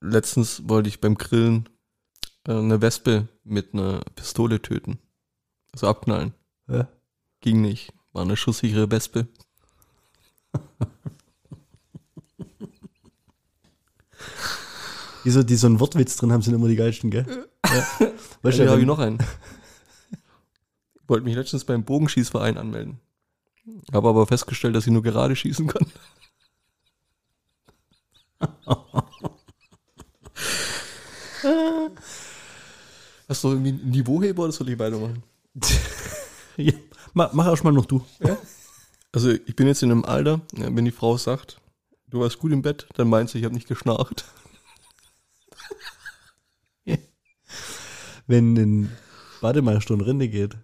letztens 0.00 0.68
wollte 0.68 0.88
ich 0.88 1.00
beim 1.00 1.16
Grillen 1.16 1.68
äh, 2.46 2.52
eine 2.52 2.80
Wespe 2.80 3.28
mit 3.44 3.74
einer 3.74 4.00
Pistole 4.14 4.60
töten. 4.62 4.98
Also 5.72 5.86
abknallen. 5.88 6.34
Ja. 6.68 6.88
Ging 7.40 7.60
nicht. 7.60 7.92
War 8.12 8.22
eine 8.22 8.36
schusssichere 8.36 8.90
Wespe. 8.90 9.28
Die 15.24 15.30
so, 15.30 15.42
die 15.42 15.56
so 15.56 15.66
einen 15.66 15.80
Wortwitz 15.80 16.16
drin 16.16 16.32
haben, 16.32 16.42
sind 16.42 16.54
immer 16.54 16.68
die 16.68 16.76
geilsten, 16.76 17.10
gell? 17.10 17.26
Ja. 17.66 17.86
Weißt 18.42 18.58
Ja, 18.58 18.64
du, 18.64 18.70
habe 18.70 18.72
wenn- 18.72 18.80
ich 18.80 18.86
noch 18.86 18.98
einen. 18.98 19.18
Ich 20.94 21.08
wollte 21.08 21.24
mich 21.24 21.34
letztens 21.34 21.64
beim 21.64 21.84
Bogenschießverein 21.84 22.56
anmelden. 22.58 23.00
Habe 23.92 24.08
aber 24.08 24.26
festgestellt, 24.26 24.74
dass 24.76 24.86
ich 24.86 24.92
nur 24.92 25.02
gerade 25.02 25.34
schießen 25.36 25.66
kann. 25.66 25.86
Hast 33.28 33.44
du 33.44 33.48
irgendwie 33.48 33.70
einen 33.70 33.90
Niveauheber 33.90 34.44
oder 34.44 34.52
soll 34.52 34.70
ich 34.70 34.78
weitermachen? 34.78 35.22
ja, 36.56 36.72
mach, 37.12 37.32
mach 37.32 37.46
erst 37.46 37.64
mal 37.64 37.72
noch 37.72 37.86
du. 37.86 38.04
Also 39.12 39.30
ich 39.30 39.56
bin 39.56 39.66
jetzt 39.66 39.82
in 39.82 39.90
einem 39.90 40.04
Alter, 40.04 40.40
ja, 40.56 40.74
wenn 40.74 40.84
die 40.84 40.90
Frau 40.90 41.16
sagt, 41.16 41.60
du 42.06 42.20
warst 42.20 42.38
gut 42.38 42.52
im 42.52 42.62
Bett, 42.62 42.86
dann 42.94 43.08
meinst 43.08 43.34
du, 43.34 43.38
ich 43.38 43.44
habe 43.44 43.54
nicht 43.54 43.68
geschnarcht. 43.68 44.24
Wenn 48.26 48.56
ein 48.56 48.96
Bademeister 49.40 49.94
in 49.94 50.02
Rente 50.02 50.28
geht, 50.28 50.58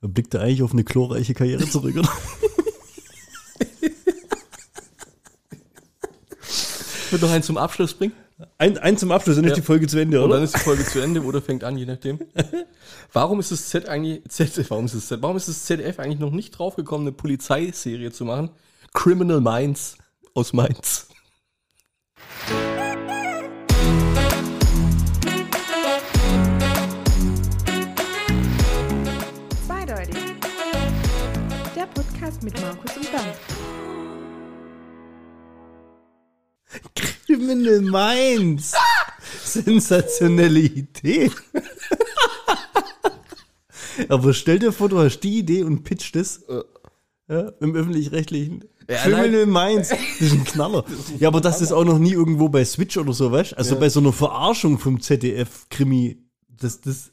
dann 0.00 0.12
blickt 0.12 0.34
er 0.34 0.40
eigentlich 0.40 0.64
auf 0.64 0.72
eine 0.72 0.82
glorreiche 0.82 1.32
Karriere 1.32 1.68
zurück, 1.68 1.96
oder? 1.96 2.08
Wird 7.10 7.22
noch 7.22 7.30
einen 7.30 7.44
zum 7.44 7.58
Abschluss 7.58 7.94
bringen? 7.94 8.12
Ein, 8.58 8.78
ein 8.78 8.98
zum 8.98 9.12
Abschluss, 9.12 9.36
dann 9.36 9.44
ist 9.44 9.50
Ja. 9.50 9.56
die 9.56 9.62
Folge 9.62 9.86
zu 9.86 9.98
Ende, 9.98 10.18
Und 10.18 10.24
oder? 10.26 10.34
dann 10.36 10.44
ist 10.44 10.56
die 10.56 10.60
Folge 10.60 10.84
zu 10.84 10.98
Ende 11.00 11.22
oder 11.22 11.40
fängt 11.40 11.62
an, 11.62 11.78
je 11.78 11.86
nachdem. 11.86 12.18
Warum 13.12 13.38
ist 13.38 13.52
das 13.52 13.68
Z 13.68 13.88
eigentlich, 13.88 14.22
Z, 14.28 14.68
warum 14.70 14.86
ist 14.86 14.94
das 14.96 15.06
Z, 15.06 15.22
warum 15.22 15.36
ist 15.36 15.48
das 15.48 15.64
ZDF 15.64 16.00
eigentlich 16.00 16.18
noch 16.18 16.32
nicht 16.32 16.50
draufgekommen, 16.50 17.06
eine 17.06 17.12
Polizeiserie 17.16 18.10
zu 18.10 18.24
machen? 18.24 18.50
Criminal 18.92 19.40
Minds 19.40 19.96
aus 20.34 20.52
Mainz. 20.52 21.06
Zweideutig. 29.66 30.16
Der 31.76 31.86
Podcast 31.86 32.42
mit 32.42 32.60
Markus 32.60 32.96
und 32.96 33.10
Bernd. 33.10 33.36
Criminal 36.94 37.80
Minds. 37.80 38.72
Sensationelle 39.44 40.60
Idee. 40.60 41.30
Aber 44.08 44.34
stell 44.34 44.58
dir 44.58 44.72
vor, 44.72 44.88
du 44.88 44.98
hast 44.98 45.20
die 45.20 45.38
Idee 45.38 45.62
und 45.62 45.84
pitcht 45.84 46.16
es 46.16 46.44
ja, 47.28 47.40
im 47.60 47.74
Öffentlich-Rechtlichen. 47.74 48.64
Ja, 48.88 48.96
Criminal 49.02 49.46
Minds. 49.46 49.88
Das 49.90 50.20
ist 50.20 50.32
ein 50.32 50.44
Knaller. 50.44 50.84
Ja, 51.18 51.28
aber 51.28 51.40
das 51.40 51.60
ist 51.62 51.72
auch 51.72 51.84
noch 51.84 51.98
nie 51.98 52.12
irgendwo 52.12 52.48
bei 52.48 52.64
Switch 52.64 52.96
oder 52.96 53.12
so, 53.12 53.30
weißt 53.32 53.56
Also 53.56 53.74
Ja. 53.74 53.80
bei 53.80 53.88
so 53.88 54.00
einer 54.00 54.12
Verarschung 54.12 54.78
vom 54.78 55.00
ZDF-Krimi. 55.00 56.18
Das, 56.48 56.80
das, 56.80 57.12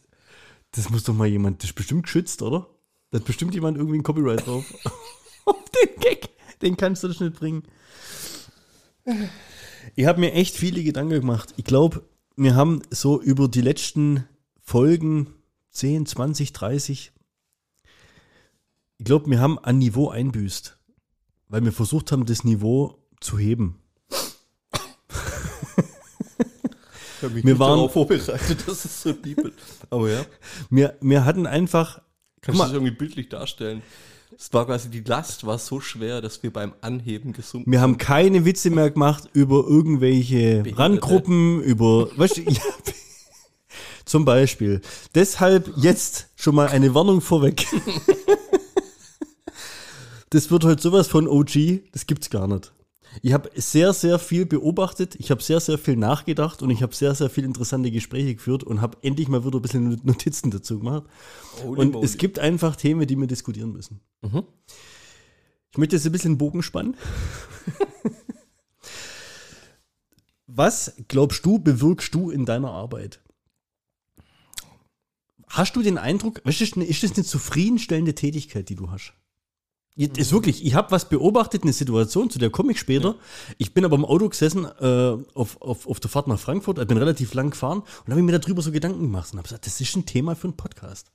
das 0.72 0.90
muss 0.90 1.04
doch 1.04 1.14
mal 1.14 1.28
jemand, 1.28 1.64
das 1.64 1.70
ist 1.70 1.76
bestimmt 1.76 2.04
geschützt, 2.04 2.42
oder? 2.42 2.68
Da 3.12 3.20
hat 3.20 3.26
bestimmt 3.26 3.54
jemand 3.54 3.78
irgendwie 3.78 3.98
ein 4.00 4.04
Copyright 4.04 4.46
drauf. 4.46 4.66
Auf 5.46 5.56
den 5.70 6.00
Gag. 6.00 6.30
Den 6.62 6.78
kannst 6.78 7.04
du 7.04 7.08
das 7.08 7.20
nicht 7.20 7.36
bringen. 7.40 7.64
Ich 9.96 10.06
habe 10.06 10.20
mir 10.20 10.34
echt 10.34 10.56
viele 10.56 10.84
Gedanken 10.84 11.20
gemacht. 11.22 11.54
Ich 11.58 11.64
glaube, 11.66 12.04
wir 12.36 12.56
haben 12.56 12.82
so 12.90 13.22
über 13.22 13.48
die 13.48 13.62
letzten 13.62 14.26
Folgen 14.60 15.28
10, 15.72 16.06
20, 16.06 16.54
30, 16.54 17.12
ich 18.98 19.06
glaube, 19.06 19.30
wir 19.30 19.40
haben 19.40 19.58
an 19.60 19.80
Niveau 19.80 20.10
einbüßt, 20.10 20.78
weil 21.50 21.64
wir 21.66 21.72
versucht 21.72 22.12
haben, 22.12 22.26
das 22.26 22.44
Niveau 22.44 23.04
zu 23.20 23.38
heben. 23.40 23.78
Ich 27.18 27.24
habe 27.24 27.34
mich 27.36 27.44
Wir 27.44 27.52
nicht 27.54 27.60
waren- 27.60 27.78
darauf 27.78 27.94
vorbereitet, 27.94 28.68
dass 28.68 28.86
es 28.86 29.02
so 29.04 29.12
liebelt. 29.24 29.54
Aber 29.90 30.10
ja, 30.10 30.26
Wir, 30.70 30.98
wir 31.02 31.24
hatten 31.26 31.46
einfach, 31.48 32.02
kannst 32.42 32.60
du 32.60 32.64
das 32.64 32.74
irgendwie 32.74 32.94
bildlich 32.96 33.30
darstellen? 33.30 33.82
Es 34.38 34.52
war 34.54 34.66
quasi, 34.66 34.90
die 34.90 35.02
Last 35.02 35.46
war 35.46 35.58
so 35.58 35.80
schwer, 35.80 36.22
dass 36.22 36.42
wir 36.42 36.52
beim 36.52 36.74
Anheben 36.82 37.34
gesunken 37.34 37.72
wir 37.72 37.82
haben 37.82 37.98
keine 37.98 38.46
Witze 38.46 38.70
mehr 38.70 38.90
gemacht 38.90 39.30
über 39.34 39.66
irgendwelche 39.68 40.64
Randgruppen, 40.76 41.62
über, 41.62 42.10
weißt 42.18 42.38
du, 42.38 42.42
ja, 42.50 42.62
zum 44.06 44.26
Beispiel. 44.26 44.82
Deshalb 45.16 45.72
jetzt 45.78 46.28
schon 46.36 46.56
mal 46.56 46.68
eine 46.68 46.94
Warnung 46.94 47.22
vorweg. 47.22 47.66
Das 50.34 50.50
wird 50.50 50.64
heute 50.64 50.82
sowas 50.82 51.10
von 51.10 51.28
OG, 51.28 51.92
das 51.92 52.06
gibt's 52.08 52.30
gar 52.30 52.48
nicht. 52.48 52.72
Ich 53.22 53.34
habe 53.34 53.50
sehr, 53.56 53.92
sehr 53.94 54.20
viel 54.20 54.46
beobachtet, 54.46 55.16
ich 55.16 55.32
habe 55.32 55.44
sehr, 55.44 55.60
sehr 55.60 55.78
viel 55.78 55.98
nachgedacht 55.98 56.62
und 56.62 56.70
ich 56.70 56.82
habe 56.82 56.96
sehr, 56.96 57.14
sehr 57.14 57.30
viel 57.30 57.44
interessante 57.44 57.92
Gespräche 57.92 58.36
geführt 58.36 58.64
und 58.64 58.80
habe 58.82 58.98
endlich 59.02 59.28
mal 59.28 59.46
wieder 59.46 59.58
ein 59.60 59.62
bisschen 59.62 60.00
Notizen 60.04 60.50
dazu 60.52 60.80
gemacht. 60.80 61.04
Holy 61.64 61.82
und 61.82 61.92
moly. 61.94 62.06
es 62.06 62.18
gibt 62.18 62.40
einfach 62.40 62.76
Themen, 62.78 63.06
die 63.08 63.18
wir 63.18 63.28
diskutieren 63.28 63.74
müssen. 63.74 64.00
Mhm. 64.22 64.44
Ich 65.72 65.78
möchte 65.78 65.96
jetzt 65.96 66.06
ein 66.06 66.12
bisschen 66.12 66.38
Bogen 66.38 66.64
spannen. 66.64 66.96
Was 70.48 70.94
glaubst 71.08 71.46
du, 71.46 71.60
bewirkst 71.60 72.14
du 72.14 72.30
in 72.30 72.46
deiner 72.46 72.72
Arbeit? 72.72 73.22
Hast 75.48 75.76
du 75.76 75.82
den 75.82 75.98
Eindruck, 75.98 76.40
ist 76.46 76.76
eine- 76.76 76.86
ist 76.86 77.04
das 77.04 77.14
eine 77.14 77.24
zufriedenstellende 77.26 78.16
Tätigkeit, 78.16 78.70
die 78.70 78.76
du 78.76 78.90
hast? 78.90 79.14
Ist 79.96 80.32
wirklich, 80.32 80.66
ich 80.66 80.74
habe 80.74 80.92
was 80.92 81.10
beobachtet, 81.10 81.64
eine 81.64 81.74
Situation, 81.74 82.30
zu 82.30 82.40
der 82.40 82.50
komme 82.50 82.72
ich 82.72 82.80
später. 82.80 83.16
Ich 83.58 83.74
bin 83.74 83.84
aber 83.84 83.98
im 83.98 84.06
Auto 84.06 84.30
gesessen 84.30 84.66
äh, 84.66 85.18
auf, 85.34 85.62
auf, 85.62 85.86
auf 85.86 86.00
der 86.00 86.10
Fahrt 86.10 86.28
nach 86.28 86.40
Frankfurt, 86.40 86.80
ich 86.80 86.88
bin 86.88 86.98
relativ 86.98 87.34
lang 87.34 87.50
gefahren 87.50 87.84
und 88.06 88.12
habe 88.12 88.22
mir 88.24 88.40
darüber 88.40 88.62
so 88.62 88.72
Gedanken 88.72 89.02
gemacht 89.02 89.34
und 89.34 89.38
habe 89.40 89.48
gesagt, 89.48 89.66
das 89.66 89.82
ist 89.82 89.96
ein 89.96 90.06
Thema 90.06 90.36
für 90.36 90.48
einen 90.48 90.56
Podcast. 90.56 91.12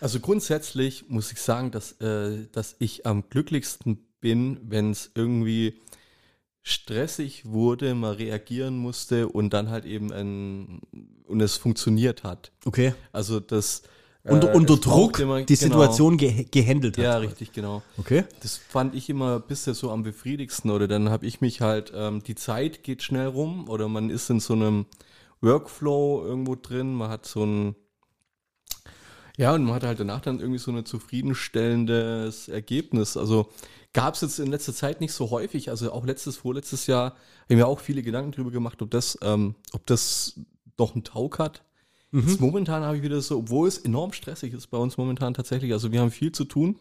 Also 0.00 0.20
grundsätzlich 0.20 1.08
muss 1.08 1.32
ich 1.32 1.38
sagen, 1.40 1.70
dass, 1.70 1.92
äh, 2.00 2.46
dass 2.52 2.76
ich 2.80 3.06
am 3.06 3.28
glücklichsten 3.30 4.04
bin, 4.20 4.58
wenn 4.62 4.90
es 4.90 5.10
irgendwie 5.14 5.80
stressig 6.62 7.46
wurde, 7.46 7.94
mal 7.94 8.14
reagieren 8.14 8.76
musste 8.76 9.28
und 9.28 9.52
dann 9.52 9.70
halt 9.70 9.84
eben 9.84 10.12
ein, 10.12 10.80
und 11.26 11.40
es 11.40 11.56
funktioniert 11.56 12.24
hat. 12.24 12.52
Okay. 12.64 12.94
Also 13.10 13.40
das 13.40 13.82
Unter, 14.24 14.52
äh, 14.52 14.56
unter 14.56 14.76
Druck 14.76 15.18
immer- 15.18 15.42
die 15.42 15.56
genau. 15.56 15.80
Situation 15.80 16.16
ge 16.16 16.44
gehandelt 16.48 16.96
hat. 16.96 17.04
Ja, 17.04 17.16
richtig, 17.16 17.52
genau. 17.52 17.82
Okay. 17.98 18.24
Das 18.40 18.56
fand 18.56 18.94
ich 18.94 19.10
immer 19.10 19.40
bisher 19.40 19.74
so 19.74 19.90
am 19.90 20.04
befriedigsten. 20.04 20.70
Oder 20.70 20.86
dann 20.86 21.10
habe 21.10 21.26
ich 21.26 21.40
mich 21.40 21.60
halt, 21.60 21.92
ähm, 21.94 22.22
die 22.22 22.36
Zeit 22.36 22.84
geht 22.84 23.02
schnell 23.02 23.26
rum 23.26 23.68
oder 23.68 23.88
man 23.88 24.10
ist 24.10 24.30
in 24.30 24.38
so 24.38 24.52
einem 24.54 24.86
Workflow 25.40 26.24
irgendwo 26.24 26.54
drin, 26.54 26.94
man 26.94 27.10
hat 27.10 27.26
so 27.26 27.44
ein, 27.44 27.74
ja, 29.36 29.52
und 29.54 29.64
man 29.64 29.74
hat 29.74 29.82
halt 29.82 29.98
danach 29.98 30.20
dann 30.20 30.38
irgendwie 30.38 30.60
so 30.60 30.70
ein 30.70 30.84
zufriedenstellendes 30.84 32.46
Ergebnis. 32.48 33.16
Also 33.16 33.48
gab 33.92 34.14
es 34.14 34.20
jetzt 34.20 34.38
in 34.38 34.52
letzter 34.52 34.72
Zeit 34.72 35.00
nicht 35.00 35.12
so 35.12 35.30
häufig, 35.30 35.68
also 35.68 35.90
auch 35.90 36.06
letztes, 36.06 36.36
vorletztes 36.36 36.86
Jahr, 36.86 37.06
habe 37.10 37.16
ich 37.48 37.56
mir 37.56 37.66
auch 37.66 37.80
viele 37.80 38.02
Gedanken 38.04 38.30
drüber 38.30 38.52
gemacht, 38.52 38.80
ob 38.82 38.90
das, 38.92 39.18
ähm, 39.22 39.56
ob 39.72 39.84
das 39.86 40.38
doch 40.76 40.94
einen 40.94 41.02
Taug 41.02 41.38
hat. 41.38 41.62
Jetzt 42.12 42.40
momentan 42.40 42.82
habe 42.82 42.98
ich 42.98 43.02
wieder 43.02 43.20
so, 43.22 43.38
obwohl 43.38 43.68
es 43.68 43.78
enorm 43.78 44.12
stressig 44.12 44.52
ist 44.52 44.66
bei 44.66 44.76
uns 44.76 44.98
momentan 44.98 45.32
tatsächlich, 45.32 45.72
also 45.72 45.92
wir 45.92 46.00
haben 46.00 46.10
viel 46.10 46.30
zu 46.30 46.44
tun. 46.44 46.78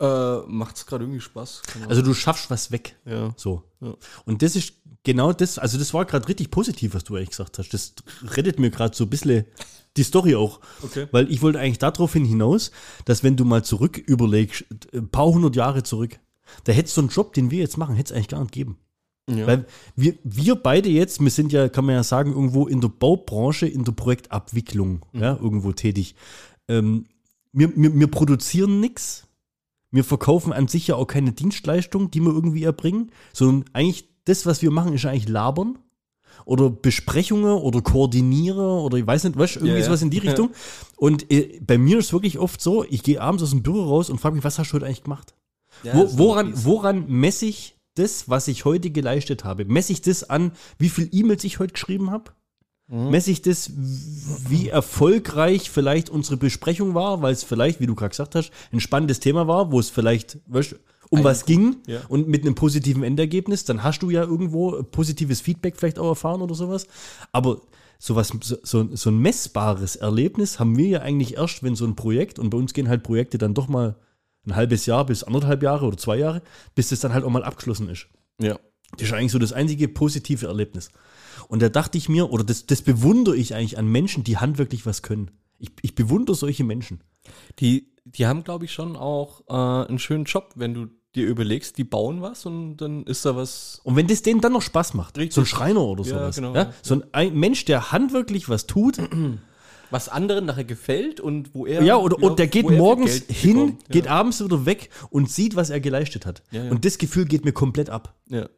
Äh, 0.00 0.38
Macht 0.46 0.76
es 0.76 0.86
gerade 0.86 1.04
irgendwie 1.04 1.20
Spaß. 1.20 1.62
Also 1.88 2.02
du 2.02 2.14
schaffst 2.14 2.50
was 2.50 2.70
weg. 2.70 2.96
Ja. 3.04 3.34
So. 3.36 3.64
Ja. 3.80 3.94
Und 4.24 4.42
das 4.42 4.54
ist 4.54 4.74
genau 5.02 5.32
das, 5.32 5.58
also 5.58 5.78
das 5.78 5.92
war 5.92 6.04
gerade 6.04 6.28
richtig 6.28 6.50
positiv, 6.50 6.94
was 6.94 7.02
du 7.04 7.16
eigentlich 7.16 7.30
gesagt 7.30 7.58
hast. 7.58 7.74
Das 7.74 7.94
rettet 8.22 8.60
mir 8.60 8.70
gerade 8.70 8.96
so 8.96 9.04
ein 9.04 9.10
bisschen 9.10 9.44
die 9.96 10.04
Story 10.04 10.36
auch. 10.36 10.60
Okay. 10.82 11.08
Weil 11.10 11.30
ich 11.30 11.42
wollte 11.42 11.58
eigentlich 11.58 11.78
darauf 11.78 12.12
hin 12.12 12.24
hinaus, 12.24 12.70
dass 13.04 13.24
wenn 13.24 13.36
du 13.36 13.44
mal 13.44 13.64
zurück 13.64 13.98
überlegst, 13.98 14.64
ein 14.92 15.08
paar 15.08 15.26
hundert 15.26 15.56
Jahre 15.56 15.82
zurück, 15.82 16.18
da 16.64 16.72
hättest 16.72 16.96
du 16.96 17.00
einen 17.00 17.10
Job, 17.10 17.32
den 17.32 17.50
wir 17.50 17.58
jetzt 17.58 17.78
machen, 17.78 17.96
hätte 17.96 18.12
es 18.12 18.16
eigentlich 18.16 18.28
gar 18.28 18.40
nicht 18.40 18.52
geben. 18.52 18.78
Ja. 19.28 19.46
Weil 19.46 19.66
wir, 19.96 20.14
wir 20.22 20.54
beide 20.56 20.88
jetzt, 20.90 21.20
wir 21.20 21.30
sind 21.30 21.50
ja, 21.52 21.68
kann 21.68 21.86
man 21.86 21.94
ja 21.94 22.02
sagen, 22.02 22.32
irgendwo 22.32 22.66
in 22.66 22.80
der 22.80 22.88
Baubranche, 22.88 23.66
in 23.66 23.84
der 23.84 23.92
Projektabwicklung, 23.92 25.04
ja, 25.12 25.36
irgendwo 25.36 25.72
tätig. 25.72 26.14
Ähm, 26.68 27.06
wir, 27.52 27.72
wir, 27.74 27.98
wir 27.98 28.06
produzieren 28.08 28.80
nichts. 28.80 29.26
Wir 29.90 30.04
verkaufen 30.04 30.52
an 30.52 30.68
sich 30.68 30.88
ja 30.88 30.96
auch 30.96 31.06
keine 31.06 31.32
Dienstleistung, 31.32 32.10
die 32.10 32.20
wir 32.20 32.32
irgendwie 32.32 32.64
erbringen, 32.64 33.12
sondern 33.32 33.70
eigentlich 33.72 34.08
das, 34.24 34.44
was 34.44 34.60
wir 34.60 34.70
machen, 34.70 34.92
ist 34.92 35.06
eigentlich 35.06 35.28
labern 35.28 35.78
oder 36.44 36.68
Besprechungen 36.68 37.52
oder 37.54 37.80
koordinieren 37.80 38.58
oder 38.58 38.98
ich 38.98 39.06
weiß 39.06 39.24
nicht, 39.24 39.38
was, 39.38 39.56
irgendwie 39.56 39.78
Ja, 39.78 39.84
sowas 39.84 40.02
in 40.02 40.10
die 40.10 40.18
Ja. 40.18 40.24
Richtung. 40.24 40.50
Und 40.96 41.30
äh, 41.30 41.60
bei 41.64 41.78
mir 41.78 41.98
ist 41.98 42.06
es 42.06 42.12
wirklich 42.12 42.38
oft 42.38 42.60
so, 42.60 42.84
ich 42.84 43.02
gehe 43.02 43.20
abends 43.20 43.42
aus 43.42 43.50
dem 43.50 43.62
Büro 43.62 43.84
raus 43.84 44.10
und 44.10 44.20
frage 44.20 44.34
mich, 44.34 44.44
was 44.44 44.58
hast 44.58 44.70
du 44.70 44.74
heute 44.74 44.86
eigentlich 44.86 45.04
gemacht? 45.04 45.34
Ja, 45.84 45.94
Wo, 45.94 46.18
woran, 46.18 46.52
woran 46.56 47.06
messe 47.08 47.46
ich 47.46 47.73
das, 47.94 48.28
was 48.28 48.48
ich 48.48 48.64
heute 48.64 48.90
geleistet 48.90 49.44
habe, 49.44 49.64
messe 49.64 49.92
ich 49.92 50.02
das 50.02 50.28
an, 50.28 50.52
wie 50.78 50.88
viel 50.88 51.08
E-Mails 51.12 51.44
ich 51.44 51.58
heute 51.58 51.72
geschrieben 51.72 52.10
habe? 52.10 52.32
Mhm. 52.88 53.10
Messe 53.10 53.30
ich 53.30 53.40
das, 53.40 53.70
wie 53.74 54.68
erfolgreich 54.68 55.70
vielleicht 55.70 56.10
unsere 56.10 56.36
Besprechung 56.36 56.94
war, 56.94 57.22
weil 57.22 57.32
es 57.32 57.42
vielleicht, 57.42 57.80
wie 57.80 57.86
du 57.86 57.94
gerade 57.94 58.10
gesagt 58.10 58.34
hast, 58.34 58.50
ein 58.72 58.80
spannendes 58.80 59.20
Thema 59.20 59.48
war, 59.48 59.72
wo 59.72 59.80
es 59.80 59.88
vielleicht 59.90 60.38
weißt, 60.46 60.76
um 61.10 61.18
Ein- 61.20 61.24
was 61.24 61.46
ging 61.46 61.76
ja. 61.86 62.00
und 62.08 62.28
mit 62.28 62.42
einem 62.42 62.54
positiven 62.54 63.02
Endergebnis, 63.02 63.64
dann 63.64 63.82
hast 63.82 64.00
du 64.00 64.10
ja 64.10 64.22
irgendwo 64.22 64.82
positives 64.82 65.40
Feedback 65.40 65.76
vielleicht 65.76 65.98
auch 65.98 66.08
erfahren 66.08 66.42
oder 66.42 66.54
sowas. 66.54 66.86
Aber 67.32 67.60
sowas, 67.98 68.32
so, 68.42 68.56
so, 68.62 68.88
so 68.94 69.10
ein 69.10 69.18
messbares 69.18 69.96
Erlebnis 69.96 70.58
haben 70.58 70.76
wir 70.76 70.88
ja 70.88 71.00
eigentlich 71.00 71.36
erst, 71.36 71.62
wenn 71.62 71.76
so 71.76 71.86
ein 71.86 71.96
Projekt, 71.96 72.38
und 72.38 72.50
bei 72.50 72.58
uns 72.58 72.74
gehen 72.74 72.88
halt 72.88 73.02
Projekte 73.02 73.38
dann 73.38 73.54
doch 73.54 73.68
mal 73.68 73.96
ein 74.46 74.56
halbes 74.56 74.86
Jahr 74.86 75.06
bis 75.06 75.22
anderthalb 75.24 75.62
Jahre 75.62 75.86
oder 75.86 75.96
zwei 75.96 76.16
Jahre, 76.16 76.42
bis 76.74 76.88
das 76.90 77.00
dann 77.00 77.12
halt 77.14 77.24
auch 77.24 77.30
mal 77.30 77.44
abgeschlossen 77.44 77.88
ist. 77.88 78.06
Ja. 78.40 78.58
Das 78.96 79.08
ist 79.08 79.12
eigentlich 79.12 79.32
so 79.32 79.38
das 79.38 79.52
einzige 79.52 79.88
positive 79.88 80.46
Erlebnis. 80.46 80.90
Und 81.48 81.62
da 81.62 81.68
dachte 81.68 81.98
ich 81.98 82.08
mir, 82.08 82.30
oder 82.30 82.44
das, 82.44 82.66
das 82.66 82.82
bewundere 82.82 83.36
ich 83.36 83.54
eigentlich 83.54 83.76
an 83.78 83.86
Menschen, 83.86 84.24
die 84.24 84.36
handwerklich 84.38 84.86
was 84.86 85.02
können. 85.02 85.30
Ich, 85.58 85.70
ich 85.82 85.94
bewundere 85.94 86.36
solche 86.36 86.64
Menschen. 86.64 87.00
Die, 87.58 87.92
die 88.04 88.26
haben, 88.26 88.44
glaube 88.44 88.64
ich, 88.66 88.72
schon 88.72 88.96
auch 88.96 89.42
äh, 89.48 89.88
einen 89.88 89.98
schönen 89.98 90.24
Job, 90.24 90.52
wenn 90.56 90.74
du 90.74 90.86
dir 91.14 91.26
überlegst, 91.26 91.78
die 91.78 91.84
bauen 91.84 92.22
was 92.22 92.44
und 92.44 92.76
dann 92.78 93.04
ist 93.04 93.24
da 93.24 93.36
was. 93.36 93.80
Und 93.84 93.94
wenn 93.96 94.06
das 94.08 94.22
denen 94.22 94.40
dann 94.40 94.52
noch 94.52 94.62
Spaß 94.62 94.94
macht, 94.94 95.16
Richtig. 95.16 95.34
so 95.34 95.42
ein 95.42 95.46
Schreiner 95.46 95.80
oder 95.82 96.02
Ja, 96.04 96.10
sowas. 96.10 96.36
genau. 96.36 96.54
Ja, 96.54 96.72
so 96.82 96.94
ein, 96.96 97.04
ein 97.12 97.34
Mensch, 97.34 97.64
der 97.66 97.92
handwerklich 97.92 98.48
was 98.48 98.66
tut, 98.66 98.98
Was 99.90 100.08
anderen 100.08 100.46
nachher 100.46 100.64
gefällt 100.64 101.20
und 101.20 101.54
wo 101.54 101.66
er. 101.66 101.82
ja, 101.82 101.96
oder, 101.96 102.22
und 102.22 102.38
der 102.38 102.46
geht 102.46 102.68
morgens 102.70 103.22
hin, 103.28 103.54
bekommt. 103.54 103.88
geht 103.90 104.04
ja. 104.06 104.10
abends 104.12 104.42
wieder 104.42 104.66
weg 104.66 104.90
und 105.10 105.30
sieht, 105.30 105.56
was 105.56 105.70
er 105.70 105.80
geleistet 105.80 106.26
hat. 106.26 106.42
Ja, 106.50 106.64
ja. 106.64 106.70
Und 106.70 106.84
das 106.84 106.98
Gefühl 106.98 107.26
geht 107.26 107.44
mir 107.44 107.52
komplett 107.52 107.90
ab. 107.90 108.14
Ja. 108.28 108.48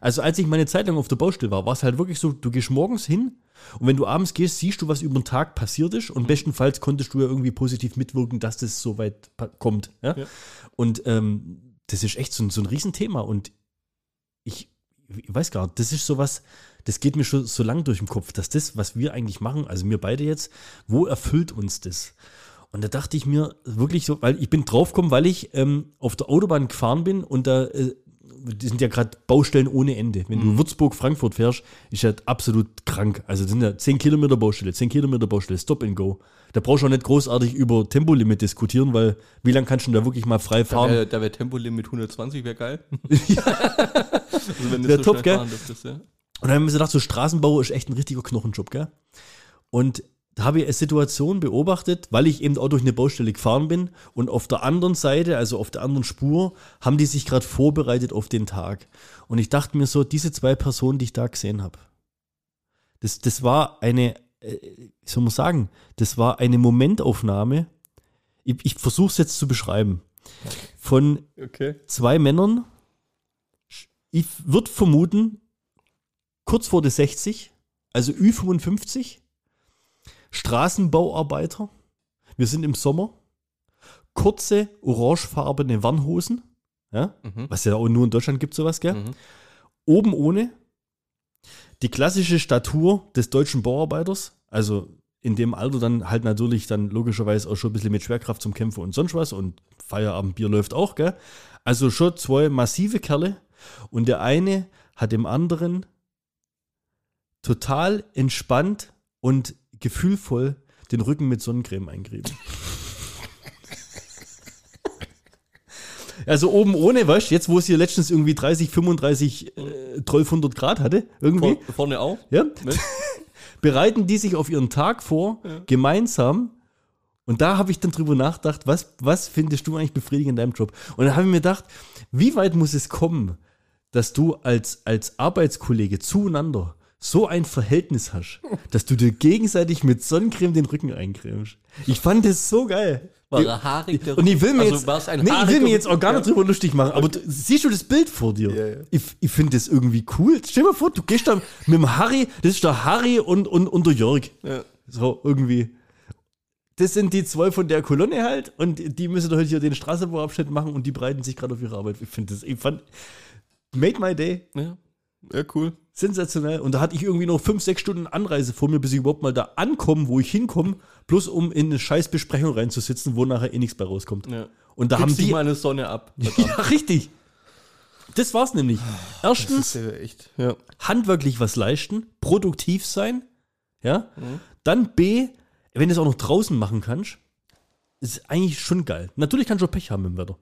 Also 0.00 0.20
als 0.22 0.38
ich 0.38 0.46
meine 0.46 0.66
Zeit 0.66 0.86
lang 0.88 0.96
auf 0.96 1.06
der 1.08 1.16
Baustelle 1.16 1.52
war, 1.52 1.64
war 1.64 1.74
es 1.74 1.82
halt 1.84 1.96
wirklich 1.98 2.18
so, 2.18 2.32
du 2.32 2.50
gehst 2.50 2.70
morgens 2.70 3.06
hin 3.06 3.36
und 3.78 3.86
wenn 3.86 3.96
du 3.96 4.04
abends 4.06 4.34
gehst, 4.34 4.58
siehst 4.58 4.82
du, 4.82 4.88
was 4.88 5.00
über 5.02 5.14
den 5.20 5.24
Tag 5.24 5.54
passiert 5.54 5.94
ist 5.94 6.10
Mhm. 6.10 6.16
und 6.16 6.26
bestenfalls 6.26 6.80
konntest 6.80 7.14
du 7.14 7.20
ja 7.20 7.26
irgendwie 7.26 7.52
positiv 7.52 7.96
mitwirken, 7.96 8.40
dass 8.40 8.56
das 8.56 8.82
so 8.82 8.98
weit 8.98 9.30
kommt. 9.60 9.90
Ja? 10.02 10.16
Ja. 10.16 10.26
Und 10.74 11.02
ähm, 11.06 11.76
das 11.86 12.02
ist 12.02 12.16
echt 12.16 12.32
so 12.32 12.42
ein, 12.42 12.50
so 12.50 12.62
ein 12.62 12.66
Riesenthema 12.66 13.20
und 13.20 13.52
ich, 14.44 14.70
ich 15.08 15.32
weiß 15.32 15.50
gar 15.52 15.64
nicht, 15.66 15.78
das 15.78 15.92
ist 15.92 16.04
sowas, 16.06 16.42
das 16.84 17.00
geht 17.00 17.16
mir 17.16 17.24
schon 17.24 17.44
so 17.44 17.62
lang 17.62 17.84
durch 17.84 17.98
den 17.98 18.08
Kopf, 18.08 18.32
dass 18.32 18.48
das, 18.48 18.76
was 18.76 18.96
wir 18.96 19.12
eigentlich 19.14 19.40
machen, 19.40 19.66
also 19.66 19.88
wir 19.88 19.98
beide 19.98 20.24
jetzt, 20.24 20.50
wo 20.86 21.06
erfüllt 21.06 21.52
uns 21.52 21.80
das? 21.80 22.14
Und 22.72 22.82
da 22.82 22.88
dachte 22.88 23.16
ich 23.16 23.26
mir 23.26 23.54
wirklich 23.64 24.06
so, 24.06 24.20
weil 24.22 24.40
ich 24.40 24.48
bin 24.48 24.64
draufgekommen, 24.64 25.10
weil 25.10 25.26
ich 25.26 25.50
ähm, 25.52 25.92
auf 25.98 26.16
der 26.16 26.30
Autobahn 26.30 26.68
gefahren 26.68 27.04
bin 27.04 27.22
und 27.22 27.46
da 27.46 27.64
äh, 27.66 27.94
sind 28.60 28.80
ja 28.80 28.88
gerade 28.88 29.16
Baustellen 29.26 29.68
ohne 29.68 29.96
Ende. 29.96 30.24
Wenn 30.28 30.40
du 30.40 30.58
Würzburg, 30.58 30.94
Frankfurt 30.94 31.34
fährst, 31.36 31.62
ist 31.90 32.02
ja 32.02 32.12
absolut 32.26 32.84
krank. 32.86 33.22
Also 33.26 33.44
das 33.44 33.52
sind 33.52 33.62
ja 33.62 33.76
10 33.76 33.98
Kilometer 33.98 34.36
Baustelle, 34.36 34.72
10 34.72 34.88
Kilometer 34.88 35.26
Baustelle, 35.26 35.58
Stop 35.58 35.82
and 35.84 35.94
Go. 35.94 36.18
Da 36.52 36.60
brauchst 36.60 36.82
du 36.82 36.86
auch 36.86 36.90
nicht 36.90 37.04
großartig 37.04 37.54
über 37.54 37.88
Tempolimit 37.88 38.42
diskutieren, 38.42 38.92
weil 38.92 39.16
wie 39.42 39.52
lange 39.52 39.66
kannst 39.66 39.86
du 39.86 39.92
da 39.92 40.04
wirklich 40.04 40.26
mal 40.26 40.38
frei 40.38 40.60
Da 40.60 40.64
fahren? 40.64 40.90
wäre 40.90 41.20
wär 41.20 41.32
Tempolimit 41.32 41.86
120, 41.86 42.42
wäre 42.44 42.54
geil. 42.54 42.84
also 43.10 44.70
wenn 44.70 44.82
du 44.82 44.88
Wär 44.88 44.96
so 44.98 45.02
top, 45.02 45.22
gell? 45.22 45.36
fahren 45.36 45.48
dürftest, 45.48 45.84
ja. 45.84 46.00
Und 46.42 46.48
dann 46.48 46.56
haben 46.56 46.66
wir 46.66 46.72
gedacht, 46.72 46.90
so 46.90 46.98
Straßenbau 46.98 47.60
ist 47.60 47.70
echt 47.70 47.88
ein 47.88 47.92
richtiger 47.92 48.20
Knochenjob, 48.20 48.72
gell? 48.72 48.88
Und 49.70 50.02
da 50.34 50.42
habe 50.42 50.58
ich 50.58 50.64
eine 50.64 50.72
Situation 50.72 51.38
beobachtet, 51.38 52.08
weil 52.10 52.26
ich 52.26 52.42
eben 52.42 52.58
auch 52.58 52.66
durch 52.66 52.82
eine 52.82 52.92
Baustelle 52.92 53.32
gefahren 53.32 53.68
bin 53.68 53.90
und 54.12 54.28
auf 54.28 54.48
der 54.48 54.64
anderen 54.64 54.96
Seite, 54.96 55.36
also 55.36 55.56
auf 55.56 55.70
der 55.70 55.82
anderen 55.82 56.02
Spur, 56.02 56.54
haben 56.80 56.98
die 56.98 57.06
sich 57.06 57.26
gerade 57.26 57.46
vorbereitet 57.46 58.12
auf 58.12 58.28
den 58.28 58.46
Tag. 58.46 58.88
Und 59.28 59.38
ich 59.38 59.50
dachte 59.50 59.76
mir 59.78 59.86
so, 59.86 60.02
diese 60.02 60.32
zwei 60.32 60.56
Personen, 60.56 60.98
die 60.98 61.04
ich 61.04 61.12
da 61.12 61.28
gesehen 61.28 61.62
habe, 61.62 61.78
das, 62.98 63.20
das 63.20 63.44
war 63.44 63.80
eine, 63.80 64.16
äh, 64.40 64.56
wie 64.76 65.08
soll 65.08 65.22
man 65.22 65.30
sagen, 65.30 65.70
das 65.94 66.18
war 66.18 66.40
eine 66.40 66.58
Momentaufnahme. 66.58 67.66
Ich, 68.42 68.56
ich 68.64 68.74
versuche 68.74 69.12
es 69.12 69.18
jetzt 69.18 69.38
zu 69.38 69.46
beschreiben. 69.46 70.02
Von 70.76 71.24
Okay. 71.40 71.76
zwei 71.86 72.18
Männern. 72.18 72.64
Ich 74.10 74.26
würde 74.44 74.70
vermuten, 74.70 75.41
kurz 76.52 76.66
vor 76.68 76.82
der 76.82 76.90
60, 76.90 77.50
also 77.94 78.12
Ü55, 78.12 79.20
Straßenbauarbeiter. 80.30 81.70
Wir 82.36 82.46
sind 82.46 82.62
im 82.62 82.74
Sommer. 82.74 83.14
Kurze, 84.12 84.68
orangefarbene 84.82 85.82
Warnhosen. 85.82 86.42
Ja, 86.92 87.14
Mhm. 87.22 87.46
was 87.48 87.64
ja 87.64 87.74
auch 87.74 87.88
nur 87.88 88.04
in 88.04 88.10
Deutschland 88.10 88.38
gibt, 88.38 88.52
sowas, 88.52 88.80
gell? 88.80 88.92
Mhm. 88.92 89.10
Oben 89.86 90.12
ohne. 90.12 90.52
Die 91.80 91.88
klassische 91.90 92.38
Statur 92.38 93.10
des 93.16 93.30
deutschen 93.30 93.62
Bauarbeiters. 93.62 94.36
Also 94.48 94.90
in 95.22 95.36
dem 95.36 95.54
Alter 95.54 95.78
dann 95.78 96.10
halt 96.10 96.22
natürlich 96.22 96.66
dann 96.66 96.90
logischerweise 96.90 97.48
auch 97.48 97.56
schon 97.56 97.70
ein 97.70 97.72
bisschen 97.72 97.92
mit 97.92 98.02
Schwerkraft 98.02 98.42
zum 98.42 98.52
Kämpfen 98.52 98.82
und 98.82 98.92
sonst 98.92 99.14
was. 99.14 99.32
Und 99.32 99.62
Feierabendbier 99.86 100.50
läuft 100.50 100.74
auch, 100.74 100.96
gell? 100.96 101.16
Also 101.64 101.90
schon 101.90 102.14
zwei 102.18 102.50
massive 102.50 102.98
Kerle. 103.00 103.38
Und 103.90 104.06
der 104.06 104.20
eine 104.20 104.66
hat 104.96 105.12
dem 105.12 105.24
anderen 105.24 105.86
total 107.42 108.04
entspannt 108.14 108.92
und 109.20 109.54
gefühlvoll 109.80 110.56
den 110.90 111.00
Rücken 111.00 111.28
mit 111.28 111.42
Sonnencreme 111.42 111.88
eingerieben. 111.88 112.32
Also 116.26 116.52
oben 116.52 116.74
ohne, 116.74 117.06
weißt 117.06 117.30
du, 117.30 117.34
jetzt 117.34 117.48
wo 117.48 117.58
es 117.58 117.66
hier 117.66 117.76
letztens 117.76 118.10
irgendwie 118.10 118.34
30, 118.34 118.70
35, 118.70 119.56
äh, 119.56 119.60
1200 119.96 120.54
Grad 120.54 120.80
hatte, 120.80 121.06
irgendwie, 121.20 121.56
Vor, 121.66 121.74
vorne 121.74 122.00
auch. 122.00 122.18
ja, 122.30 122.44
Ne? 122.44 122.74
bereiten 123.60 124.06
die 124.06 124.18
sich 124.18 124.36
auf 124.36 124.50
ihren 124.50 124.70
Tag 124.70 125.02
vor, 125.02 125.40
gemeinsam. 125.66 126.50
Und 127.24 127.40
da 127.40 127.56
habe 127.56 127.70
ich 127.70 127.78
dann 127.78 127.92
drüber 127.92 128.14
nachgedacht, 128.16 128.66
was, 128.66 128.94
was 129.00 129.28
findest 129.28 129.66
du 129.66 129.76
eigentlich 129.76 129.92
befriedigend 129.92 130.30
in 130.30 130.36
deinem 130.36 130.52
Job? 130.52 130.72
Und 130.96 131.06
dann 131.06 131.14
habe 131.14 131.22
ich 131.26 131.30
mir 131.30 131.36
gedacht, 131.38 131.64
wie 132.10 132.34
weit 132.34 132.56
muss 132.56 132.74
es 132.74 132.88
kommen, 132.88 133.38
dass 133.92 134.12
du 134.12 134.34
als, 134.34 134.84
als 134.84 135.18
Arbeitskollege 135.18 136.00
zueinander 136.00 136.74
so 137.04 137.26
ein 137.26 137.44
Verhältnis 137.44 138.12
hast, 138.12 138.40
dass 138.70 138.84
du 138.84 138.94
dir 138.94 139.10
gegenseitig 139.10 139.82
mit 139.82 140.04
Sonnencreme 140.04 140.54
den 140.54 140.66
Rücken 140.66 140.92
eincremst. 140.92 141.58
Ich 141.86 141.98
fand 141.98 142.24
das 142.24 142.48
so 142.48 142.66
geil. 142.66 143.10
War 143.28 143.44
er 143.44 143.64
haarig, 143.64 144.04
der 144.04 144.16
Und 144.18 144.26
ich 144.26 144.40
will 144.40 144.52
mir 144.52 144.62
Also 144.70 144.74
jetzt, 144.74 145.22
nee, 145.22 145.30
ich 145.30 145.48
will 145.48 145.60
mir 145.60 145.70
jetzt 145.70 145.88
auch 145.88 145.98
gar 145.98 146.12
nicht 146.12 146.26
drüber 146.26 146.44
lustig 146.44 146.74
machen, 146.74 146.92
aber 146.92 147.08
du, 147.08 147.18
siehst 147.26 147.64
du 147.64 147.70
das 147.70 147.82
Bild 147.82 148.08
vor 148.08 148.34
dir? 148.34 148.50
Ja, 148.50 148.66
ja. 148.66 148.76
Ich, 148.90 149.02
ich 149.18 149.30
finde 149.30 149.56
das 149.56 149.68
irgendwie 149.68 150.04
cool. 150.18 150.40
Stell 150.46 150.62
dir 150.62 150.68
mal 150.68 150.74
vor, 150.74 150.90
du 150.90 151.02
gehst 151.02 151.26
da 151.26 151.36
mit 151.66 151.78
dem 151.78 151.96
Harry, 151.96 152.28
das 152.42 152.52
ist 152.52 152.64
der 152.64 152.84
Harry 152.84 153.18
und, 153.18 153.48
und, 153.48 153.66
und 153.66 153.86
der 153.86 153.94
Jörg. 153.94 154.30
Ja. 154.42 154.62
So, 154.86 155.20
irgendwie. 155.24 155.70
Das 156.76 156.94
sind 156.94 157.12
die 157.14 157.24
zwei 157.24 157.50
von 157.50 157.66
der 157.66 157.82
Kolonne 157.82 158.22
halt 158.22 158.52
und 158.58 158.98
die 158.98 159.08
müssen 159.08 159.30
heute 159.30 159.48
hier 159.48 159.60
den 159.60 159.74
Straßenbauabschnitt 159.74 160.50
machen 160.50 160.74
und 160.74 160.86
die 160.86 160.92
bereiten 160.92 161.22
sich 161.22 161.34
gerade 161.34 161.54
auf 161.54 161.62
ihre 161.62 161.76
Arbeit. 161.76 161.96
Ich 162.00 162.08
finde 162.08 162.34
das, 162.34 162.42
ich 162.42 162.58
fand, 162.58 162.82
made 163.74 163.98
my 163.98 164.14
day. 164.14 164.46
Ja. 164.54 164.76
Ja, 165.32 165.44
cool. 165.54 165.72
Sensationell. 165.92 166.60
Und 166.60 166.72
da 166.72 166.80
hatte 166.80 166.96
ich 166.96 167.02
irgendwie 167.02 167.26
noch 167.26 167.40
fünf, 167.40 167.62
sechs 167.62 167.82
Stunden 167.82 168.06
Anreise 168.06 168.52
vor 168.52 168.68
mir, 168.68 168.78
bis 168.78 168.92
ich 168.92 168.98
überhaupt 168.98 169.22
mal 169.22 169.32
da 169.32 169.50
ankomme, 169.56 170.08
wo 170.08 170.20
ich 170.20 170.30
hinkomme, 170.30 170.76
bloß 171.06 171.28
um 171.28 171.52
in 171.52 171.66
eine 171.66 171.78
scheiß 171.78 172.08
Besprechung 172.08 172.54
reinzusitzen, 172.54 173.14
wo 173.14 173.24
nachher 173.24 173.52
eh 173.52 173.58
nichts 173.58 173.74
bei 173.74 173.84
rauskommt. 173.84 174.26
Ja. 174.28 174.48
Und 174.74 174.90
da 174.90 174.96
haben 174.96 175.08
Gibst 175.08 175.20
die. 175.20 175.26
die 175.26 175.32
mal 175.32 175.40
eine 175.40 175.54
Sonne 175.54 175.88
ab. 175.88 176.14
Ja, 176.36 176.54
richtig. 176.62 177.10
Das 178.14 178.34
war's 178.34 178.54
nämlich. 178.54 178.78
Erstens, 179.22 179.74
ja 179.74 179.90
echt. 179.90 180.30
Ja. 180.36 180.56
handwerklich 180.78 181.40
was 181.40 181.56
leisten, 181.56 182.06
produktiv 182.20 182.84
sein, 182.84 183.22
ja. 183.82 184.08
Dann 184.64 184.94
B, 184.94 185.28
wenn 185.74 185.88
du 185.88 185.92
es 185.92 185.98
auch 185.98 186.04
noch 186.04 186.14
draußen 186.14 186.56
machen 186.56 186.80
kannst, 186.80 187.18
ist 188.00 188.28
eigentlich 188.30 188.60
schon 188.60 188.84
geil. 188.84 189.10
Natürlich 189.16 189.46
kannst 189.46 189.62
du 189.62 189.66
auch 189.66 189.70
Pech 189.70 189.90
haben 189.90 190.04
im 190.04 190.16
Wetter. 190.16 190.36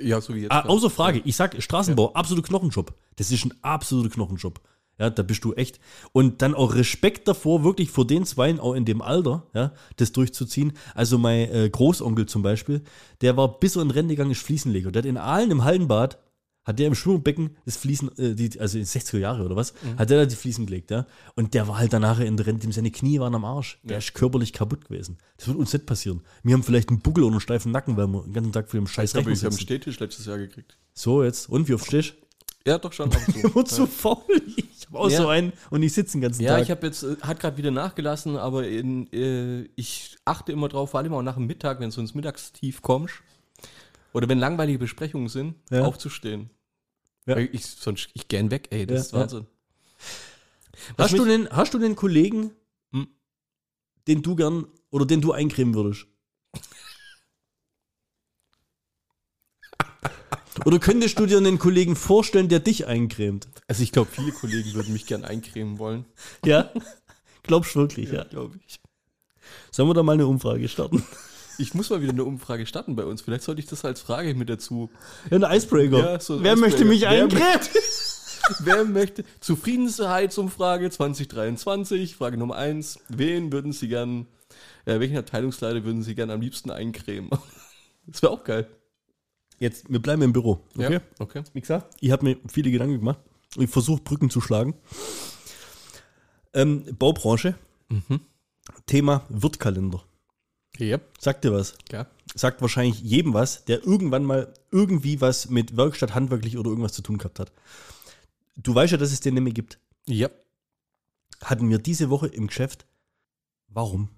Ja, 0.00 0.20
so 0.20 0.34
wie 0.34 0.40
jetzt. 0.40 0.52
Ah, 0.52 0.62
ja. 0.64 0.66
außer 0.66 0.90
Frage, 0.90 1.22
ich 1.24 1.36
sag 1.36 1.60
Straßenbau, 1.60 2.12
absoluter 2.12 2.48
Knochenjob. 2.48 2.94
Das 3.16 3.30
ist 3.30 3.44
ein 3.44 3.54
absoluter 3.62 4.10
Knochenjob. 4.10 4.60
Ja, 4.98 5.08
da 5.08 5.22
bist 5.22 5.42
du 5.44 5.54
echt. 5.54 5.80
Und 6.12 6.42
dann 6.42 6.54
auch 6.54 6.74
Respekt 6.74 7.26
davor, 7.26 7.64
wirklich 7.64 7.90
vor 7.90 8.06
den 8.06 8.26
Zweien, 8.26 8.60
auch 8.60 8.74
in 8.74 8.84
dem 8.84 9.00
Alter, 9.00 9.46
ja, 9.54 9.72
das 9.96 10.12
durchzuziehen. 10.12 10.74
Also 10.94 11.16
mein 11.16 11.50
äh, 11.50 11.70
Großonkel 11.70 12.26
zum 12.26 12.42
Beispiel, 12.42 12.82
der 13.22 13.36
war 13.38 13.58
bis 13.60 13.76
er 13.76 13.82
in 13.82 13.90
Rente 13.90 14.14
gegangen, 14.14 14.32
ist 14.32 14.42
Fliesenleger. 14.42 14.92
Der 14.92 15.00
hat 15.00 15.08
in 15.08 15.16
Aalen 15.16 15.50
im 15.50 15.64
Hallenbad, 15.64 16.18
hat 16.70 16.78
der 16.78 16.86
im 16.88 16.94
Schwimmbecken 16.94 17.56
das 17.64 17.76
Fließen, 17.76 18.16
äh, 18.18 18.34
die, 18.34 18.58
also 18.58 18.78
in 18.78 18.84
60er 18.84 19.18
Jahre 19.18 19.44
oder 19.44 19.54
was, 19.56 19.74
hat 19.98 20.10
der 20.10 20.18
da 20.20 20.26
die 20.26 20.34
Fliesen 20.34 20.66
gelegt, 20.66 20.90
ja. 20.90 21.06
Und 21.34 21.54
der 21.54 21.68
war 21.68 21.78
halt 21.78 21.92
danach 21.92 22.18
in 22.20 22.36
der 22.36 22.46
Rente, 22.46 22.70
seine 22.72 22.90
Knie 22.90 23.20
waren 23.20 23.34
am 23.34 23.44
Arsch. 23.44 23.78
Der 23.82 23.98
ist 23.98 24.14
körperlich 24.14 24.52
kaputt 24.52 24.86
gewesen. 24.86 25.18
Das 25.36 25.46
wird 25.48 25.58
uns 25.58 25.72
nicht 25.72 25.86
passieren. 25.86 26.22
Wir 26.42 26.54
haben 26.54 26.62
vielleicht 26.62 26.88
einen 26.88 27.00
Buckel 27.00 27.24
oder 27.24 27.32
einen 27.34 27.40
steifen 27.40 27.70
Nacken, 27.72 27.96
weil 27.96 28.06
wir 28.08 28.22
den 28.22 28.32
ganzen 28.32 28.52
Tag 28.52 28.68
für 28.70 28.78
den 28.78 28.86
scheiß 28.86 29.10
Ich 29.10 29.16
habe 29.16 29.26
Rechner 29.30 29.32
ich 29.32 29.40
hab 29.40 29.44
einen 29.46 29.52
sitzen. 29.52 29.62
Stehtisch 29.64 30.00
letztes 30.00 30.26
Jahr 30.26 30.38
gekriegt. 30.38 30.76
So, 30.94 31.22
jetzt. 31.22 31.48
Und 31.48 31.68
wie 31.68 31.74
oft 31.74 31.86
stehst 31.86 32.14
Ja, 32.66 32.78
doch 32.78 32.92
schon. 32.92 33.10
Zu. 33.10 33.18
Immer 33.48 33.64
zu 33.64 33.86
faul. 33.86 34.18
Ich 34.56 34.86
habe 34.86 34.98
auch 34.98 35.10
Ja. 35.10 35.18
so 35.22 35.28
einen 35.28 35.52
und 35.70 35.82
ich 35.82 35.92
sitze 35.92 36.12
den 36.12 36.20
ganzen 36.22 36.42
Ja, 36.42 36.54
Tag. 36.54 36.62
ich 36.62 36.70
habe 36.70 36.86
jetzt, 36.86 37.02
äh, 37.04 37.16
hat 37.22 37.38
gerade 37.40 37.56
wieder 37.56 37.70
nachgelassen, 37.70 38.36
aber 38.36 38.66
in, 38.66 39.10
äh, 39.12 39.68
ich 39.76 40.16
achte 40.24 40.52
immer 40.52 40.68
drauf, 40.68 40.90
vor 40.90 41.00
allem 41.00 41.12
auch 41.14 41.22
nach 41.22 41.36
dem 41.36 41.46
Mittag, 41.46 41.80
wenn 41.80 41.90
du 41.90 42.00
ins 42.00 42.14
Mittagstief 42.14 42.82
kommst 42.82 43.14
oder 44.12 44.28
wenn 44.28 44.38
langweilige 44.38 44.78
Besprechungen 44.80 45.28
sind, 45.28 45.54
Ja. 45.70 45.82
aufzustehen. 45.84 46.50
Ja. 47.26 47.36
Ich, 47.36 47.66
sonst, 47.66 48.08
ich 48.14 48.28
gern 48.28 48.50
weg, 48.50 48.68
ey, 48.70 48.86
das 48.86 48.94
Ja, 48.94 49.00
ist 49.02 49.12
ja. 49.12 49.18
Wahnsinn. 49.20 49.46
Hast 50.98 51.16
du, 51.18 51.22
einen, 51.24 51.48
hast 51.50 51.74
du 51.74 51.78
einen 51.78 51.96
Kollegen, 51.96 52.52
Hm. 52.92 53.08
den 54.08 54.22
du 54.22 54.34
gern 54.34 54.66
oder 54.90 55.04
den 55.06 55.20
du 55.20 55.32
eincremen 55.32 55.74
würdest? 55.74 56.06
Oder 60.64 60.78
könntest 60.78 61.18
du 61.18 61.26
dir 61.26 61.38
einen 61.38 61.58
Kollegen 61.58 61.96
vorstellen, 61.96 62.48
der 62.48 62.60
dich 62.60 62.86
eincremt? 62.86 63.48
Also 63.66 63.82
ich 63.82 63.92
glaube, 63.92 64.10
viele 64.10 64.32
Kollegen 64.32 64.74
würden 64.74 64.92
mich 64.92 65.06
gern 65.06 65.24
eincremen 65.24 65.78
wollen. 65.78 66.04
Ja? 66.44 66.70
Glaubst 67.42 67.74
du 67.74 67.80
wirklich, 67.80 68.10
ja? 68.10 68.24
glaube 68.24 68.58
ich. 68.66 68.80
Sollen 69.70 69.88
wir 69.88 69.94
da 69.94 70.02
mal 70.02 70.12
eine 70.12 70.26
Umfrage 70.26 70.68
starten? 70.68 71.02
Ich 71.60 71.74
muss 71.74 71.90
mal 71.90 72.00
wieder 72.00 72.12
eine 72.12 72.24
Umfrage 72.24 72.64
starten 72.64 72.96
bei 72.96 73.04
uns. 73.04 73.20
Vielleicht 73.20 73.42
sollte 73.44 73.60
ich 73.60 73.66
das 73.66 73.84
als 73.84 74.00
Frage 74.00 74.34
mit 74.34 74.48
dazu. 74.48 74.88
Ja, 75.30 75.36
ein 75.36 75.56
Icebreaker. 75.56 75.98
Ja, 75.98 76.20
so 76.20 76.36
ein 76.36 76.42
Wer 76.42 76.54
Icebreaker. 76.54 76.60
möchte 76.60 76.84
mich 76.86 77.02
Wer 77.02 77.10
eincremen? 77.10 77.60
Wer 78.60 78.84
möchte 78.84 79.24
Zufriedenheitsumfrage 79.40 80.90
2023? 80.90 82.16
Frage 82.16 82.38
Nummer 82.38 82.56
eins: 82.56 82.98
Wen 83.08 83.52
würden 83.52 83.72
Sie 83.72 83.88
gern, 83.88 84.26
äh, 84.86 84.98
welchen 85.00 85.18
Abteilungsleiter 85.18 85.84
würden 85.84 86.02
Sie 86.02 86.14
gern 86.14 86.30
am 86.30 86.40
liebsten 86.40 86.70
eincremen? 86.70 87.30
Das 88.06 88.22
wäre 88.22 88.32
auch 88.32 88.42
geil. 88.42 88.66
Jetzt, 89.60 89.88
wir 89.88 90.00
bleiben 90.00 90.22
im 90.22 90.32
Büro. 90.32 90.64
Okay? 90.74 90.94
Ja, 90.94 91.00
okay. 91.20 91.44
Wie 91.52 91.60
gesagt, 91.60 91.94
ich 92.00 92.10
habe 92.10 92.24
mir 92.24 92.38
viele 92.48 92.72
Gedanken 92.72 92.98
gemacht. 92.98 93.20
Ich 93.56 93.70
versuche 93.70 94.02
Brücken 94.02 94.30
zu 94.30 94.40
schlagen. 94.40 94.74
Ähm, 96.54 96.86
Baubranche. 96.98 97.54
Thema 98.86 99.26
Wirtkalender. 99.28 100.02
Yep. 100.86 101.02
Sagt 101.18 101.44
dir 101.44 101.52
was? 101.52 101.74
Ja. 101.90 102.06
Sagt 102.34 102.62
wahrscheinlich 102.62 103.00
jedem 103.00 103.34
was, 103.34 103.64
der 103.64 103.84
irgendwann 103.84 104.24
mal 104.24 104.52
irgendwie 104.70 105.20
was 105.20 105.50
mit 105.50 105.76
Werkstatt, 105.76 106.14
handwerklich 106.14 106.56
oder 106.58 106.70
irgendwas 106.70 106.92
zu 106.92 107.02
tun 107.02 107.18
gehabt 107.18 107.38
hat. 107.40 107.52
Du 108.56 108.74
weißt 108.74 108.92
ja, 108.92 108.98
dass 108.98 109.12
es 109.12 109.20
den 109.20 109.34
nicht 109.34 109.42
mehr 109.42 109.52
gibt. 109.52 109.78
Yep. 110.08 110.32
Hatten 111.42 111.68
wir 111.70 111.78
diese 111.78 112.10
Woche 112.10 112.28
im 112.28 112.46
Geschäft. 112.46 112.86
Warum? 113.68 114.08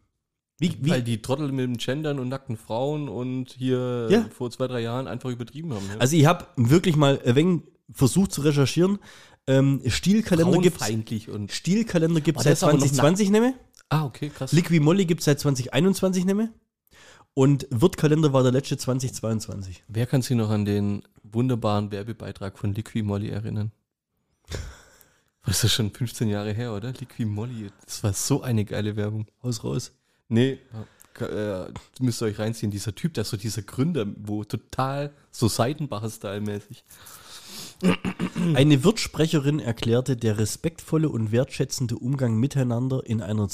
Wie, 0.59 0.76
wie, 0.81 0.90
Weil 0.90 1.02
die 1.02 1.21
Trottel 1.23 1.50
mit 1.50 1.64
dem 1.64 1.76
Gendern 1.76 2.19
und 2.19 2.28
nackten 2.28 2.57
Frauen 2.57 3.09
und 3.09 3.52
hier 3.52 4.07
Ja. 4.11 4.26
vor 4.37 4.50
zwei, 4.50 4.69
drei 4.69 4.81
Jahren 4.81 5.09
einfach 5.09 5.31
übertrieben 5.31 5.73
haben. 5.75 5.85
Ja. 5.88 5.97
also 5.99 6.16
ich 6.16 6.26
habe 6.26 6.47
wirklich 6.57 6.97
mal 6.97 7.21
ein 7.25 7.35
wenig 7.35 7.62
versucht 7.90 8.33
zu 8.33 8.42
recherchieren. 8.42 8.99
Ähm, 9.47 9.83
Stilkalender 9.87 10.59
gibt 10.59 10.81
es. 10.81 11.57
Stilkalender 11.57 12.21
gibt's 12.21 12.42
Oh, 12.42 12.45
der 12.45 12.54
seit 12.57 12.59
ist 12.59 12.62
aber 12.62 12.73
noch 12.75 12.78
2020 12.81 13.31
nicht 13.31 13.40
mehr. 13.40 13.54
Ah, 13.89 14.05
okay, 14.05 14.31
krass. 14.31 14.53
Liqui 14.53 14.81
Molly 14.81 15.07
gibt 15.07 15.21
es 15.21 15.27
seit 15.27 15.41
2021 15.41 16.25
nicht 16.25 16.35
mehr. 16.35 16.51
Und 17.35 17.67
Wirtkalender 17.71 18.33
war 18.33 18.43
der 18.43 18.53
letzte 18.53 18.77
2022. 18.77 19.85
Wer 19.89 20.07
kann 20.07 20.23
sich 20.23 20.37
noch 20.37 20.51
an 20.51 20.65
den 20.65 21.03
wunderbaren 21.23 21.91
Werbebeitrag 21.91 22.59
von 22.59 22.75
Liqui 22.75 23.03
Molly 23.03 23.31
erinnern? 23.31 23.73
Das 25.45 25.65
ist 25.65 25.73
schon 25.73 25.91
15 25.91 26.29
Jahre 26.29 26.53
her, 26.53 26.73
oder? 26.73 26.93
Liqui 26.93 27.25
Molly. 27.25 27.73
Das 27.85 28.05
war 28.05 28.12
so 28.12 28.43
eine 28.43 28.65
geile 28.65 28.95
Werbung. 28.95 29.27
Haus 29.43 29.65
raus. 29.65 29.91
Nee, 30.29 30.61
äh, 31.21 31.65
müsst 32.01 32.23
ihr 32.23 32.27
euch 32.27 32.39
reinziehen. 32.39 32.71
Dieser 32.71 32.95
Typ, 32.95 33.15
der 33.15 33.25
so 33.25 33.37
dieser 33.37 33.62
Gründer, 33.62 34.07
wo 34.17 34.45
total 34.45 35.12
so 35.31 35.49
Seitenbacher-Style-mäßig. 35.49 36.85
Eine 38.55 38.85
Wirtssprecherin 38.85 39.59
erklärte, 39.59 40.17
der 40.17 40.39
respektvolle 40.39 41.09
und 41.09 41.33
wertschätzende 41.33 41.97
Umgang 41.97 42.37
miteinander 42.37 43.03
in 43.05 43.21
einer 43.21 43.49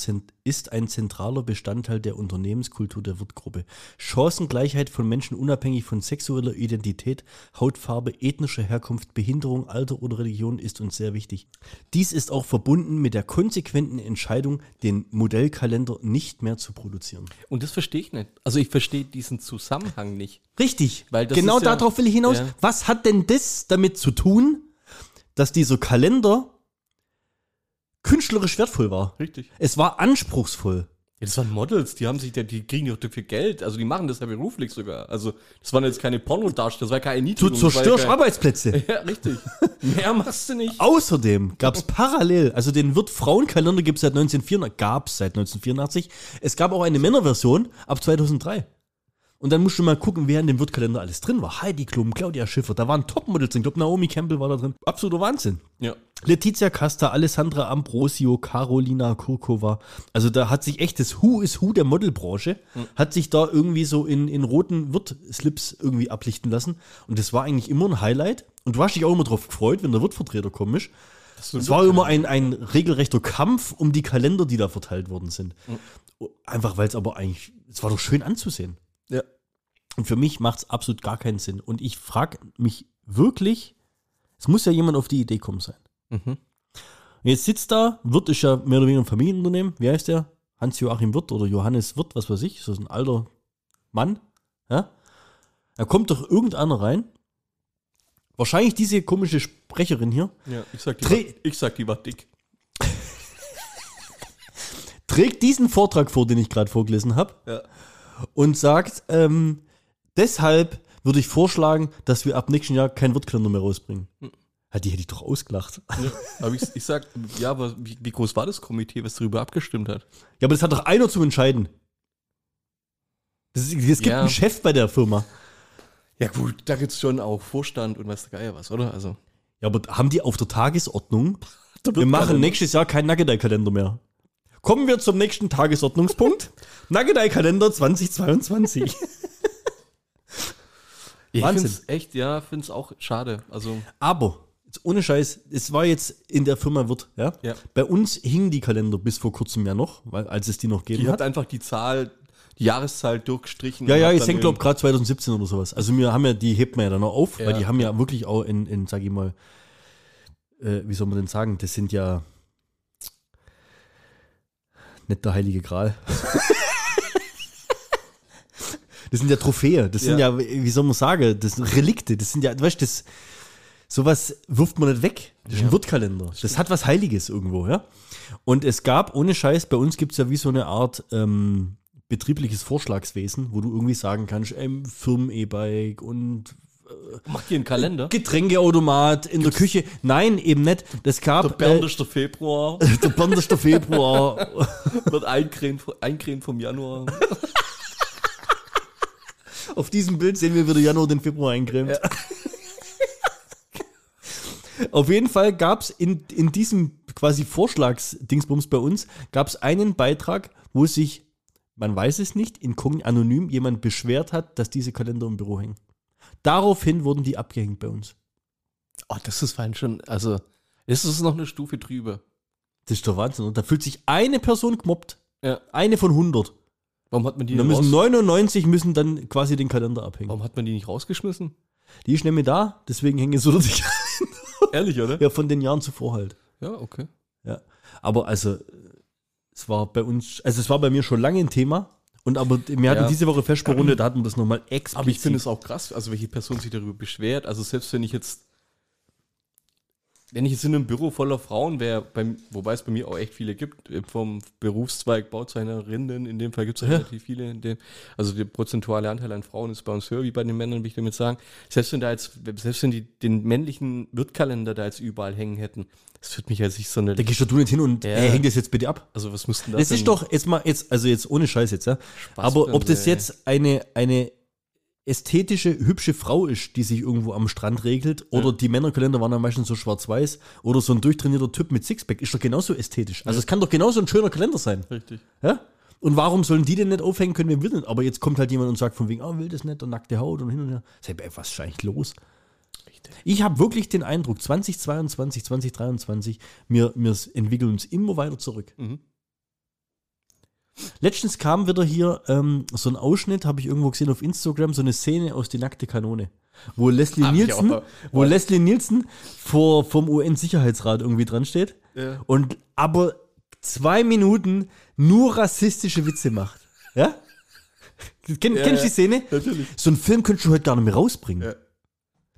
ist 0.49 0.73
ein 0.73 0.89
zentraler 0.89 1.43
Bestandteil 1.43 2.01
der 2.01 2.17
Unternehmenskultur 2.17 3.03
der 3.03 3.21
Wirtgruppe. 3.21 3.67
Chancengleichheit 3.99 4.89
von 4.89 5.07
Menschen 5.07 5.37
unabhängig 5.37 5.85
von 5.85 6.01
sexueller 6.01 6.55
Identität, 6.55 7.23
Hautfarbe, 7.61 8.15
ethnischer 8.23 8.63
Herkunft, 8.63 9.13
Behinderung, 9.13 9.69
Alter 9.69 10.03
oder 10.03 10.19
Religion 10.21 10.59
ist 10.59 10.81
uns 10.81 10.97
sehr 10.97 11.13
wichtig. 11.13 11.49
Dies 11.93 12.13
ist 12.13 12.33
auch 12.33 12.47
verbunden 12.47 12.97
mit 12.97 13.13
der 13.13 13.23
konsequenten 13.25 13.99
Entscheidung, 13.99 14.63
den 14.83 15.05
Modellkalender 15.11 15.99
nicht 16.01 16.43
mehr 16.43 16.57
zu 16.57 16.73
produzieren. 16.73 17.27
Und 17.51 17.63
das 17.63 17.73
verstehe 17.73 18.01
ich 18.01 18.13
nicht. 18.15 18.31
Also 18.43 18.59
ich 18.59 18.69
verstehe 18.71 19.05
diesen 19.05 19.41
Zusammenhang 19.41 20.17
nicht. 20.17 20.41
Richtig, 20.59 21.05
Weil 21.11 21.27
genau 21.27 21.59
ist 21.59 21.65
ja- 21.65 21.77
darauf 21.77 21.99
will 21.99 22.07
ich 22.07 22.15
hinaus. 22.15 22.39
Ja. 22.39 22.49
Was 22.63 22.89
hat 22.89 23.05
denn 23.05 23.27
das 23.27 23.67
damit 23.67 23.99
zu 23.99 24.11
tun, 24.13 24.63
dass 25.35 25.53
dieser 25.53 25.77
Kalender 25.77 26.55
künstlerisch 28.03 28.59
wertvoll 28.59 28.91
war? 28.91 29.15
Richtig. 29.19 29.51
Es 29.59 29.77
war 29.79 30.01
anspruchsvoll. 30.01 30.89
Ja, 31.21 31.25
das 31.27 31.37
waren 31.37 31.51
Models, 31.51 31.97
die 31.97 32.07
haben 32.07 32.21
sich, 32.21 32.31
die 32.31 32.65
kriegen 32.65 32.87
ja 32.87 32.93
doch 32.93 33.01
dafür 33.01 33.25
Geld. 33.25 33.65
Also 33.65 33.77
die 33.77 33.85
machen 33.85 34.07
das 34.07 34.21
ja 34.21 34.27
beruflich 34.27 34.71
sogar. 34.73 35.09
Also 35.11 35.33
das 35.61 35.73
waren 35.73 35.83
jetzt 35.83 35.99
keine 36.01 36.21
Pornodarsteller, 36.21 36.87
das 36.89 36.93
war 36.93 37.01
keine 37.01 37.17
Du 37.17 37.47
Erniedrigung. 37.47 37.61
war 37.63 37.71
zerstörst 37.73 38.05
kein- 38.05 38.13
Arbeitsplätze. 38.13 38.85
Ja, 38.89 39.01
richtig. 39.01 39.37
Mehr 39.83 40.15
machst 40.15 40.49
du 40.49 40.55
nicht. 40.55 40.79
Außerdem 40.79 41.59
gab 41.59 41.75
es 41.75 41.83
parallel, 41.83 42.53
also 42.53 42.71
den 42.71 42.95
Wirt 42.95 43.11
Frauenkalender 43.11 43.83
gibt 43.83 43.97
es 43.99 44.03
seit 44.03 44.13
1984, 44.13 44.77
gab 44.77 45.09
es 45.09 45.19
seit 45.19 45.37
1984. 45.37 46.09
Es 46.41 46.55
gab 46.55 46.71
auch 46.71 46.83
eine 46.83 47.01
Männerversion 47.01 47.67
ab 47.89 48.01
2003. 48.03 48.65
Und 49.41 49.51
dann 49.51 49.63
musst 49.63 49.79
du 49.79 49.85
mal 49.85 49.97
gucken, 49.97 50.27
wer 50.27 50.41
in 50.41 50.49
dem 50.49 50.59
Wirtkalender 50.59 51.01
alles 51.01 51.21
drin 51.21 51.41
war. 51.43 51.63
Heidi 51.63 51.85
Klum, 51.85 52.13
Claudia 52.13 52.47
Schiffer, 52.47 52.75
da 52.75 52.89
waren 52.89 53.07
Topmodels 53.07 53.51
drin. 53.51 53.61
Ich 53.61 53.65
glaube, 53.65 53.79
Naomi 53.79 54.09
Campbell 54.09 54.41
war 54.41 54.49
da 54.49 54.57
drin. 54.57 54.75
Absoluter 54.85 55.21
Wahnsinn. 55.21 55.61
Ja. 55.79 55.95
Letizia 56.25 56.71
Casta, 56.71 57.11
Alessandra 57.11 57.71
Ambrosio, 57.71 58.39
Carolina 58.39 59.15
Kurkova. 59.15 59.79
Also 60.13 60.31
da 60.31 60.51
hat 60.51 60.65
sich 60.65 60.81
echt 60.81 60.99
das 60.99 61.23
Who 61.23 61.41
is 61.41 61.63
Who 61.63 61.73
der 61.73 61.85
Modelbranche, 61.85 62.59
hat 62.97 63.13
sich 63.13 63.31
da 63.31 63.47
irgendwie 63.47 63.85
so 63.85 64.05
in, 64.05 64.27
in 64.27 64.43
roten 64.43 64.93
Wirt-Slips 64.93 65.77
irgendwie 65.81 66.11
ablichten 66.11 66.51
lassen. 66.51 66.75
Und 67.07 67.21
das 67.21 67.33
war 67.33 67.45
eigentlich 67.45 67.71
immer 67.71 67.87
ein 67.87 68.01
Highlight. 68.01 68.45
Und 68.65 68.75
du 68.75 68.83
hast 68.83 68.97
dich 68.97 69.05
auch 69.05 69.13
immer 69.13 69.23
drauf 69.23 69.47
gefreut, 69.47 69.85
wenn 69.85 69.93
der 69.93 70.03
Wirtvertreter 70.03 70.51
komisch. 70.51 70.91
Es 71.39 71.71
war 71.71 71.85
immer 71.87 72.07
ein, 72.07 72.27
ein 72.27 72.53
regelrechter 72.53 73.21
Kampf 73.21 73.73
um 73.73 73.93
die 73.93 74.03
Kalender, 74.03 74.45
die 74.45 74.57
da 74.57 74.69
verteilt 74.69 75.09
worden 75.09 75.31
sind. 75.31 75.55
Einfach 76.45 76.77
weil 76.77 76.89
es 76.89 76.97
aber 76.97 77.17
eigentlich, 77.17 77.53
es 77.71 77.85
war 77.85 77.91
doch 77.91 78.01
schön 78.01 78.25
anzusehen. 78.25 78.77
Ja. 79.11 79.23
Und 79.97 80.07
für 80.07 80.17
mich 80.17 80.41
macht 80.41 80.59
es 80.59 80.71
absolut 80.71 81.03
gar 81.03 81.19
keinen 81.19 81.39
Sinn. 81.39 81.61
Und 81.61 81.81
ich 81.81 81.99
frage 81.99 82.39
mich 82.57 82.87
wirklich, 83.05 83.75
es 84.39 84.49
muss 84.49 84.65
ja 84.65 84.73
jemand 84.73 84.97
auf 84.97 85.09
die 85.09 85.21
Idee 85.21 85.39
kommen 85.39 85.61
sein. 85.61 85.77
Mhm. 86.11 86.39
Und 87.23 87.31
jetzt 87.31 87.45
sitzt 87.45 87.73
da, 87.73 87.99
Wirt 88.05 88.29
ist 88.29 88.43
ja 88.43 88.57
mehr 88.57 88.79
oder 88.79 88.87
weniger 88.87 89.01
ein 89.03 89.07
Familienunternehmen. 89.07 89.75
Wie 89.79 89.89
heißt 89.89 90.09
der? 90.09 90.31
Hans-Joachim 90.59 91.15
Wirt 91.15 91.33
oder 91.33 91.47
Johannes 91.47 91.97
Wirt, 91.97 92.15
was 92.15 92.31
weiß 92.31 92.43
ich. 92.43 92.63
So 92.63 92.73
ein 92.73 92.87
alter 92.87 93.31
Mann. 93.93 94.21
Ja? 94.71 94.91
Da 95.77 95.85
kommt 95.85 96.11
doch 96.11 96.29
irgendeiner 96.29 96.81
rein. 96.81 97.05
Wahrscheinlich 98.37 98.75
diese 98.75 99.03
komische 99.03 99.41
Sprecherin 99.41 100.13
hier. 100.13 100.31
Ja, 100.47 100.65
ich 100.73 100.81
sag, 100.81 100.99
die 100.99 101.11
war, 101.11 101.35
ich 101.43 101.59
sag, 101.59 101.75
die 101.75 101.89
war 101.89 101.97
dick. 101.97 102.29
trägt 105.09 105.43
diesen 105.43 105.69
Vortrag 105.69 106.11
vor, 106.11 106.27
den 106.27 106.39
ich 106.39 106.49
gerade 106.49 106.71
vorgelesen 106.71 107.17
habe, 107.17 107.35
Ja. 107.47 107.63
Und 108.35 108.57
sagt, 108.57 109.03
ähm, 109.09 109.63
deshalb 110.17 110.81
würde 111.05 111.21
ich 111.21 111.29
vorschlagen, 111.29 111.91
dass 112.05 112.25
wir 112.27 112.37
ab 112.37 112.51
nächsten 112.51 112.75
Jahr 112.75 112.89
keinen 112.89 113.15
Wirtkalender 113.15 113.51
mehr 113.51 113.61
rausbringen. 113.61 114.09
Ja, 114.73 114.81
die 114.81 114.91
hätte 114.91 115.01
ich 115.01 115.07
doch 115.07 115.23
ausgelacht. 115.23 115.81
ja. 115.91 116.11
Aber 116.41 116.55
ich, 116.55 116.63
ich 116.75 116.85
sag, 116.85 117.07
ja, 117.39 117.51
aber 117.51 117.75
wie, 117.79 117.97
wie 118.01 118.11
groß 118.11 118.37
war 118.37 118.45
das 118.45 118.61
Komitee, 118.61 119.03
was 119.03 119.15
darüber 119.15 119.41
abgestimmt 119.41 119.89
hat? 119.89 120.07
Ja, 120.41 120.47
aber 120.47 120.55
das 120.55 120.63
hat 120.63 120.73
doch 120.73 120.85
einer 120.85 121.09
zu 121.09 121.23
entscheiden. 121.23 121.69
Es 123.55 123.71
gibt 123.71 124.07
Ja. 124.07 124.21
einen 124.21 124.29
Chef 124.29 124.61
bei 124.63 124.73
der 124.73 124.89
Firma. 124.89 125.25
Ja 126.21 126.29
gut, 126.29 126.57
da 126.67 126.77
gibt's 126.77 127.01
schon 127.01 127.21
auch 127.21 127.41
Vorstand 127.41 127.97
und 127.99 128.07
was 128.09 128.29
der 128.29 128.39
Geier 128.41 128.55
was, 128.55 128.71
oder? 128.71 128.93
Also 128.93 129.17
Ja, 129.61 129.69
aber 129.69 129.81
haben 129.97 130.11
die 130.11 130.21
auf 130.21 130.37
der 130.37 130.49
Tagesordnung, 130.49 131.39
wir 131.95 132.07
machen 132.07 132.41
nächstes 132.41 132.73
Jahr 132.73 132.85
keinen 132.87 133.07
Nuggetei-Kalender 133.07 133.71
mehr. 133.71 133.99
Kommen 134.63 134.87
wir 134.87 134.99
zum 134.99 135.19
nächsten 135.19 135.49
Tagesordnungspunkt. 135.49 136.51
Nuggetei-Kalender 136.89 137.73
2022. 137.73 138.95
ich 141.33 141.43
Wahnsinn. 141.43 141.69
find's 141.69 141.83
echt, 141.87 142.15
ja, 142.15 142.41
find's 142.41 142.71
auch 142.71 142.93
schade. 142.99 143.43
Also 143.51 143.77
Aber, 144.01 144.45
ohne 144.83 145.03
Scheiß, 145.03 145.41
es 145.51 145.73
war 145.73 145.85
jetzt 145.85 146.11
in 146.29 146.45
der 146.45 146.57
Firma 146.57 146.89
Wirt, 146.89 147.09
ja? 147.17 147.33
Ja. 147.43 147.55
Bei 147.75 147.85
uns 147.85 148.17
hingen 148.17 148.51
die 148.51 148.61
Kalender 148.61 148.99
bis 148.99 149.19
vor 149.19 149.33
kurzem 149.33 149.67
ja 149.67 149.75
noch, 149.75 150.03
weil, 150.05 150.27
als 150.29 150.49
es 150.49 150.59
die 150.59 150.69
noch 150.69 150.85
gegeben 150.85 151.03
die 151.05 151.09
hat 151.09 151.15
hat. 151.15 151.23
einfach 151.23 151.45
die 151.45 151.59
Zahl, 151.59 152.11
die 152.59 152.65
Jahreszahl 152.65 153.21
durchgestrichen. 153.21 153.87
Ja, 153.87 153.97
ja, 153.97 154.13
ich 154.13 154.25
denke, 154.25 154.41
glaube 154.41 154.59
gerade 154.59 154.79
2017 154.79 155.35
oder 155.35 155.47
sowas. 155.47 155.73
Also 155.75 155.97
wir 155.97 156.13
haben 156.13 156.25
ja, 156.27 156.33
die 156.35 156.55
hebt 156.55 156.77
man 156.77 156.85
ja 156.85 156.91
dann 156.91 157.01
noch 157.01 157.15
auf, 157.15 157.39
weil 157.39 157.51
Ja, 157.51 157.59
die 157.59 157.67
haben 157.67 157.81
ja, 157.81 157.97
wirklich 157.99 158.27
auch 158.27 158.43
in, 158.43 158.67
in, 158.67 158.87
sag 158.87 159.03
ich 159.03 159.11
mal, 159.11 159.35
äh, 160.61 160.81
wie 160.85 160.95
soll 160.95 161.07
man 161.07 161.17
denn 161.19 161.29
sagen, 161.29 161.57
das 161.59 161.73
sind 161.75 161.93
ja 161.93 162.23
nicht 165.09 165.25
der 165.25 165.35
heilige 165.35 165.61
Gral. 165.61 165.95
das 169.11 169.21
sind 169.21 169.31
ja 169.31 169.37
Trophäe, 169.37 169.89
das 169.89 170.03
sind 170.03 170.19
ja, 170.19 170.37
wie 170.39 170.71
soll 170.71 170.85
man 170.85 170.93
sagen, 170.95 171.39
das 171.41 171.53
sind 171.53 171.65
Relikte, 171.75 172.17
das 172.17 172.33
sind 172.33 172.45
ja, 172.45 172.55
du 172.55 172.63
weißt, 172.65 172.81
das, 172.83 173.05
sowas 173.89 174.37
wirft 174.49 174.79
man 174.79 174.91
nicht 174.91 175.03
weg. 175.03 175.33
Das 175.45 175.55
ist 175.55 175.61
ein 175.61 175.67
Ja. 175.67 175.73
Wirtkalender. 175.73 176.33
Das 176.43 176.59
hat 176.59 176.69
was 176.71 176.85
Heiliges 176.85 177.29
irgendwo, 177.31 177.67
ja. 177.67 177.85
Und 178.45 178.65
es 178.65 178.83
gab, 178.83 179.15
ohne 179.15 179.35
Scheiß, 179.35 179.67
bei 179.67 179.77
uns 179.79 179.97
gibt 179.97 180.13
es 180.13 180.19
ja 180.19 180.29
wie 180.29 180.37
so 180.37 180.51
eine 180.51 180.67
Art 180.67 181.05
ähm, 181.11 181.77
betriebliches 182.09 182.63
Vorschlagswesen, 182.63 183.49
wo 183.53 183.61
du 183.63 183.73
irgendwie 183.73 183.95
sagen 183.95 184.27
kannst, 184.27 184.55
ähm, 184.57 184.85
Firmen-E-Bike 184.85 186.03
und 186.03 186.55
Macht 187.27 187.51
ihr 187.51 187.57
einen 187.57 187.65
Kalender? 187.65 188.09
Getränkeautomat 188.09 189.27
in 189.27 189.43
der 189.43 189.53
Küche. 189.53 189.85
Nein, 190.03 190.39
eben 190.39 190.63
nicht. 190.63 190.85
Das 191.03 191.21
Der 191.21 191.27
gab 191.27 191.59
Bernd 191.59 191.83
äh, 191.83 191.87
ist 191.87 191.99
der 191.99 192.07
Februar, 192.07 192.79
der 193.03 193.09
Bernd 193.09 193.35
ist 193.35 193.51
der 193.51 193.59
Februar. 193.59 194.49
wird 195.07 195.25
eincremen, 195.25 195.81
eincremen 196.01 196.43
vom 196.43 196.61
Januar. 196.61 197.07
Auf 199.75 199.91
diesem 199.91 200.19
Bild 200.19 200.37
sehen 200.37 200.55
wir, 200.55 200.67
wie 200.67 200.73
der 200.73 200.83
Januar 200.83 201.07
den 201.07 201.21
Februar 201.21 201.53
eincremt. 201.53 201.99
Auf 204.93 205.09
jeden 205.09 205.29
Fall 205.29 205.57
gab 205.57 205.83
es 205.83 205.91
in, 205.91 206.25
in 206.33 206.53
diesem 206.53 206.99
quasi 207.15 207.45
Vorschlagsdingsbums 207.45 208.69
bei 208.69 208.79
uns, 208.79 209.07
gab 209.33 209.49
es 209.49 209.57
einen 209.57 209.95
Beitrag, 209.95 210.51
wo 210.73 210.87
sich, 210.87 211.27
man 211.77 211.95
weiß 211.95 212.21
es 212.21 212.35
nicht, 212.35 212.59
inkogn 212.59 213.03
anonym 213.03 213.51
jemand 213.51 213.81
beschwert 213.81 214.33
hat, 214.33 214.59
dass 214.59 214.71
diese 214.71 214.93
Kalender 214.93 215.27
im 215.27 215.37
Büro 215.37 215.61
hängen. 215.61 215.77
Daraufhin 216.43 217.05
wurden 217.05 217.25
die 217.25 217.37
abgehängt 217.37 217.79
bei 217.81 217.89
uns. 217.89 218.17
Oh, 219.09 219.17
das 219.23 219.43
ist 219.43 219.53
fein 219.53 219.75
schon, 219.75 220.01
also, 220.03 220.39
ist 220.87 221.05
es 221.05 221.21
noch 221.21 221.35
eine 221.35 221.47
Stufe 221.47 221.79
drüber. 221.79 222.21
Das 222.87 222.99
ist 222.99 223.07
der 223.07 223.17
Wahnsinn. 223.17 223.47
Und 223.47 223.57
da 223.59 223.63
fühlt 223.63 223.83
sich 223.83 224.01
eine 224.07 224.41
Person 224.41 224.79
gemobbt. 224.79 225.19
Ja. 225.43 225.61
Eine 225.73 225.99
von 225.99 226.11
100. 226.11 226.53
Warum 227.11 227.27
hat 227.27 227.39
man 227.39 227.47
die 227.47 227.55
Und 227.55 227.59
da 227.59 227.75
raus, 227.75 227.83
müssen 227.83 227.91
99 227.91 228.67
müssen 228.67 228.95
dann 228.95 229.29
quasi 229.29 229.57
den 229.57 229.69
Kalender 229.69 230.03
abhängen. 230.03 230.29
warum 230.29 230.43
hat 230.43 230.57
man 230.57 230.65
die 230.65 230.73
nicht 230.73 230.89
rausgeschmissen? 230.89 231.55
Die 232.07 232.13
ist 232.15 232.25
nämlich 232.25 232.45
da, 232.45 232.83
deswegen 232.89 233.19
hängen 233.19 233.39
sie 233.39 233.53
sich 233.61 233.83
Ehrlich, 234.73 235.01
oder? 235.01 235.21
ja 235.21 235.31
von 235.31 235.49
den 235.49 235.61
Jahren 235.61 235.81
zuvor 235.81 236.15
halt. 236.15 236.37
Ja, 236.61 236.73
okay. 236.73 237.07
Ja. 237.45 237.61
Aber 238.03 238.29
also, 238.29 238.59
es 239.53 239.69
war 239.69 239.93
bei 239.93 240.03
uns, 240.03 240.41
also 240.43 240.61
es 240.61 240.69
war 240.69 240.79
bei 240.79 240.91
mir 240.91 241.03
schon 241.03 241.21
lange 241.21 241.41
ein 241.41 241.51
Thema. 241.51 241.98
Und 242.29 242.37
aber 242.37 242.61
wir 242.67 242.91
hatten 242.91 243.03
Ja. 243.05 243.09
diese 243.09 243.27
Woche 243.27 243.43
Festspielrunde, 243.43 243.97
da 243.97 244.05
hatten 244.05 244.19
wir 244.19 244.25
das 244.25 244.37
nochmal 244.37 244.61
explizit. 244.69 244.99
Aber 244.99 245.09
ich 245.09 245.19
finde 245.19 245.39
es 245.39 245.47
auch 245.47 245.61
krass, 245.61 245.95
also 245.95 246.11
welche 246.11 246.29
Person 246.29 246.61
sich 246.61 246.71
darüber 246.71 246.93
beschwert. 246.93 247.47
Also 247.47 247.63
selbst 247.63 247.91
wenn 247.95 248.03
ich 248.03 248.13
jetzt, 248.13 248.43
wenn 250.33 250.45
ich 250.45 250.53
jetzt 250.53 250.65
in 250.65 250.75
einem 250.75 250.85
Büro 250.87 251.11
voller 251.11 251.39
Frauen 251.39 251.81
wäre, 251.81 252.05
wobei 252.51 252.75
es 252.75 252.83
bei 252.83 252.93
mir 252.93 253.09
auch 253.09 253.17
echt 253.19 253.33
viele 253.33 253.55
gibt, 253.55 253.89
äh, 253.91 254.03
vom 254.07 254.41
Berufszweig 254.61 255.31
Bauzeichnerinnen, 255.31 256.27
in 256.27 256.39
dem 256.39 256.53
Fall 256.53 256.67
gibt 256.67 256.83
es 256.83 256.87
Ja. 256.89 256.97
relativ 256.97 257.23
viele, 257.25 257.51
in 257.51 257.61
dem, 257.63 257.79
also 258.17 258.33
der 258.33 258.45
prozentuale 258.45 259.09
Anteil 259.09 259.33
an 259.33 259.43
Frauen 259.43 259.71
ist 259.71 259.83
bei 259.85 259.93
uns 259.93 260.11
höher 260.11 260.23
wie 260.23 260.31
bei 260.31 260.45
den 260.45 260.57
Männern, 260.57 260.81
will 260.83 260.89
ich 260.89 260.95
damit 260.95 261.15
sagen. 261.15 261.39
Selbst 261.71 261.93
wenn 261.93 262.01
da 262.01 262.11
jetzt, 262.11 262.33
selbst 262.57 262.83
wenn 262.83 262.91
die 262.91 263.03
den 263.23 263.43
männlichen 263.45 264.09
Wirtkalender 264.13 264.75
da 264.75 264.85
jetzt 264.85 265.01
überall 265.01 265.35
hängen 265.35 265.57
hätten, 265.57 265.87
das 266.21 266.37
wird 266.37 266.51
mich 266.51 266.63
als 266.63 266.79
ich 266.79 266.89
so 266.89 267.01
eine, 267.01 267.15
da 267.15 267.23
gehst 267.23 267.41
doch 267.41 267.47
du 267.47 267.57
nicht 267.57 267.69
hin 267.71 267.81
und 267.81 268.05
Ja. 268.05 268.11
ey, 268.11 268.29
häng 268.31 268.43
das 268.43 268.55
jetzt 268.55 268.71
bitte 268.71 268.89
ab. 268.89 269.09
also 269.15 269.33
was 269.33 269.49
müssten 269.49 269.73
das 269.73 269.81
Das 269.89 269.91
ist 269.93 270.07
doch 270.07 270.31
jetzt 270.31 270.47
mal, 270.47 270.61
jetzt, 270.65 270.93
also 270.93 271.09
jetzt 271.09 271.31
ohne 271.31 271.47
Scheiß 271.47 271.71
jetzt, 271.71 271.87
ja. 271.87 271.97
Aber 272.37 272.75
ob 272.75 272.85
das 272.85 273.07
jetzt 273.07 273.47
eine, 273.47 273.81
eine 273.95 274.31
ästhetische, 275.09 275.71
hübsche 275.71 276.15
Frau 276.15 276.47
ist, 276.47 276.77
die 276.77 276.83
sich 276.83 277.01
irgendwo 277.01 277.33
am 277.33 277.49
Strand 277.49 277.85
regelt, 277.85 278.27
oder 278.31 278.53
die 278.53 278.69
Männerkalender 278.69 279.21
waren 279.21 279.31
dann 279.31 279.43
meistens 279.43 279.69
so 279.69 279.75
schwarz-weiß, 279.75 280.39
oder 280.63 280.81
so 280.81 280.93
ein 280.93 281.01
durchtrainierter 281.01 281.51
Typ 281.51 281.73
mit 281.73 281.85
Sixpack, 281.85 282.23
ist 282.23 282.35
doch 282.35 282.41
genauso 282.41 282.75
ästhetisch. 282.75 283.27
Also 283.27 283.39
es 283.39 283.47
kann 283.47 283.61
doch 283.61 283.69
genauso 283.69 284.01
ein 284.01 284.09
schöner 284.09 284.31
Kalender 284.31 284.59
sein. 284.59 284.85
Richtig. 284.91 285.21
Ja? 285.43 285.61
Und 286.01 286.17
warum 286.17 286.45
sollen 286.45 286.65
die 286.65 286.77
denn 286.77 286.89
nicht 286.89 287.03
aufhängen 287.03 287.35
können, 287.35 287.49
wenn 287.49 287.63
wir 287.63 287.71
nicht? 287.71 287.89
Aber 287.89 288.03
jetzt 288.03 288.21
kommt 288.21 288.39
halt 288.39 288.51
jemand 288.51 288.69
und 288.69 288.79
sagt 288.79 288.95
von 288.95 289.09
wegen, 289.09 289.23
oh, 289.23 289.37
will 289.39 289.49
das 289.49 289.65
nicht 289.65 289.83
und 289.83 289.91
nackte 289.91 290.19
Haut 290.19 290.43
und 290.43 290.51
hin 290.51 290.61
und 290.61 290.69
her. 290.69 290.83
Sag, 291.01 291.21
ey, 291.21 291.31
was 291.35 291.51
ist 291.51 291.61
eigentlich 291.61 291.83
los? 291.83 292.15
Ich 293.25 293.43
habe 293.43 293.59
wirklich 293.59 293.89
den 293.89 294.03
Eindruck, 294.03 294.41
2022, 294.41 295.45
2023, 295.45 296.39
wir, 296.69 296.93
wir 296.95 297.17
entwickeln 297.35 297.71
uns 297.71 297.85
immer 297.85 298.17
weiter 298.17 298.39
zurück. 298.39 298.73
Mhm. 298.77 299.01
Letztens 301.01 301.39
kam 301.39 301.67
wieder 301.67 301.85
hier 301.85 302.23
ähm, 302.29 302.67
so 302.73 302.89
ein 302.91 302.97
Ausschnitt, 302.97 303.45
habe 303.45 303.61
ich 303.61 303.67
irgendwo 303.67 303.91
gesehen 303.91 304.09
auf 304.11 304.23
Instagram, 304.23 304.75
so 304.75 304.83
eine 304.83 304.93
Szene 304.93 305.35
aus 305.35 305.49
Die 305.49 305.59
nackte 305.59 305.87
Kanone. 305.87 306.31
Wo 306.75 306.91
Leslie 306.91 307.25
Hab 307.25 307.35
Nielsen, 307.35 307.73
auch. 307.73 307.83
wo 308.11 308.25
Leslie 308.25 308.59
Nielsen 308.59 309.07
vor, 309.39 309.85
vom 309.85 310.09
UN-Sicherheitsrat 310.09 311.01
irgendwie 311.03 311.25
dran 311.25 311.45
steht 311.45 311.77
Ja. 311.95 312.21
und 312.27 312.59
aber 312.75 313.15
zwei 313.61 314.03
Minuten 314.05 314.69
nur 314.97 315.37
rassistische 315.37 316.05
Witze 316.07 316.31
macht. 316.31 316.61
Ja? 316.95 317.15
Kenn, 318.41 318.57
Ja, 318.57 318.63
kennst 318.63 318.83
du 318.83 318.87
die 318.87 318.93
Szene? 318.93 319.23
Natürlich. 319.31 319.67
So 319.77 319.91
einen 319.91 319.97
Film 319.97 320.23
könntest 320.23 320.47
du 320.47 320.51
heute 320.51 320.63
gar 320.65 320.75
nicht 320.77 320.85
mehr 320.85 320.95
rausbringen. 320.95 321.55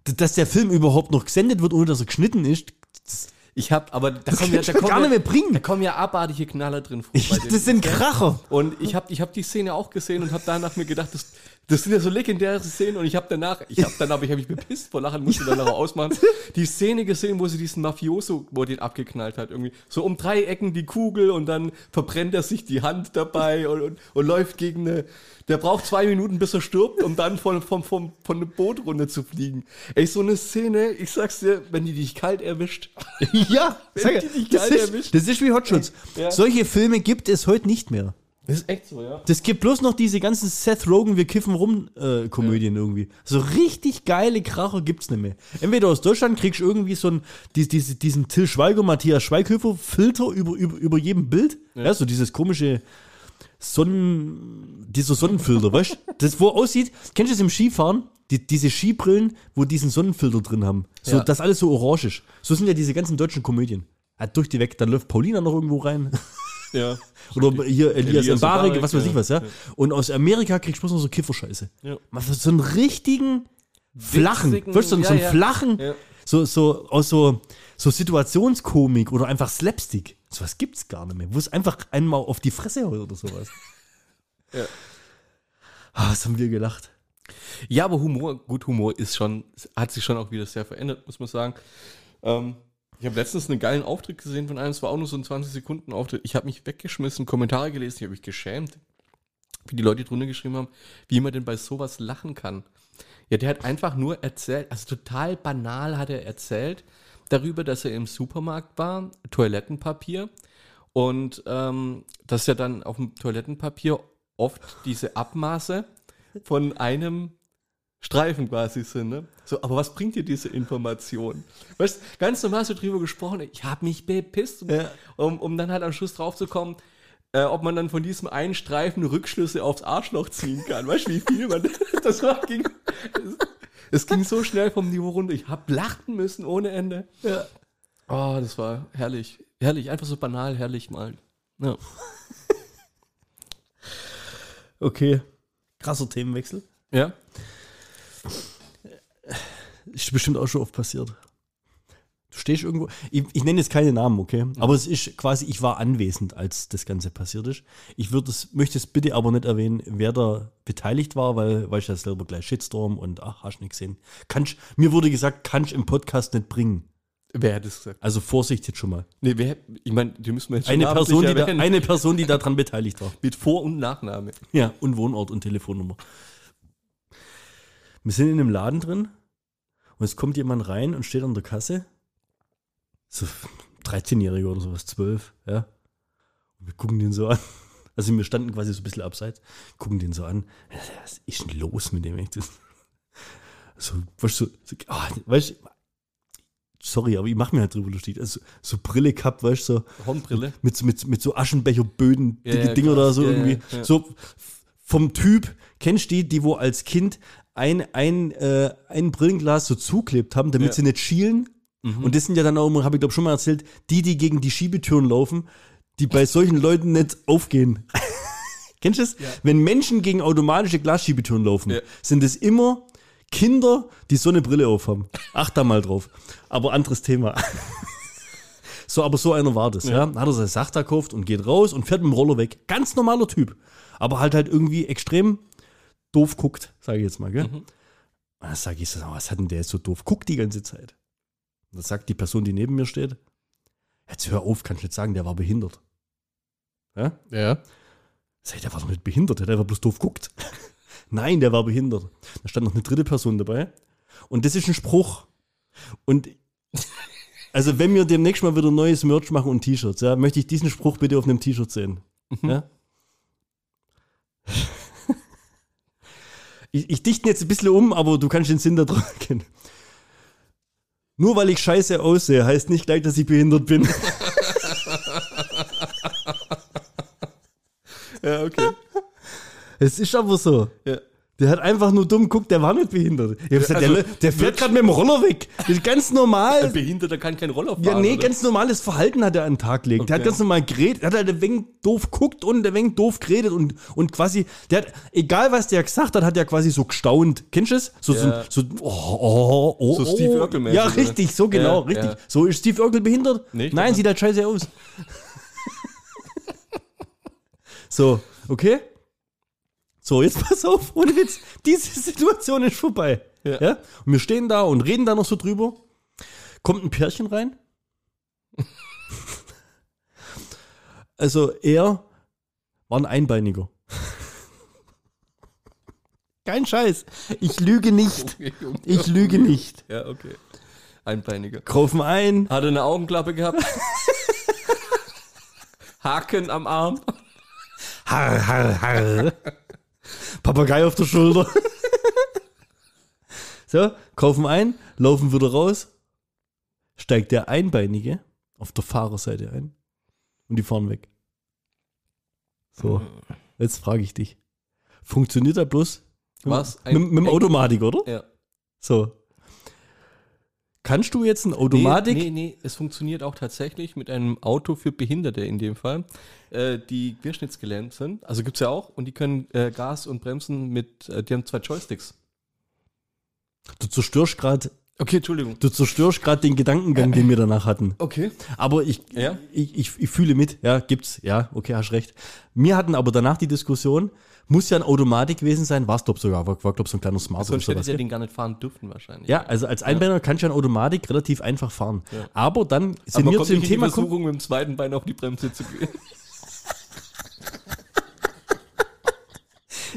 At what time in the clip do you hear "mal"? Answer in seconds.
140.91-141.15, 168.91-169.07, 213.25-213.31, 225.65-225.83, 237.21-237.31, 258.43-258.57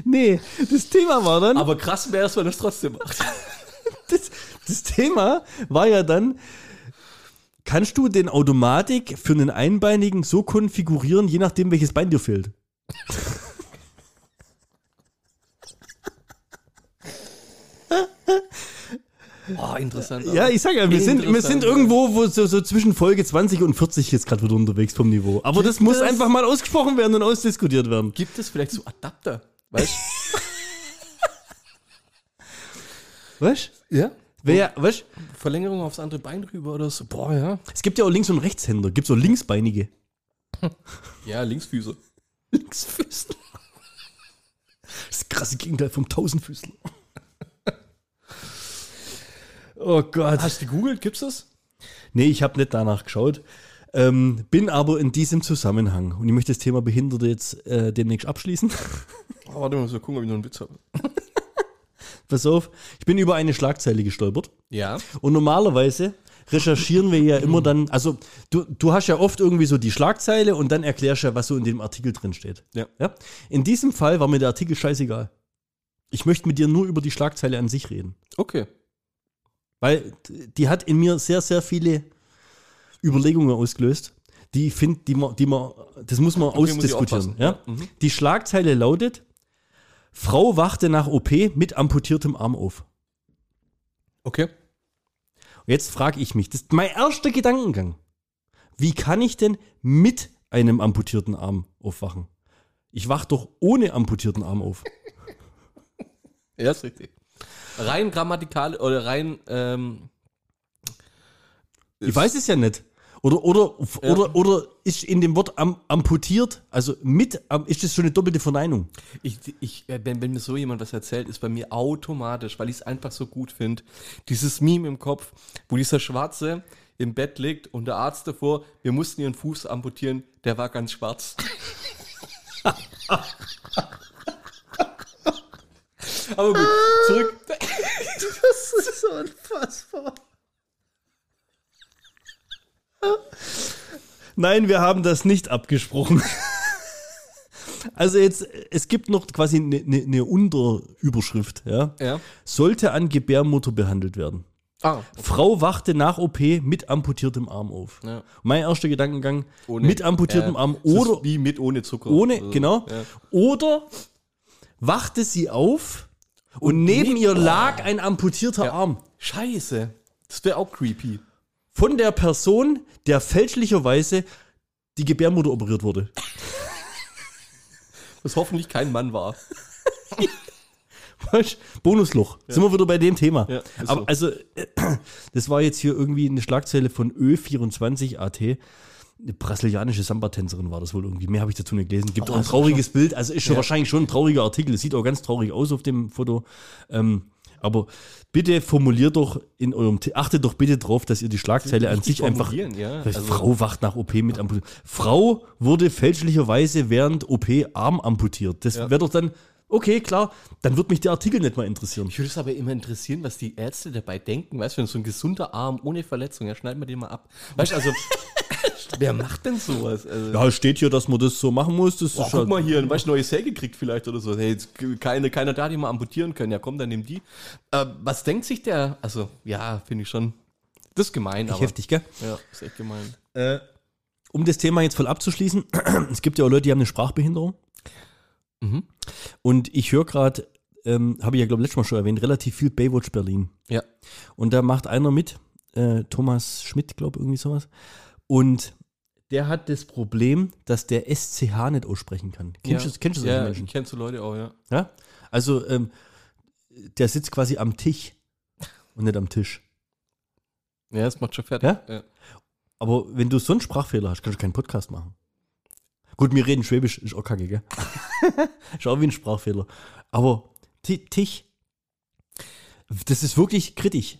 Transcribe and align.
Nee, 0.03 0.39
das 0.69 0.89
Thema 0.89 1.25
war 1.25 1.41
dann, 1.41 1.57
Aber 1.57 1.77
krass 1.77 2.11
wäre 2.11 2.25
es, 2.25 2.35
wenn 2.35 2.45
er 2.45 2.49
es 2.49 2.57
trotzdem 2.57 2.93
macht. 2.93 3.19
das, 4.09 4.31
das 4.67 4.83
Thema 4.83 5.43
war 5.69 5.87
ja 5.87 6.03
dann, 6.03 6.39
kannst 7.65 7.97
du 7.97 8.07
den 8.07 8.29
Automatik 8.29 9.17
für 9.21 9.33
einen 9.33 9.49
Einbeinigen 9.49 10.23
so 10.23 10.43
konfigurieren, 10.43 11.27
je 11.27 11.39
nachdem, 11.39 11.71
welches 11.71 11.93
Bein 11.93 12.09
dir 12.09 12.19
fehlt? 12.19 12.51
Oh, 19.57 19.75
interessant. 19.75 20.25
Ja, 20.33 20.47
ich 20.47 20.61
sag 20.61 20.73
ja, 20.75 20.89
wir 20.89 21.01
sind, 21.01 21.31
wir 21.31 21.41
sind 21.41 21.63
irgendwo 21.63 22.13
wo 22.13 22.27
so, 22.27 22.45
so 22.45 22.61
zwischen 22.61 22.93
Folge 22.93 23.25
20 23.25 23.61
und 23.61 23.73
40 23.73 24.11
jetzt 24.11 24.25
gerade 24.25 24.41
wieder 24.41 24.55
unterwegs 24.55 24.93
vom 24.93 25.09
Niveau. 25.09 25.41
Aber 25.43 25.63
das 25.63 25.79
muss 25.79 25.99
einfach 25.99 26.29
mal 26.29 26.45
ausgesprochen 26.45 26.97
werden 26.97 27.15
und 27.15 27.23
ausdiskutiert 27.23 27.89
werden. 27.89 28.13
Gibt 28.13 28.39
es 28.39 28.49
vielleicht 28.49 28.71
so 28.71 28.83
Adapter? 28.85 29.41
Weißt 29.73 29.93
Weißt 33.39 33.71
du? 33.89 33.97
Ja. 33.97 34.11
Wer, 34.43 34.73
weißt 34.75 35.05
Verlängerung 35.37 35.81
aufs 35.81 35.99
andere 35.99 36.19
Bein 36.19 36.43
rüber 36.43 36.75
oder 36.75 36.89
so. 36.89 37.05
Boah, 37.05 37.33
ja. 37.33 37.59
Es 37.73 37.81
gibt 37.81 37.97
ja 37.97 38.05
auch 38.05 38.09
Links- 38.09 38.29
und 38.29 38.39
Rechtshänder. 38.39 38.91
Gibt 38.91 39.07
so 39.07 39.15
Linksbeinige. 39.15 39.89
Ja, 41.25 41.41
Linksfüße. 41.41 41.97
Linksfüßler. 42.51 43.35
Das 45.09 45.27
krasse 45.27 45.57
Gegenteil 45.57 45.89
vom 45.89 46.07
Tausendfüßler. 46.07 46.73
Oh 49.75 50.03
Gott. 50.03 50.39
Hast 50.39 50.61
du 50.61 50.65
gegoogelt? 50.67 51.01
Gibt's 51.01 51.21
das? 51.21 51.47
Nee, 52.13 52.27
ich 52.27 52.43
habe 52.43 52.59
nicht 52.59 52.73
danach 52.73 53.03
geschaut. 53.03 53.43
Ähm, 53.93 54.45
bin 54.49 54.69
aber 54.69 54.99
in 54.99 55.11
diesem 55.11 55.41
Zusammenhang, 55.41 56.13
und 56.13 56.27
ich 56.27 56.33
möchte 56.33 56.51
das 56.51 56.59
Thema 56.59 56.81
Behinderte 56.81 57.27
jetzt 57.27 57.65
äh, 57.67 57.91
demnächst 57.91 58.27
abschließen. 58.27 58.71
Oh, 59.55 59.61
warte 59.61 59.75
mal, 59.75 59.87
so 59.87 59.99
gucken, 59.99 60.17
ob 60.17 60.23
ich 60.23 60.27
noch 60.27 60.35
einen 60.35 60.45
Witz 60.45 60.59
habe. 60.59 60.73
Pass 62.27 62.45
auf, 62.45 62.69
ich 62.99 63.05
bin 63.05 63.17
über 63.17 63.35
eine 63.35 63.53
Schlagzeile 63.53 64.03
gestolpert. 64.03 64.49
Ja. 64.69 64.97
Und 65.21 65.33
normalerweise 65.33 66.13
recherchieren 66.51 67.11
wir 67.11 67.19
ja 67.19 67.37
immer 67.37 67.61
dann, 67.61 67.89
also 67.89 68.17
du, 68.49 68.63
du 68.63 68.91
hast 68.91 69.07
ja 69.07 69.17
oft 69.17 69.39
irgendwie 69.39 69.65
so 69.65 69.77
die 69.77 69.91
Schlagzeile 69.91 70.55
und 70.55 70.71
dann 70.71 70.83
erklärst 70.83 71.23
du 71.23 71.27
ja, 71.27 71.35
was 71.35 71.47
so 71.47 71.57
in 71.57 71.63
dem 71.63 71.81
Artikel 71.81 72.11
drin 72.13 72.33
steht. 72.33 72.63
Ja. 72.73 72.87
ja? 72.99 73.13
In 73.49 73.63
diesem 73.63 73.91
Fall 73.91 74.19
war 74.19 74.27
mir 74.27 74.39
der 74.39 74.49
Artikel 74.49 74.75
scheißegal. 74.75 75.29
Ich 76.09 76.25
möchte 76.25 76.47
mit 76.47 76.59
dir 76.59 76.67
nur 76.67 76.85
über 76.85 77.01
die 77.01 77.11
Schlagzeile 77.11 77.57
an 77.57 77.67
sich 77.67 77.89
reden. 77.89 78.15
Okay. 78.37 78.67
Weil 79.79 80.13
die 80.57 80.69
hat 80.69 80.83
in 80.83 80.97
mir 80.97 81.19
sehr, 81.19 81.41
sehr 81.41 81.61
viele 81.61 82.03
Überlegungen 83.03 83.51
ausgelöst, 83.51 84.13
die 84.53 84.67
ich 84.67 84.73
finde, 84.73 85.01
die 85.07 85.15
man, 85.15 85.35
die 85.35 85.45
man, 85.45 85.71
das 86.05 86.19
muss 86.19 86.37
man 86.37 86.53
muss 86.55 86.69
ich 86.69 86.77
ausdiskutieren. 86.77 87.35
Ja? 87.37 87.45
Ja, 87.45 87.59
mhm. 87.65 87.87
Die 88.01 88.09
Schlagzeile 88.09 88.75
lautet: 88.75 89.23
Frau 90.13 90.55
wachte 90.55 90.89
nach 90.89 91.07
OP 91.07 91.31
mit 91.55 91.75
amputiertem 91.75 92.35
Arm 92.35 92.55
auf. 92.55 92.85
Okay. 94.23 94.43
Und 94.43 95.71
jetzt 95.71 95.91
frage 95.91 96.19
ich 96.19 96.35
mich, 96.35 96.49
das 96.49 96.61
ist 96.61 96.73
mein 96.73 96.91
erster 96.91 97.31
Gedankengang. 97.31 97.95
Wie 98.77 98.93
kann 98.93 99.21
ich 99.21 99.37
denn 99.37 99.57
mit 99.81 100.29
einem 100.49 100.79
amputierten 100.81 101.35
Arm 101.35 101.65
aufwachen? 101.81 102.27
Ich 102.91 103.09
wach 103.09 103.25
doch 103.25 103.49
ohne 103.59 103.93
amputierten 103.93 104.43
Arm 104.43 104.61
auf. 104.61 104.83
Ja, 106.57 106.71
ist 106.71 106.83
richtig. 106.83 107.11
Rein 107.79 108.11
grammatikal 108.11 108.75
oder 108.75 109.05
rein, 109.05 109.39
ähm, 109.47 110.09
Ich 111.99 112.15
weiß 112.15 112.35
es 112.35 112.45
ja 112.45 112.55
nicht. 112.55 112.83
Oder, 113.25 113.41
oder, 113.45 113.73
Ja. 114.03 114.11
oder, 114.11 114.35
oder 114.35 114.67
ist 114.83 115.05
in 115.05 115.21
dem 115.21 115.33
Wort 115.37 115.57
am, 115.57 115.79
amputiert, 115.87 116.61
also 116.69 116.95
mit, 117.03 117.41
am- 117.47 117.65
ist 117.67 117.81
das 117.81 117.93
schon 117.95 118.03
eine 118.03 118.11
doppelte 118.11 118.41
Verneinung? 118.41 118.89
Ich, 119.21 119.37
ich, 119.61 119.85
äh, 119.87 119.97
wenn, 120.03 120.21
wenn 120.21 120.33
mir 120.33 120.41
so 120.41 120.57
jemand 120.57 120.81
was 120.81 120.91
erzählt, 120.91 121.29
ist 121.29 121.39
bei 121.39 121.47
mir 121.47 121.71
automatisch, 121.71 122.59
weil 122.59 122.67
ich 122.69 122.75
es 122.77 122.81
einfach 122.81 123.13
so 123.13 123.25
gut 123.25 123.53
finde, 123.53 123.81
dieses 124.27 124.59
Meme 124.59 124.89
im 124.89 124.99
Kopf, 124.99 125.31
wo 125.69 125.77
dieser 125.77 126.01
Schwarze 126.01 126.63
im 126.97 127.13
Bett 127.13 127.39
liegt 127.39 127.73
und 127.73 127.85
der 127.85 127.95
Arzt 127.95 128.27
davor, 128.27 128.65
wir 128.81 128.91
mussten 128.91 129.21
ihren 129.21 129.33
Fuß 129.35 129.67
amputieren, 129.67 130.23
der 130.43 130.57
war 130.57 130.67
ganz 130.67 130.91
schwarz. 130.91 131.37
Aber 136.35 136.53
gut, 136.53 136.67
zurück. 137.07 137.35
Das 138.15 138.87
ist 138.87 139.01
so 139.01 139.07
unfassbar. 139.13 140.13
Nein, 144.35 144.67
wir 144.67 144.81
haben 144.81 145.03
das 145.03 145.25
nicht 145.25 145.49
abgesprochen. 145.49 146.21
Also 147.95 148.17
jetzt, 148.17 148.47
es 148.71 148.87
gibt 148.87 149.09
noch 149.09 149.27
quasi 149.27 149.57
eine, 149.57 149.77
eine, 150.05 150.23
Unterüberschrift, 150.25 151.63
ja. 151.65 151.93
Ja. 151.99 152.19
Sollte 152.45 152.91
an 152.91 153.09
Gebärmutter 153.09 153.71
behandelt 153.71 154.15
werden. 154.17 154.45
Ah, 154.81 155.01
Frau 155.21 155.61
wachte 155.61 155.93
nach 155.93 156.17
OP 156.17 156.39
mit 156.39 156.89
amputiertem 156.89 157.47
Arm 157.47 157.71
auf. 157.71 158.01
Ja. 158.03 158.23
Mein 158.41 158.61
erster 158.63 158.89
Gedankengang, 158.89 159.45
ohne, 159.67 159.85
mit 159.87 160.01
amputiertem 160.01 160.55
äh, 160.55 160.57
Arm 160.57 160.77
oder 160.83 161.23
wie 161.23 161.37
mit 161.37 161.59
ohne 161.59 161.83
Zucker. 161.83 162.09
ohne, 162.09 162.35
Also, 162.35 162.49
genau. 162.51 162.85
Ja. 162.89 163.03
Oder 163.31 163.83
wachte 164.79 165.23
sie 165.23 165.49
auf 165.49 166.09
und, 166.59 166.83
neben 166.83 167.09
neben- 167.13 167.17
ihr 167.17 167.33
lag 167.33 167.83
ein 167.83 167.99
amputierter. 168.01 168.73
Arm. 168.73 168.97
Scheiße. 169.19 169.93
Das 170.27 170.43
wäre 170.43 170.57
auch 170.57 170.71
creepy. 170.71 171.19
Von 171.73 171.97
der 171.97 172.11
Person, 172.11 172.81
der 173.07 173.19
fälschlicherweise 173.19 174.23
die 174.97 175.05
Gebärmutter 175.05 175.49
operiert 175.49 175.83
wurde. 175.83 176.09
Was 178.23 178.35
hoffentlich 178.35 178.69
kein 178.69 178.91
Mann 178.91 179.11
war. 179.11 179.35
Bonusloch. 181.81 182.37
Sind 182.47 182.61
wir 182.63 182.71
wieder 182.71 182.85
bei 182.85 182.97
dem 182.97 183.15
Thema. 183.15 183.47
Ja, 183.49 183.61
Aber 183.87 184.01
so. 184.01 184.05
also, 184.05 184.31
das 185.33 185.49
war 185.49 185.61
jetzt 185.61 185.79
hier 185.79 185.93
irgendwie 185.93 186.29
eine 186.29 186.41
Schlagzeile 186.41 186.89
von 186.89 187.11
Ö24AT. 187.13 188.57
Eine 189.21 189.33
brasilianische 189.33 190.03
Samba-Tänzerin 190.03 190.69
war 190.69 190.79
das 190.81 190.93
wohl 190.93 191.05
irgendwie. 191.05 191.27
Mehr 191.27 191.41
habe 191.41 191.51
ich 191.51 191.55
dazu 191.57 191.75
nicht 191.75 191.89
gelesen. 191.89 192.13
Gibt 192.13 192.29
auch 192.29 192.35
ein 192.35 192.43
trauriges 192.43 192.89
Bild. 192.89 193.13
Also 193.13 193.33
ist 193.33 193.43
schon 193.43 193.53
Ja. 193.53 193.57
wahrscheinlich 193.57 193.89
schon 193.89 194.03
ein 194.03 194.07
trauriger 194.07 194.43
Artikel. 194.43 194.75
Es 194.75 194.81
sieht 194.81 194.93
auch 194.95 195.03
ganz 195.03 195.21
traurig 195.21 195.51
aus 195.51 195.71
auf 195.71 195.81
dem 195.81 196.09
Foto. 196.09 196.43
Ähm, 196.89 197.23
aber 197.63 197.87
bitte 198.31 198.61
formuliert 198.61 199.15
doch 199.15 199.41
in 199.57 199.73
eurem, 199.73 199.99
achtet 200.13 200.43
doch 200.45 200.53
bitte 200.53 200.77
drauf, 200.77 201.05
dass 201.05 201.21
ihr 201.21 201.29
die 201.29 201.37
Schlagzeile 201.37 201.89
an 201.89 202.01
sich 202.01 202.23
einfach. 202.23 202.51
ja. 202.53 203.01
Also- 203.01 203.21
Frau 203.21 203.59
wacht 203.59 203.81
nach 203.81 203.95
OP 203.95 204.21
mit 204.21 204.37
amputiert. 204.39 204.65
Frau 204.83 205.45
wurde 205.59 205.89
fälschlicherweise 205.89 206.89
während 206.89 207.27
OP 207.29 207.47
Arm 207.73 207.99
amputiert. 207.99 208.65
Das 208.65 208.75
Ja. 208.75 208.89
wäre 208.89 208.99
doch 208.99 209.09
dann, 209.09 209.31
okay, 209.73 209.99
klar, 209.99 210.31
dann 210.61 210.77
wird 210.77 210.89
mich 210.89 210.99
der 210.99 211.11
Artikel 211.11 211.39
nicht 211.39 211.57
mal 211.57 211.65
interessieren. 211.65 212.07
Mich 212.07 212.17
würde 212.19 212.27
es 212.29 212.37
aber 212.37 212.53
immer 212.53 212.71
interessieren, 212.71 213.23
was 213.23 213.37
die 213.37 213.55
Ärzte 213.55 213.91
dabei 213.91 214.19
denken. 214.19 214.59
Weißt 214.59 214.77
du, 214.77 214.81
wenn 214.81 214.87
so 214.87 214.99
ein 214.99 215.03
gesunder 215.03 215.53
Arm 215.53 215.79
ohne 215.83 216.03
Verletzung, 216.03 216.47
ja, 216.47 216.55
schneiden 216.55 216.81
wir 216.81 216.85
den 216.85 216.99
mal 216.99 217.07
ab. 217.07 217.27
Weißt 217.55 217.71
du, 217.71 217.75
also, 217.75 217.91
wer 218.99 219.13
macht 219.13 219.45
denn 219.45 219.57
sowas? 219.57 220.05
Also, 220.05 220.31
Ja, 220.31 220.47
es 220.47 220.55
steht 220.55 220.77
hier, 220.77 220.89
dass 220.89 221.07
man 221.07 221.19
das 221.19 221.39
so 221.39 221.51
machen 221.51 221.75
muss. 221.75 221.97
Das 221.97 222.13
boah, 222.13 222.23
guck 222.25 222.33
halt, 222.33 222.49
mal 222.49 222.63
hier, 222.63 222.87
weißt 222.87 223.05
du, 223.05 223.11
neue 223.11 223.23
Säge 223.23 223.45
gekriegt 223.51 223.75
vielleicht 223.75 224.07
oder 224.07 224.19
so. 224.19 224.37
Hey, 224.37 224.51
jetzt 224.51 224.69
keine, 224.99 225.29
keiner 225.29 225.53
da, 225.53 225.67
die 225.67 225.77
mal 225.77 225.89
amputieren 225.89 226.33
können. 226.33 226.51
Ja, 226.51 226.59
komm, 226.59 226.77
dann 226.77 226.89
nimm 226.89 227.05
die. 227.05 227.21
Äh, 227.71 227.85
was 228.01 228.23
denkt 228.23 228.45
sich 228.45 228.61
der? 228.61 228.97
Also, 229.01 229.29
ja, 229.43 229.81
finde 229.85 230.03
ich 230.03 230.09
schon. 230.09 230.33
Das 230.95 231.07
ist 231.07 231.13
gemein, 231.13 231.49
aber. 231.49 231.59
heftig, 231.59 231.87
gell? 231.87 232.01
Ja, 232.21 232.37
ist 232.51 232.61
echt 232.61 232.77
gemein. 232.77 233.13
Äh, 233.33 233.59
um 234.31 234.45
das 234.45 234.59
Thema 234.59 234.81
jetzt 234.81 234.95
voll 234.95 235.07
abzuschließen, 235.07 235.63
es 236.11 236.21
gibt 236.21 236.37
ja 236.37 236.45
auch 236.45 236.49
Leute, 236.49 236.63
die 236.63 236.71
haben 236.71 236.79
eine 236.79 236.85
Sprachbehinderung. 236.85 237.55
Mhm. 238.63 238.83
Und 239.41 239.73
ich 239.75 239.91
höre 239.91 240.05
gerade, 240.05 240.47
ähm, 240.85 241.17
habe 241.21 241.35
ich 241.35 241.41
ja, 241.41 241.45
glaube 241.45 241.61
ich, 241.61 241.65
letztes 241.65 241.77
Mal 241.77 241.83
schon 241.83 241.97
erwähnt, 241.97 242.21
relativ 242.21 242.55
viel 242.55 242.69
Baywatch 242.69 243.11
Berlin. 243.11 243.49
Ja. 243.67 243.83
Und 244.35 244.53
da 244.53 244.61
macht 244.61 244.87
einer 244.87 245.11
mit, 245.11 245.37
äh, 245.73 246.03
Thomas 246.05 246.63
Schmidt, 246.63 246.97
glaube 246.97 247.19
ich, 247.19 247.23
irgendwie 247.23 247.37
sowas. 247.37 247.67
Und 248.27 248.73
der 249.31 249.47
hat 249.47 249.69
das 249.69 249.85
Problem, 249.85 250.51
dass 250.65 250.87
der 250.87 251.09
SCH 251.13 251.71
nicht 251.71 251.85
aussprechen 251.85 252.31
kann. 252.31 252.53
Kennst 252.63 252.85
ja. 252.85 252.91
du, 252.91 252.99
kennst 252.99 253.17
du 253.17 253.21
solche 253.21 253.35
Ja, 253.35 253.43
Menschen? 253.43 253.65
kennst 253.65 253.91
du 253.91 253.97
Leute 253.97 254.21
auch, 254.21 254.35
ja. 254.35 254.53
Ja? 254.69 254.91
Also, 255.31 255.67
ähm, 255.67 255.91
der 256.97 257.07
sitzt 257.07 257.31
quasi 257.31 257.57
am 257.57 257.75
Tisch 257.77 258.13
und 258.95 259.05
nicht 259.05 259.17
am 259.17 259.29
Tisch. 259.29 259.61
Ja, 260.91 261.01
das 261.01 261.19
macht 261.19 261.35
schon 261.35 261.45
fertig. 261.45 261.69
Ja? 261.87 262.03
Aber 262.79 263.05
wenn 263.15 263.29
du 263.29 263.39
so 263.39 263.53
einen 263.53 263.61
Sprachfehler 263.61 264.09
hast, 264.09 264.21
kannst 264.21 264.39
du 264.39 264.41
keinen 264.41 264.53
Podcast 264.53 264.91
machen. 264.91 265.15
Gut, 266.17 266.33
wir 266.33 266.45
reden 266.45 266.63
Schwäbisch, 266.63 266.97
ist 266.99 267.13
auch 267.15 267.23
kacke, 267.23 267.47
gell? 267.47 267.63
ist 268.77 268.87
auch 268.87 268.99
wie 269.01 269.07
ein 269.07 269.11
Sprachfehler. 269.11 269.65
Aber 270.11 270.49
Ti- 270.83 271.05
Tisch, 271.05 271.43
das 273.07 273.23
ist 273.23 273.37
wirklich 273.37 273.75
kritisch. 273.75 274.19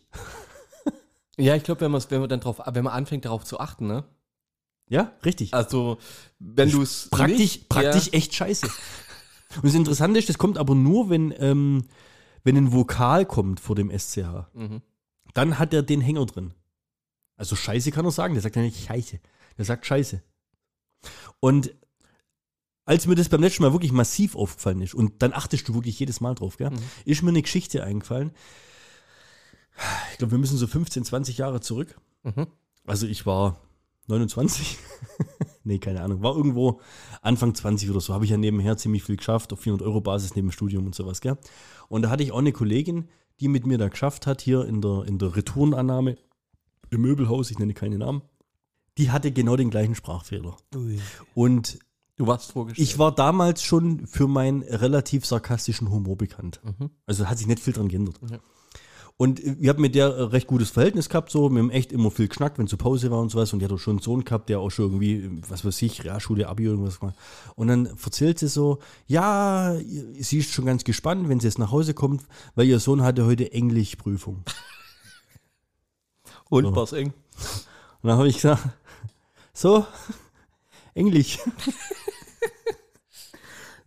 Ja, 1.38 1.56
ich 1.56 1.63
glaube, 1.63 1.82
wenn, 1.82 1.91
wenn 1.93 2.19
man 2.19 2.29
dann 2.29 2.39
drauf, 2.39 2.62
wenn 2.65 2.84
man 2.84 2.93
anfängt, 2.93 3.25
darauf 3.25 3.43
zu 3.43 3.60
achten, 3.60 3.88
ne? 3.88 4.06
Ja, 4.89 5.13
richtig. 5.25 5.53
Also, 5.53 5.97
wenn 6.39 6.69
du 6.69 6.82
es. 6.82 7.10
praktisch, 7.10 7.38
nicht- 7.38 7.69
praktisch 7.69 8.10
echt 8.13 8.34
scheiße. 8.36 8.67
Und 9.58 9.65
das 9.65 9.75
Interessante 9.75 10.19
ist, 10.19 10.29
das 10.29 10.38
kommt 10.38 10.58
aber 10.58 10.75
nur, 10.75 11.10
wenn, 11.10 11.34
ähm, 11.38 11.86
wenn 12.43 12.58
ein 12.58 12.71
Vokal 12.73 13.25
kommt 13.25 13.60
vor 13.60 13.75
dem 13.75 13.89
SCH. 13.91 14.17
Ja. 14.17 14.49
Mhm. 14.53 14.82
Dann 15.34 15.58
hat 15.60 15.73
er 15.73 15.82
den 15.84 16.01
Hänger 16.01 16.25
drin. 16.25 16.53
Also 17.36 17.56
Scheiße 17.56 17.91
kann 17.91 18.06
er 18.06 18.12
sagen, 18.12 18.34
der 18.36 18.43
sagt 18.43 18.56
ja 18.56 18.62
nicht 18.62 18.86
Scheiße. 18.86 19.19
Der 19.58 19.65
sagt 19.65 19.86
Scheiße. 19.86 20.21
Und 21.39 21.73
als 22.85 23.07
mir 23.07 23.15
das 23.15 23.29
beim 23.29 23.41
letzten 23.41 23.63
Mal 23.63 23.71
wirklich 23.73 23.91
massiv 23.91 24.35
aufgefallen 24.35 24.81
ist, 24.81 24.93
und 24.93 25.21
dann 25.21 25.33
achtest 25.33 25.67
du 25.67 25.73
wirklich 25.73 25.97
jedes 25.99 26.21
Mal 26.21 26.35
drauf, 26.35 26.57
gell, 26.57 26.69
Mhm. 26.69 26.79
ist 27.05 27.21
mir 27.23 27.29
eine 27.29 27.41
Geschichte 27.41 27.83
eingefallen. 27.83 28.31
Ich 30.11 30.17
glaube, 30.19 30.31
wir 30.31 30.37
müssen 30.37 30.57
so 30.57 30.67
15, 30.67 31.03
20 31.03 31.37
Jahre 31.37 31.61
zurück. 31.61 31.99
Mhm. 32.23 32.47
Also 32.85 33.07
ich 33.07 33.25
war 33.25 33.59
29. 34.07 34.77
nee, 35.63 35.79
keine 35.79 36.01
Ahnung. 36.01 36.21
War 36.21 36.35
irgendwo 36.35 36.81
Anfang 37.21 37.55
20 37.55 37.89
oder 37.89 37.99
so. 38.01 38.13
Habe 38.13 38.25
ich 38.25 38.31
ja 38.31 38.37
nebenher 38.37 38.77
ziemlich 38.77 39.03
viel 39.03 39.15
geschafft, 39.17 39.51
auf 39.53 39.61
400 39.61 39.87
Euro 39.87 40.01
Basis 40.01 40.35
neben 40.35 40.47
dem 40.49 40.51
Studium 40.51 40.85
und 40.85 40.93
sowas, 40.93 41.21
gell. 41.21 41.37
Und 41.87 42.03
da 42.03 42.09
hatte 42.09 42.23
ich 42.23 42.31
auch 42.31 42.39
eine 42.39 42.51
Kollegin, 42.51 43.09
die 43.39 43.47
mit 43.47 43.65
mir 43.65 43.77
da 43.77 43.87
geschafft 43.87 44.27
hat, 44.27 44.41
hier 44.41 44.65
in 44.65 44.81
der, 44.81 45.05
in 45.07 45.17
der 45.17 45.35
Retourenannahme 45.35 46.17
im 46.91 47.01
Möbelhaus, 47.01 47.49
ich 47.49 47.57
nenne 47.57 47.73
keine 47.73 47.97
Namen. 47.97 48.21
Die 48.99 49.09
hatte 49.09 49.31
genau 49.31 49.55
den 49.55 49.71
gleichen 49.71 49.95
Sprachfehler. 49.95 50.55
Und 51.33 51.79
Du 52.23 52.27
warst 52.27 52.53
vorgestellt. 52.53 52.88
ich 52.88 52.97
war 52.97 53.13
damals 53.13 53.63
schon 53.63 54.07
für 54.07 54.29
meinen 54.29 54.63
relativ 54.63 55.25
sarkastischen 55.25 55.91
Humor 55.91 56.15
bekannt. 56.15 56.62
Mhm. 56.63 56.89
Also 57.05 57.27
hat 57.27 57.38
sich 57.38 57.47
nicht 57.47 57.59
viel 57.59 57.73
dran 57.73 57.89
geändert. 57.89 58.17
Ja. 58.31 58.38
Und 59.17 59.41
ich 59.41 59.67
habe 59.67 59.81
mit 59.81 59.93
der 59.93 60.05
äh, 60.07 60.21
recht 60.21 60.47
gutes 60.47 60.69
Verhältnis 60.69 61.09
gehabt, 61.09 61.31
so. 61.31 61.49
Wir 61.51 61.59
haben 61.59 61.69
echt 61.69 61.91
immer 61.91 62.12
viel 62.12 62.29
geschnackt, 62.29 62.59
wenn 62.59 62.67
zu 62.67 62.77
Pause 62.77 63.12
war 63.12 63.19
und 63.19 63.29
sowas. 63.29 63.51
Und 63.51 63.59
die 63.59 63.65
hat 63.65 63.73
auch 63.73 63.77
schon 63.77 63.97
einen 63.97 64.01
Sohn 64.01 64.23
gehabt, 64.23 64.47
der 64.47 64.62
auch 64.62 64.69
schon 64.69 64.86
irgendwie, 64.86 65.29
was 65.49 65.65
weiß 65.65 65.81
ich, 65.81 66.05
Realschule, 66.05 66.47
Abi 66.47 66.63
irgendwas 66.63 67.01
gemacht. 67.01 67.17
Und 67.55 67.67
dann 67.67 67.88
erzählt 67.88 68.39
sie 68.39 68.47
so, 68.47 68.79
ja, 69.05 69.75
sie 70.17 70.38
ist 70.38 70.53
schon 70.53 70.65
ganz 70.65 70.86
gespannt, 70.86 71.27
wenn 71.27 71.41
sie 71.41 71.47
jetzt 71.47 71.59
nach 71.59 71.71
Hause 71.71 71.93
kommt, 71.93 72.23
weil 72.55 72.67
ihr 72.67 72.79
Sohn 72.79 73.01
hatte 73.03 73.25
heute 73.25 73.51
Englischprüfung. 73.51 74.45
Und 76.49 76.63
So. 76.63 76.73
war's 76.75 76.93
eng. 76.93 77.07
Und 78.01 78.07
dann 78.09 78.17
habe 78.17 78.29
ich 78.29 78.36
gesagt, 78.36 78.63
so, 79.53 79.86
Englisch. 80.93 81.39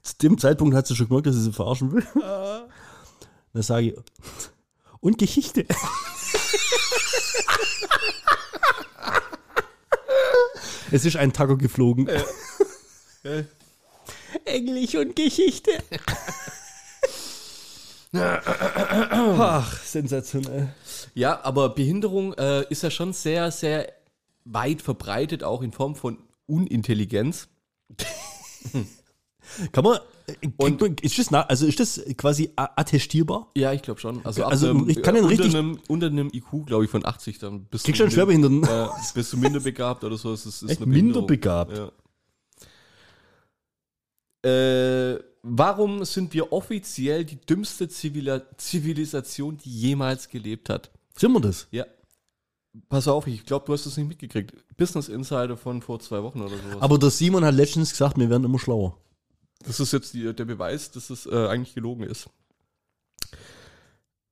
Zu 0.07 0.15
dem 0.19 0.39
Zeitpunkt 0.39 0.77
hat 0.77 0.87
sie 0.87 0.95
schon 0.95 1.09
gemerkt, 1.09 1.27
dass 1.27 1.35
ich 1.35 1.43
sie 1.43 1.53
verarschen 1.53 1.91
will. 1.91 2.07
Dann 3.53 3.63
sage 3.63 3.89
ich, 3.89 3.97
und 5.01 5.19
Geschichte. 5.19 5.67
es 10.93 11.05
ist 11.05 11.17
ein 11.17 11.33
Taco 11.33 11.57
geflogen. 11.57 12.09
Englisch 14.45 14.95
und 14.95 15.17
Geschichte. 15.17 15.73
Ach, 18.13 19.83
sensationell. 19.83 20.73
Ja, 21.15 21.41
aber 21.43 21.71
Behinderung 21.71 22.33
äh, 22.35 22.63
ist 22.71 22.85
ja 22.85 22.91
schon 22.91 23.13
sehr, 23.13 23.51
sehr 23.51 23.93
weit 24.45 24.83
verbreitet, 24.83 25.43
auch 25.43 25.63
in 25.63 25.73
Form 25.73 25.97
von 25.97 26.19
Unintelligenz. 26.47 27.49
Kann 29.73 29.85
man, 29.85 29.99
und, 30.57 30.81
man 30.81 30.97
ist 31.03 31.19
das, 31.19 31.33
also 31.33 31.67
ist 31.67 31.79
das 31.81 32.03
quasi 32.17 32.51
attestierbar? 32.57 33.51
Ja, 33.57 33.73
ich 33.73 33.83
glaube 33.83 34.01
schon. 34.01 34.25
Also, 34.25 34.45
Also, 34.45 34.71
einem, 34.71 34.89
ich 34.89 35.03
kann 35.03 35.15
den 35.15 35.25
unter 35.25 35.39
richtig- 35.39 35.55
Einem, 35.57 35.79
unter 35.89 36.07
einem 36.07 36.29
IQ, 36.33 36.67
glaube 36.67 36.85
ich, 36.85 36.91
von 36.91 37.05
80, 37.07 37.39
dann 37.39 37.65
bist 37.67 37.85
Kriegst 37.85 38.01
du 38.01 38.05
einen 38.05 38.13
Schwerbehinderten? 38.13 38.65
Äh, 38.65 38.89
bist 39.15 39.33
du 39.33 39.37
minderbegabt 39.37 40.03
oder 40.05 40.17
so. 40.17 40.33
Es 40.33 40.47
ist, 40.47 40.63
ist 40.63 40.71
Echt 40.71 40.83
eine 40.83 40.93
minderbegabt? 40.93 41.77
Ja. 41.77 41.91
Äh, 44.45 45.19
warum 45.43 46.05
sind 46.05 46.33
wir 46.35 46.53
offiziell 46.53 47.25
die 47.25 47.37
dümmste 47.37 47.89
Zivila 47.89 48.43
Zivilisation, 48.57 49.59
die 49.59 49.71
jemals 49.71 50.29
gelebt 50.29 50.69
hat? 50.69 50.91
Sind 51.17 51.33
wir 51.33 51.41
das? 51.41 51.67
Ja. 51.71 51.85
Pass 52.89 53.09
auf, 53.09 53.27
ich 53.27 53.45
glaube, 53.47 53.65
du 53.67 53.73
hast 53.73 53.87
es 53.87 53.97
nicht 53.97 54.09
mitgekriegt. 54.09 54.53
Business 54.77 55.09
Insider 55.09 55.57
von 55.57 55.81
vor 55.81 55.99
zwei 56.01 56.23
Wochen 56.23 56.41
oder 56.43 56.51
sowas. 56.57 56.77
Aber 56.83 56.99
der 56.99 57.09
Simon 57.11 57.45
hat 57.45 57.55
letztens 57.55 57.91
gesagt, 57.91 58.19
wir 58.19 58.29
werden 58.29 58.45
immer 58.45 58.59
schlauer. 58.59 58.99
Das 59.65 59.81
ist 59.81 59.93
jetzt 59.93 60.15
die, 60.15 60.33
der 60.33 60.45
Beweis, 60.45 60.91
dass 60.91 61.11
es 61.11 61.27
äh, 61.27 61.47
eigentlich 61.49 61.75
gelogen 61.75 62.05
ist. 62.05 62.29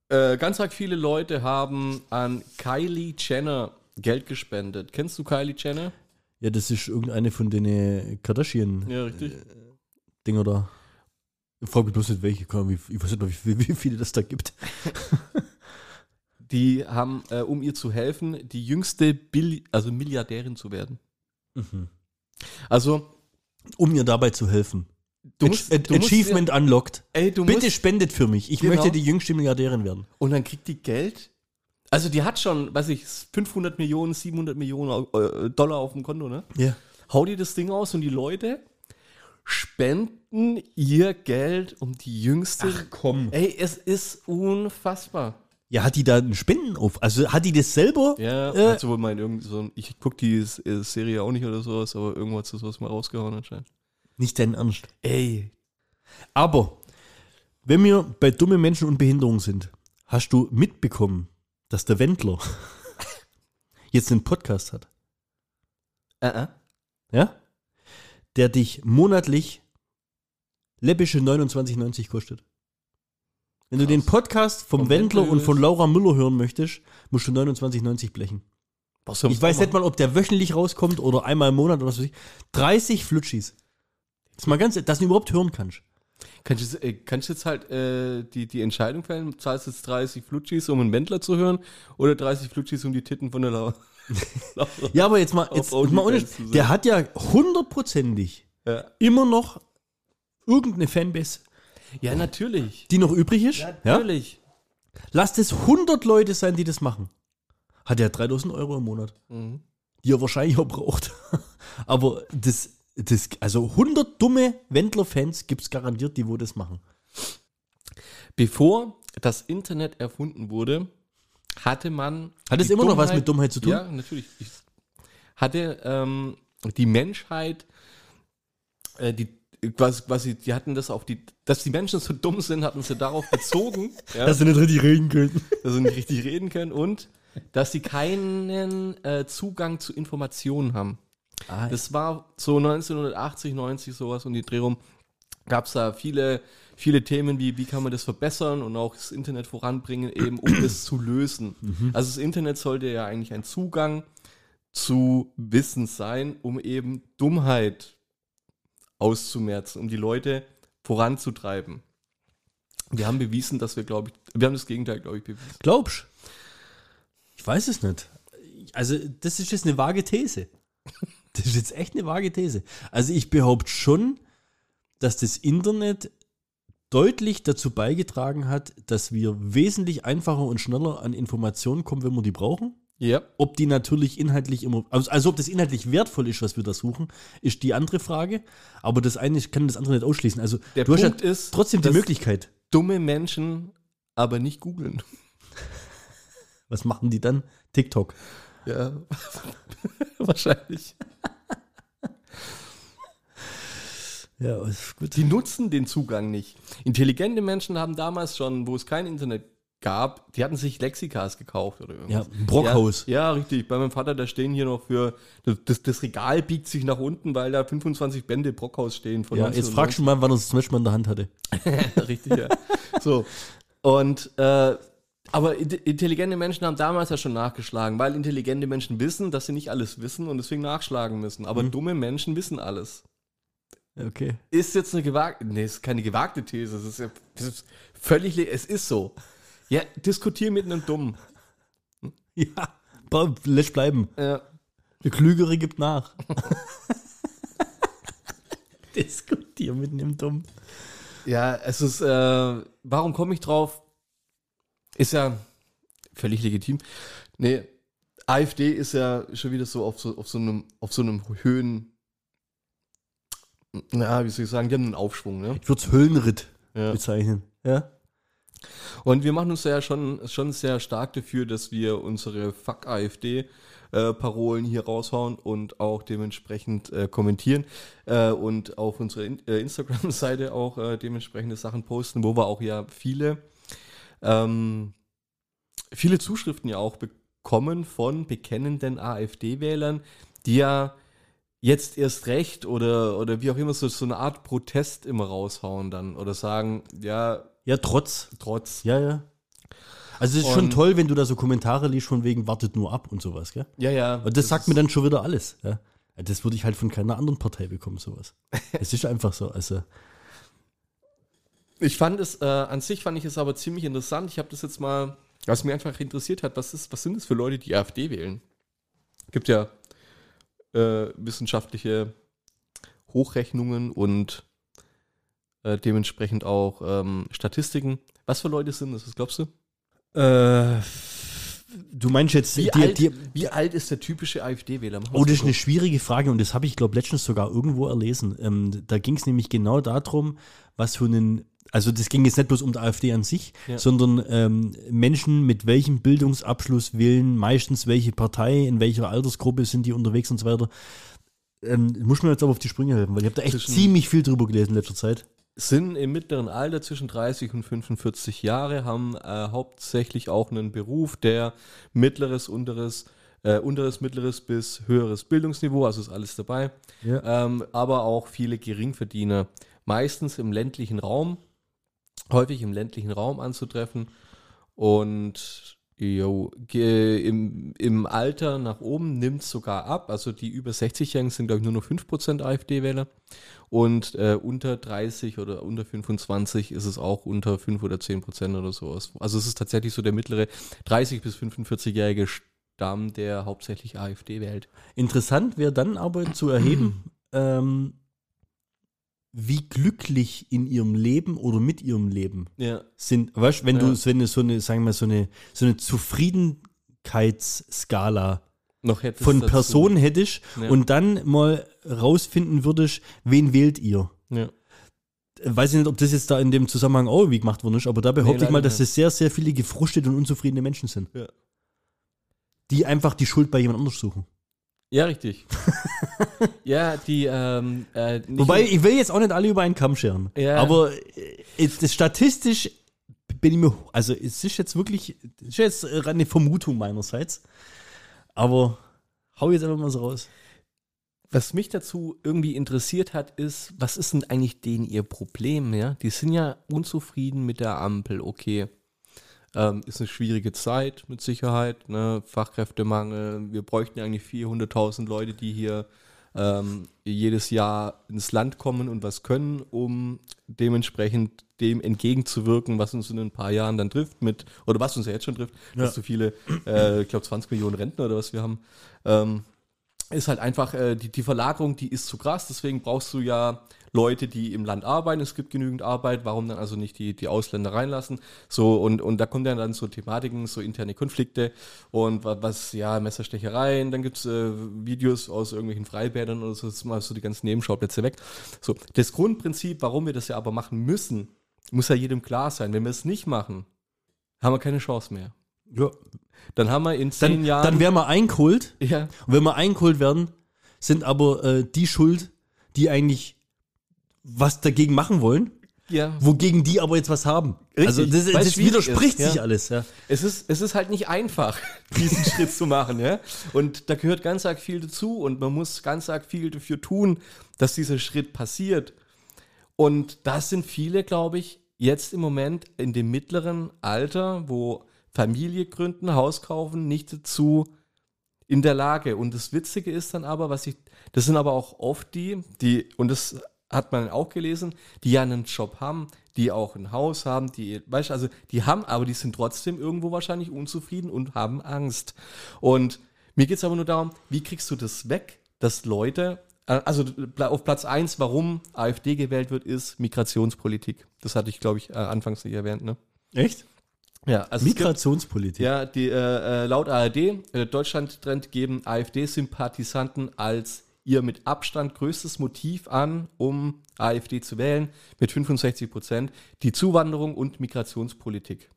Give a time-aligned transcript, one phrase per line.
[0.08, 4.92] Äh, ganz arg viele Leute haben an Kylie Jenner Geld gespendet.
[4.92, 5.92] Kennst du Kylie Jenner?
[6.40, 9.32] Ja, das ist irgendeine von den Kardashian-Dinger Ja, richtig.
[10.24, 10.68] da.
[11.60, 12.42] Ich frage mich bloß nicht, welche.
[12.42, 12.52] Ich
[13.02, 14.52] weiß nicht, wie, wie viele das da gibt.
[16.38, 20.98] Die haben, äh, um ihr zu helfen, die jüngste Bill also Milliardärin zu werden.
[22.68, 23.14] Also,
[23.78, 24.86] Um mir dabei zu helfen.
[25.38, 26.96] Du Ach- musst, Ach- du musst Achievement unlocked.
[27.14, 28.50] Dir, ey, du Bitte musst, spendet für mich.
[28.50, 28.74] Ich Genau.
[28.74, 30.06] möchte die jüngste Milliardärin werden.
[30.18, 31.30] und dann kriegt die Geld.
[31.90, 36.28] Also, die hat schon, weiß ich, 500 Millionen, 700 Millionen äh, Dollar auf dem Konto,
[36.28, 36.42] ne?
[36.56, 36.74] Ja.
[37.12, 38.60] hau dir das Ding aus und die Leute
[39.44, 42.66] spenden ihr Geld um die jüngste.
[42.90, 43.28] komm.
[43.30, 45.34] Ey, es ist unfassbar.
[45.68, 47.02] Ja, hat die da einen Spenden auf?
[47.02, 48.14] Also hat die das selber?
[48.18, 48.78] Ja, Äh.
[48.78, 51.62] sie wohl mal in irgend so ein, ich guck die äh, Serie auch nicht oder
[51.62, 53.66] sowas, aber irgendwo hat sie sowas mal rausgehauen anscheinend.
[54.16, 54.88] Nicht dein Ernst.
[55.02, 55.50] Ey.
[56.34, 56.78] Aber,
[57.62, 59.70] wenn wir bei dumme Menschen und Behinderung sind,
[60.06, 61.28] hast du mitbekommen,
[61.68, 62.38] dass der Wendler
[63.90, 64.88] jetzt einen Podcast hat?
[66.20, 66.46] Äh, äh.
[67.12, 67.34] Ja?
[68.36, 69.62] Der dich monatlich
[70.80, 72.44] läppische 29,90 kostet.
[73.70, 73.94] Wenn du Krass.
[73.94, 78.12] den Podcast vom, Vom Wendler Wendler und von Laura Müller hören möchtest, musst du 29,90
[78.12, 78.42] blechen.
[79.06, 82.06] Ich weiß nicht mal, ob der wöchentlich rauskommt oder einmal im Monat oder was weiß
[82.06, 82.12] ich.
[82.52, 83.54] 30 Flutschis.
[84.36, 85.82] Das ist mal ganz, dass du überhaupt hören kannst.
[86.44, 89.86] Kannst du jetzt, äh, kannst jetzt halt äh, die, die Entscheidung fällen, zahlst du jetzt
[89.86, 91.58] 30 Flutschis, um einen Wendler zu hören,
[91.96, 93.74] oder 30 Flutschis, um die Titten von der Laura?
[94.92, 98.84] Ja, aber jetzt mal, Auf jetzt, mal ohne, der hat ja hundertprozentig ja.
[98.98, 99.60] immer noch
[100.46, 101.40] irgendeine Fanbase,
[102.02, 102.86] ja, natürlich.
[102.88, 103.60] die noch übrig ist.
[103.60, 103.74] Ja?
[103.82, 104.40] Natürlich.
[105.12, 107.08] Lass es 100 Leute sein, die das machen.
[107.84, 109.60] Hat er 3000 Euro im Monat, Mhm.
[110.04, 111.12] die er wahrscheinlich auch braucht.
[111.86, 116.80] aber das, das, also 100 dumme Wendler-Fans gibt es garantiert, die wo das machen.
[118.36, 120.88] Bevor das Internet erfunden wurde,
[121.60, 122.32] hatte man.
[122.50, 123.72] Hat es immer noch was mit Dummheit zu tun?
[123.72, 124.26] Ja, natürlich.
[124.38, 124.48] Ich
[125.36, 126.36] hatte ähm,
[126.76, 127.66] die Menschheit,
[128.98, 129.28] äh, die
[129.76, 132.96] quasi, quasi, die hatten das auf die, dass die Menschen so dumm sind, hatten sie
[132.96, 135.40] darauf bezogen, ja, sie nicht richtig reden können.
[135.62, 137.08] dass sie nicht richtig reden können und
[137.52, 140.98] dass sie keinen äh, Zugang zu Informationen haben.
[141.48, 144.76] Ah, Das war so 1980, 90 sowas und die Dreh rum.
[145.46, 146.40] Gab es da viele,
[146.74, 150.62] viele Themen wie, wie kann man das verbessern und auch das Internet voranbringen, eben um
[150.62, 151.54] das zu lösen.
[151.92, 154.04] Also das Internet sollte ja eigentlich ein Zugang
[154.72, 157.96] zu Wissen sein, um eben Dummheit
[158.98, 160.44] auszumerzen, um die Leute
[160.82, 161.82] voranzutreiben.
[162.90, 165.56] Wir haben bewiesen, dass wir, glaube ich, wir haben das Gegenteil, glaube ich, bewiesen.
[165.60, 166.06] Glaubst
[167.36, 168.08] Ich weiß es nicht.
[168.72, 170.48] Also, das ist jetzt eine vage These.
[171.34, 172.62] Das ist jetzt echt eine vage These.
[172.90, 174.18] Also, ich behaupte schon,
[174.98, 176.10] dass das Internet
[176.90, 182.22] deutlich dazu beigetragen hat, dass wir wesentlich einfacher und schneller an Informationen kommen, wenn wir
[182.22, 182.76] die brauchen.
[182.98, 183.22] Ja.
[183.36, 186.72] Ob die natürlich inhaltlich immer, also, also ob das inhaltlich wertvoll ist, was wir da
[186.72, 187.08] suchen,
[187.42, 188.42] ist die andere Frage.
[188.82, 190.40] Aber das eine kann das andere nicht ausschließen.
[190.40, 192.50] Also Der Punkt ja ist, trotzdem die Möglichkeit.
[192.70, 193.72] Dumme Menschen
[194.14, 195.02] aber nicht googeln.
[196.68, 197.42] Was machen die dann?
[197.72, 198.14] TikTok.
[198.66, 198.92] Ja,
[200.18, 200.96] wahrscheinlich.
[204.38, 205.16] Ja, ist gut.
[205.16, 206.56] Die nutzen den Zugang nicht.
[206.84, 209.44] Intelligente Menschen haben damals schon, wo es kein Internet
[209.84, 212.26] gab, die hatten sich Lexikas gekauft oder irgendwas.
[212.26, 213.04] Ja, Brockhaus.
[213.06, 213.68] Ja, ja, richtig.
[213.68, 217.34] Bei meinem Vater, da stehen hier noch für, das, das Regal biegt sich nach unten,
[217.34, 219.24] weil da 25 Bände Brockhaus stehen.
[219.24, 221.08] Von Ja, jetzt fragst du mal, wann er das zum Beispiel mal in der Hand
[221.08, 221.28] hatte.
[222.08, 222.48] Richtig, ja.
[223.02, 223.26] So.
[223.82, 224.76] Und äh,
[225.32, 229.52] Aber int- intelligente Menschen haben damals ja schon nachgeschlagen, weil intelligente Menschen wissen, dass sie
[229.52, 231.46] nicht alles wissen und deswegen nachschlagen müssen.
[231.46, 233.02] Aber dumme Menschen wissen alles.
[233.96, 234.34] Okay.
[234.50, 237.64] Ist jetzt eine gewagte, nee, ist keine gewagte These, es ist, ja, das ist
[237.94, 239.14] völlig, es ist so.
[239.68, 241.16] Ja, diskutier mit einem Dummen.
[242.36, 242.68] Ja,
[243.10, 244.08] ba- lässt bleiben.
[244.18, 244.40] Ja.
[245.04, 246.14] Der Klügere gibt nach.
[248.96, 250.42] Diskutier mit einem Dumm.
[251.26, 253.82] Ja, es ist, äh, warum komme ich drauf?
[254.96, 255.36] Ist ja
[256.14, 256.78] völlig legitim.
[257.38, 257.62] Nee,
[258.26, 261.92] AfD ist ja schon wieder so auf so, auf so einem, auf so einem Höhen,
[263.90, 265.58] na, wie soll ich sagen, die haben einen Aufschwung, ne?
[265.60, 266.92] Ich würde es Höllenritt Ja.
[266.92, 267.42] bezeichnen.
[267.64, 267.90] Ja?
[269.04, 274.84] Und wir machen uns ja schon, schon sehr stark dafür, dass wir unsere Fuck-AfD-Parolen hier
[274.86, 277.66] raushauen und auch dementsprechend äh, kommentieren
[278.06, 282.62] äh, und auf unserer In äh, Instagram-Seite auch äh, dementsprechende Sachen posten, wo wir auch
[282.62, 283.42] ja viele,
[284.24, 284.94] ähm,
[285.92, 290.00] viele Zuschriften ja auch bekommen von bekennenden AfD-Wählern,
[290.46, 290.94] die ja
[291.60, 295.90] jetzt erst recht oder, oder wie auch immer so, so eine Art Protest immer raushauen
[295.90, 298.28] dann oder sagen, ja, Ja, trotz.
[298.38, 298.82] trotz.
[298.84, 299.22] Ja, ja.
[300.18, 302.76] Also es ist schon Und- toll, wenn du da so Kommentare liest von wegen wartet
[302.76, 303.66] nur ab und sowas, gell?
[303.78, 304.16] Ja, ja.
[304.16, 305.56] Und das, sagt mir dann schon wieder alles.
[305.62, 305.80] Ja,
[306.16, 308.34] Das würde ich halt von keiner anderen Partei bekommen, sowas.
[308.72, 309.50] es ist einfach so.
[309.50, 309.82] Also,
[311.84, 314.30] Ich fand es, äh, an sich fand ich es aber ziemlich interessant.
[314.30, 315.16] Ich habe das jetzt mal,
[315.46, 318.40] was mich einfach interessiert hat, was, ist, was sind das für Leute, die AfD wählen?
[319.30, 319.68] Gibt ja
[320.72, 322.14] äh, wissenschaftliche
[323.12, 324.44] Hochrechnungen und
[325.62, 327.98] äh, dementsprechend auch ähm, Statistiken.
[328.26, 329.06] Was für Leute sind das?
[329.06, 329.46] Was glaubst du?
[330.14, 330.80] äh,
[331.92, 335.00] du meinst jetzt, Wie, die, alt, die, wie alt ist der typische AfD-Wähler?
[335.12, 338.36] Oh, das ist eine schwierige Frage und das habe ich, glaube letztens sogar irgendwo erlesen.
[338.38, 340.38] Ähm, da ging es nämlich genau darum,
[340.76, 343.78] was für einen, also das ging jetzt nicht bloß um die AfD an sich, Ja.
[343.78, 349.92] sondern ähm, Menschen mit welchem Bildungsabschluss wählen meistens welche Partei, in welcher Altersgruppe sind die
[349.92, 350.68] unterwegs und so weiter.
[351.64, 353.72] Ähm, muss mir jetzt aber auf die Sprünge helfen, weil ich habe da echt Zwischen-
[353.74, 355.26] ziemlich viel drüber gelesen in letzter Zeit.
[355.56, 361.16] sind im mittleren Alter zwischen 30 und 45 Jahre, haben äh, hauptsächlich auch einen Beruf,
[361.16, 361.54] der
[361.92, 363.04] mittleres, unteres,
[363.44, 366.70] äh, unteres, mittleres bis höheres Bildungsniveau, also ist alles dabei,
[367.02, 367.44] Ja.
[367.46, 369.46] ähm, aber auch viele Geringverdiener,
[369.84, 371.36] meistens im ländlichen Raum,
[372.32, 374.10] häufig im ländlichen Raum anzutreffen
[374.74, 380.10] und jo, im, im Alter nach oben nimmt es sogar ab.
[380.10, 383.06] Also die über 60-Jährigen sind, glaube ich, nur noch 5% AfD-Wähler.
[383.70, 388.56] Und äh, unter 30 oder unter 25 ist es auch unter 5 oder 10 Prozent
[388.56, 389.12] oder sowas.
[389.18, 390.48] Also es ist tatsächlich so der mittlere
[390.86, 394.68] 30- bis 45-jährige Stamm, der hauptsächlich AfD wählt.
[394.94, 397.94] Interessant wäre dann aber zu erheben, ähm,
[399.36, 402.82] wie glücklich in ihrem Leben oder mit ihrem Leben Ja.
[402.96, 403.82] sind, weißt wenn Ja.
[403.90, 408.42] du wenn du so eine, sagen wir mal, so eine, so eine Zufriedenheitsskala
[409.16, 410.68] von Personen hättest Ja.
[410.70, 414.10] und dann mal rausfinden würdest, wen wählt ihr?
[414.30, 414.50] Ja.
[415.44, 417.86] Weiß ich nicht, ob das jetzt da in dem Zusammenhang auch irgendwie gemacht worden ist,
[417.86, 420.88] aber da behaupte Nee, ich mal, dass es sehr, sehr viele gefrustete und unzufriedene Menschen
[420.88, 421.08] sind.
[422.70, 424.24] Die einfach die Schuld bei jemand anders suchen.
[424.90, 425.46] Ja, richtig.
[426.64, 430.30] ja, die, ähm, äh, Wobei, ich will jetzt auch nicht alle über einen Kamm scheren.
[430.36, 430.56] Ja.
[430.56, 432.70] Aber äh, das statistisch
[433.40, 437.42] bin ich mir, also es ist jetzt wirklich, es ist jetzt eine Vermutung meinerseits.
[438.34, 438.78] Aber
[439.40, 440.28] hau jetzt einfach mal so raus.
[441.30, 445.94] Was mich dazu irgendwie interessiert hat, ist, was ist denn eigentlich denen ihr Problem, ja?
[446.00, 448.68] Die sind ja unzufrieden mit der Ampel, okay.
[449.54, 452.22] Ähm, ist eine schwierige Zeit mit Sicherheit, ne?
[452.26, 453.52] Fachkräftemangel.
[453.52, 455.86] Wir bräuchten ja eigentlich 400.000 Leute, die hier
[456.34, 463.10] ähm, jedes Jahr ins Land kommen und was können, um dementsprechend dem entgegenzuwirken, was uns
[463.10, 465.82] in ein paar Jahren dann trifft, mit, oder was uns ja jetzt schon trifft, Ja.
[465.84, 466.32] dass so viele,
[466.66, 468.58] äh, ich glaube 20 Millionen Rentner oder was wir haben.
[469.04, 469.44] Ähm,
[470.10, 473.62] ist halt einfach, äh, die, die Verlagerung, die ist zu krass, deswegen brauchst du ja
[473.94, 477.28] Leute, die im Land arbeiten, es gibt genügend Arbeit, warum dann also nicht die, die
[477.28, 478.18] Ausländer reinlassen?
[478.48, 481.52] So, und, und da kommen ja dann so Thematiken, so interne Konflikte
[481.92, 484.50] und wa- was, ja, Messerstechereien, dann gibt's äh,
[484.84, 488.16] Videos aus irgendwelchen Freibädern oder so, das ist mal so die ganzen Nebenschauplätze weg.
[488.60, 491.28] So, das Grundprinzip, warum wir das ja aber machen müssen,
[491.70, 492.72] muss ja jedem klar sein.
[492.72, 493.64] Wenn wir es nicht machen,
[494.42, 495.32] haben wir keine Chance mehr.
[495.72, 495.90] Ja.
[496.56, 497.62] Dann haben wir in zehn Dann, Jahren.
[497.64, 498.74] dann werden wir eingeholt.
[498.80, 500.30] ja, Und wenn wir eingeholt werden,
[500.80, 502.32] sind aber äh, die schuld,
[502.76, 503.36] die eigentlich
[504.24, 505.52] was dagegen machen wollen,
[505.88, 507.56] ja, wogegen die aber jetzt was haben.
[507.76, 509.42] Richtig, also das, das widerspricht ist, sich ja.
[509.42, 509.68] alles.
[509.68, 509.84] Ja.
[510.08, 511.58] Es ist, es ist halt nicht einfach,
[511.96, 513.20] diesen Schritt zu machen, ja.
[513.52, 517.18] Und da gehört ganz arg viel dazu und man muss ganz arg viel dafür tun,
[517.58, 518.94] dass dieser Schritt passiert.
[519.76, 525.66] Und das sind viele, glaube ich, jetzt im Moment in dem mittleren Alter, wo Familie
[525.66, 527.64] gründen, Haus kaufen, nicht dazu
[528.46, 529.16] in der Lage.
[529.16, 530.76] Und das Witzige ist dann aber, was ich,
[531.12, 533.36] das sind aber auch oft die, die, und das
[533.70, 537.82] hat man auch gelesen, die ja einen Job haben, die auch ein Haus haben, die,
[537.86, 542.14] weißt du, also die haben, aber die sind trotzdem irgendwo wahrscheinlich unzufrieden und haben Angst.
[542.60, 543.00] Und
[543.36, 547.04] mir geht es aber nur darum, wie kriegst du das weg, dass Leute, äh, also
[547.38, 551.06] auf Platz eins, warum AfD gewählt wird, ist Migrationspolitik.
[551.20, 552.96] Das hatte ich, glaube ich, äh, anfangs nicht erwähnt, ne?
[553.34, 553.66] Echt?
[554.26, 555.64] Ja, also es gibt- Migrationspolitik.
[555.64, 556.12] ja, die, äh,
[556.64, 563.82] äh, laut ARD, äh, Deutschland-Trend geben AfD-Sympathisanten als ihr mit Abstand größtes Motiv an, um
[563.98, 564.88] AfD zu wählen,
[565.20, 566.32] mit 65 Prozent,
[566.62, 568.70] die Zuwanderung und Migrationspolitik.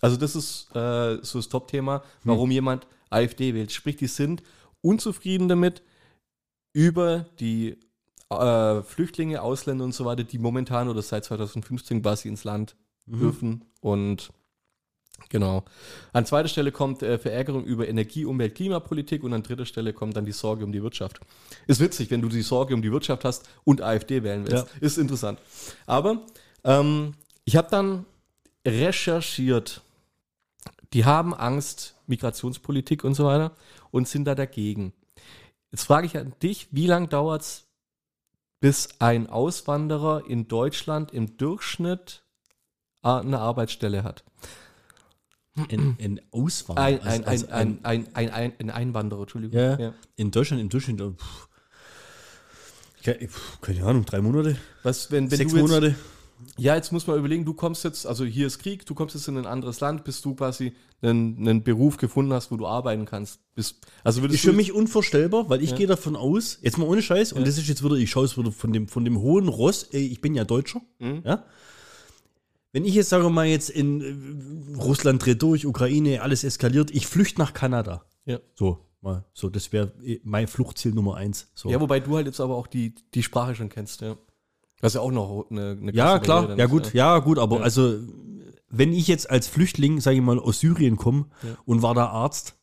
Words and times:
Also 0.00 0.16
das 0.16 0.36
ist 0.36 0.74
äh, 0.74 1.18
so 1.22 1.38
das 1.38 1.48
Top-Thema, 1.48 2.02
warum 2.24 2.50
jemand 2.50 2.86
AfD 3.10 3.54
wählt. 3.54 3.72
Sprich, 3.72 3.96
die 3.96 4.06
sind 4.06 4.42
unzufrieden 4.82 5.48
damit 5.48 5.82
über 6.72 7.26
die 7.40 7.76
äh, 8.30 8.82
Flüchtlinge, 8.82 9.42
Ausländer 9.42 9.84
und 9.84 9.94
so 9.94 10.04
weiter, 10.04 10.24
die 10.24 10.38
momentan 10.38 10.88
oder 10.88 11.02
seit 11.02 11.24
2015 11.24 12.02
quasi 12.02 12.28
ins 12.28 12.44
Land 12.44 12.76
dürfen 13.06 13.64
und 13.80 14.30
Genau. 15.28 15.64
An 16.12 16.26
zweiter 16.26 16.48
Stelle 16.48 16.72
kommt 16.72 17.02
äh, 17.02 17.18
Verärgerung 17.18 17.64
über 17.64 17.88
Energie, 17.88 18.24
Umwelt, 18.24 18.54
Klimapolitik 18.54 19.22
und 19.22 19.32
an 19.32 19.42
dritter 19.42 19.66
Stelle 19.66 19.92
kommt 19.92 20.16
dann 20.16 20.24
die 20.24 20.32
Sorge 20.32 20.64
um 20.64 20.72
die 20.72 20.82
Wirtschaft. 20.82 21.20
Ist 21.66 21.80
witzig, 21.80 22.10
wenn 22.10 22.20
du 22.20 22.28
die 22.28 22.42
Sorge 22.42 22.74
um 22.74 22.82
die 22.82 22.90
Wirtschaft 22.90 23.24
hast 23.24 23.48
und 23.64 23.82
AfD 23.82 24.22
wählen 24.22 24.46
willst. 24.46 24.66
Ist 24.80 24.98
interessant. 24.98 25.38
Aber 25.86 26.22
ähm, 26.64 27.14
ich 27.44 27.56
habe 27.56 27.68
dann 27.70 28.06
recherchiert. 28.66 29.82
Die 30.92 31.04
haben 31.04 31.34
Angst, 31.34 31.94
Migrationspolitik 32.06 33.04
und 33.04 33.14
so 33.14 33.24
weiter 33.24 33.52
und 33.90 34.08
sind 34.08 34.24
da 34.24 34.34
dagegen. 34.34 34.92
Jetzt 35.70 35.84
frage 35.84 36.06
ich 36.06 36.16
an 36.18 36.34
dich, 36.42 36.68
wie 36.72 36.86
lange 36.86 37.08
dauert 37.08 37.42
es, 37.42 37.66
bis 38.60 38.88
ein 38.98 39.28
Auswanderer 39.28 40.24
in 40.26 40.48
Deutschland 40.48 41.12
im 41.12 41.36
Durchschnitt 41.36 42.22
äh, 43.02 43.08
eine 43.08 43.38
Arbeitsstelle 43.38 44.02
hat? 44.02 44.24
Ein, 45.56 45.96
ein 46.00 46.20
Auswanderer. 46.30 46.84
Ein, 46.86 47.00
ein, 47.02 47.24
also- 47.24 47.46
ein, 47.48 47.78
ein, 47.82 48.06
ein, 48.14 48.14
ein, 48.14 48.30
ein, 48.30 48.52
ein 48.60 48.70
Einwanderer, 48.70 49.22
Entschuldigung. 49.22 49.58
Ja, 49.58 49.78
ja. 49.78 49.94
In 50.16 50.30
Deutschland 50.30 50.62
im 50.62 50.68
Durchschnitt, 50.68 51.00
äh, 51.00 51.10
pff, 51.10 51.48
ke- 53.02 53.28
pff, 53.28 53.60
keine 53.60 53.84
Ahnung, 53.84 54.04
drei 54.04 54.20
Monate, 54.20 54.56
Was, 54.82 55.10
wenn, 55.10 55.30
wenn 55.30 55.36
sechs 55.38 55.52
jetzt, 55.52 55.60
Monate. 55.60 55.94
Ja, 56.56 56.74
jetzt 56.74 56.90
muss 56.92 57.06
man 57.06 57.18
überlegen, 57.18 57.44
du 57.44 57.52
kommst 57.52 57.84
jetzt, 57.84 58.06
also 58.06 58.24
hier 58.24 58.46
ist 58.46 58.60
Krieg, 58.60 58.86
du 58.86 58.94
kommst 58.94 59.14
jetzt 59.14 59.28
in 59.28 59.36
ein 59.36 59.44
anderes 59.44 59.80
Land, 59.80 60.04
bis 60.04 60.22
du 60.22 60.34
quasi 60.34 60.72
einen, 61.02 61.36
einen 61.38 61.62
Beruf 61.62 61.98
gefunden 61.98 62.32
hast, 62.32 62.50
wo 62.50 62.56
du 62.56 62.66
arbeiten 62.66 63.04
kannst. 63.04 63.40
Bis, 63.54 63.74
also 64.04 64.24
Ist 64.24 64.40
für 64.42 64.52
mich 64.54 64.72
unvorstellbar, 64.72 65.50
weil 65.50 65.62
ich 65.62 65.72
Ja. 65.72 65.76
gehe 65.76 65.86
davon 65.86 66.16
aus, 66.16 66.58
jetzt 66.62 66.78
mal 66.78 66.86
ohne 66.86 67.02
Scheiß, 67.02 67.34
und 67.34 67.46
das 67.46 67.58
ist 67.58 67.68
jetzt 67.68 67.84
wieder, 67.84 67.96
ich 67.96 68.10
schaue 68.10 68.24
es 68.24 68.38
wieder 68.38 68.52
von 68.52 68.72
dem, 68.72 68.88
von 68.88 69.04
dem 69.04 69.18
hohen 69.20 69.48
Ross, 69.48 69.82
ey, 69.92 70.06
ich 70.06 70.20
bin 70.22 70.34
ja 70.34 70.44
Deutscher, 70.44 70.80
Mhm. 70.98 71.22
ja. 71.26 71.44
Wenn 72.72 72.84
ich 72.84 72.94
jetzt, 72.94 73.08
sagen 73.08 73.24
wir 73.24 73.30
mal, 73.30 73.46
jetzt 73.46 73.68
in 73.70 74.00
äh, 74.76 74.80
Russland 74.80 75.24
dreht 75.24 75.42
durch, 75.42 75.66
Ukraine, 75.66 76.22
alles 76.22 76.44
eskaliert, 76.44 76.90
ich 76.92 77.06
flüchte 77.06 77.40
nach 77.40 77.52
Kanada. 77.52 78.04
Ja. 78.26 78.38
So, 78.54 78.78
mal, 79.00 79.24
so, 79.32 79.48
das 79.48 79.72
wäre 79.72 79.92
äh, 80.04 80.20
mein 80.22 80.46
Fluchtziel 80.46 80.92
Nummer 80.92 81.16
eins. 81.16 81.50
So. 81.54 81.68
Ja, 81.70 81.80
wobei 81.80 82.00
du 82.00 82.14
halt 82.16 82.26
jetzt 82.26 82.40
aber 82.40 82.54
auch 82.56 82.66
die, 82.68 82.94
die 83.14 83.22
Sprache 83.22 83.54
schon 83.54 83.68
kennst, 83.68 84.00
ja. 84.02 84.16
Das 84.80 84.92
ist 84.92 84.94
ja 84.94 85.00
auch 85.02 85.10
noch 85.10 85.46
eine, 85.50 85.76
eine 85.80 85.92
Ja, 85.92 86.18
klar, 86.20 86.56
ja 86.56 86.66
gut, 86.66 86.94
ja 86.94 87.18
gut, 87.18 87.38
aber 87.38 87.58
Ja. 87.58 87.62
also 87.62 87.98
wenn 88.68 88.92
ich 88.92 89.08
jetzt 89.08 89.28
als 89.28 89.46
Flüchtling, 89.48 90.00
sage 90.00 90.16
ich 90.16 90.22
mal, 90.22 90.38
aus 90.38 90.60
Syrien 90.60 90.96
komme 90.96 91.26
Ja. 91.42 91.56
und 91.66 91.82
war 91.82 91.94
da 91.94 92.06
Arzt, 92.06 92.54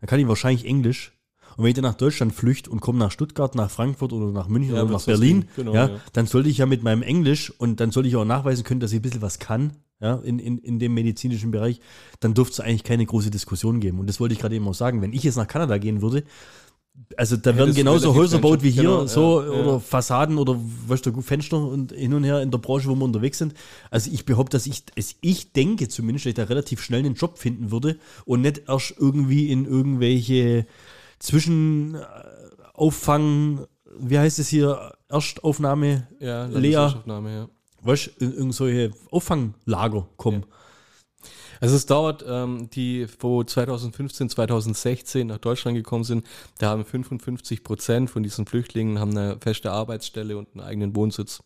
dann 0.00 0.08
kann 0.08 0.18
ich 0.18 0.26
wahrscheinlich 0.28 0.66
Englisch. 0.66 1.12
Und 1.56 1.64
wenn 1.64 1.70
ich 1.70 1.74
dann 1.74 1.84
nach 1.84 1.94
Deutschland 1.94 2.32
flüchte 2.34 2.70
und 2.70 2.80
komme 2.80 2.98
nach 2.98 3.10
Stuttgart, 3.10 3.54
nach 3.54 3.70
Frankfurt 3.70 4.12
oder 4.12 4.32
nach 4.32 4.48
München 4.48 4.74
Ja, 4.74 4.82
oder 4.82 4.92
nach 4.92 5.04
Berlin. 5.04 5.46
Genau, 5.56 5.74
ja, 5.74 5.88
ja. 5.88 6.00
dann 6.12 6.26
sollte 6.26 6.48
ich 6.48 6.58
ja 6.58 6.66
mit 6.66 6.82
meinem 6.82 7.02
Englisch 7.02 7.52
und 7.58 7.80
dann 7.80 7.90
sollte 7.90 8.08
ich 8.08 8.16
auch 8.16 8.24
nachweisen 8.24 8.64
können, 8.64 8.80
dass 8.80 8.92
ich 8.92 8.98
ein 8.98 9.02
bisschen 9.02 9.22
was 9.22 9.38
kann, 9.38 9.72
ja, 10.00 10.16
in, 10.16 10.38
in, 10.38 10.58
in 10.58 10.78
dem 10.78 10.94
medizinischen 10.94 11.50
Bereich, 11.52 11.80
dann 12.20 12.34
dürfte 12.34 12.54
es 12.54 12.60
eigentlich 12.60 12.84
keine 12.84 13.06
große 13.06 13.30
Diskussion 13.30 13.78
geben. 13.80 14.00
Und 14.00 14.08
das 14.08 14.18
wollte 14.18 14.32
ich 14.34 14.40
gerade 14.40 14.54
eben 14.56 14.66
auch 14.66 14.74
sagen. 14.74 15.00
Wenn 15.02 15.12
ich 15.12 15.22
jetzt 15.22 15.36
nach 15.36 15.46
Kanada 15.46 15.78
gehen 15.78 16.02
würde, 16.02 16.24
also 17.16 17.36
da 17.36 17.56
werden 17.56 17.74
genauso 17.74 18.14
Häuser 18.14 18.36
gebaut 18.36 18.62
wie 18.62 18.70
hier, 18.70 18.82
genau, 18.82 19.06
so 19.06 19.42
ja, 19.42 19.48
oder 19.48 19.72
ja. 19.72 19.78
Fassaden 19.78 20.36
oder 20.38 20.58
weißt 20.88 21.06
du, 21.06 21.22
Fenster 21.22 21.56
und 21.56 21.92
hin 21.92 22.12
und 22.12 22.22
her 22.24 22.42
in 22.42 22.50
der 22.50 22.58
Branche, 22.58 22.88
wo 22.88 22.94
wir 22.94 23.04
unterwegs 23.04 23.38
sind. 23.38 23.54
Also 23.90 24.10
ich 24.12 24.26
behaupte, 24.26 24.56
dass 24.56 24.66
ich, 24.66 24.82
es- 24.94 25.16
ich 25.22 25.52
denke 25.52 25.88
zumindest, 25.88 26.26
dass 26.26 26.30
ich 26.30 26.34
da 26.36 26.44
relativ 26.44 26.82
schnell 26.82 27.00
einen 27.00 27.14
Job 27.14 27.38
finden 27.38 27.70
würde 27.70 27.96
und 28.26 28.42
nicht 28.42 28.62
erst 28.68 28.94
irgendwie 28.98 29.50
in 29.50 29.64
irgendwelche 29.64 30.66
Zwischenauffang, 31.22 33.66
wie 33.98 34.18
heißt 34.18 34.38
es 34.40 34.48
hier, 34.48 34.92
Erstaufnahme, 35.08 36.08
Ja, 36.18 36.46
Lea. 36.46 36.72
Landeswirtschaftsnahme, 36.72 37.32
ja. 37.32 37.48
weißt 37.82 38.10
du, 38.18 38.24
in 38.24 38.34
irgend 38.34 38.54
solche 38.54 38.90
Auffanglager 39.10 40.08
kommen. 40.16 40.44
Also 41.60 41.76
es 41.76 41.86
dauert, 41.86 42.24
ähm, 42.26 42.68
die 42.70 43.06
wo 43.20 43.44
2015, 43.44 44.30
2016 44.30 45.28
nach 45.28 45.38
Deutschland 45.38 45.76
gekommen 45.76 46.02
sind, 46.02 46.26
da 46.58 46.70
haben 46.70 46.84
55 46.84 47.62
Prozent 47.62 48.10
von 48.10 48.24
diesen 48.24 48.46
Flüchtlingen 48.46 48.98
haben 48.98 49.16
eine 49.16 49.38
feste 49.40 49.70
Arbeitsstelle 49.70 50.36
und 50.36 50.48
einen 50.54 50.62
eigenen 50.62 50.96
Wohnsitz. 50.96 51.40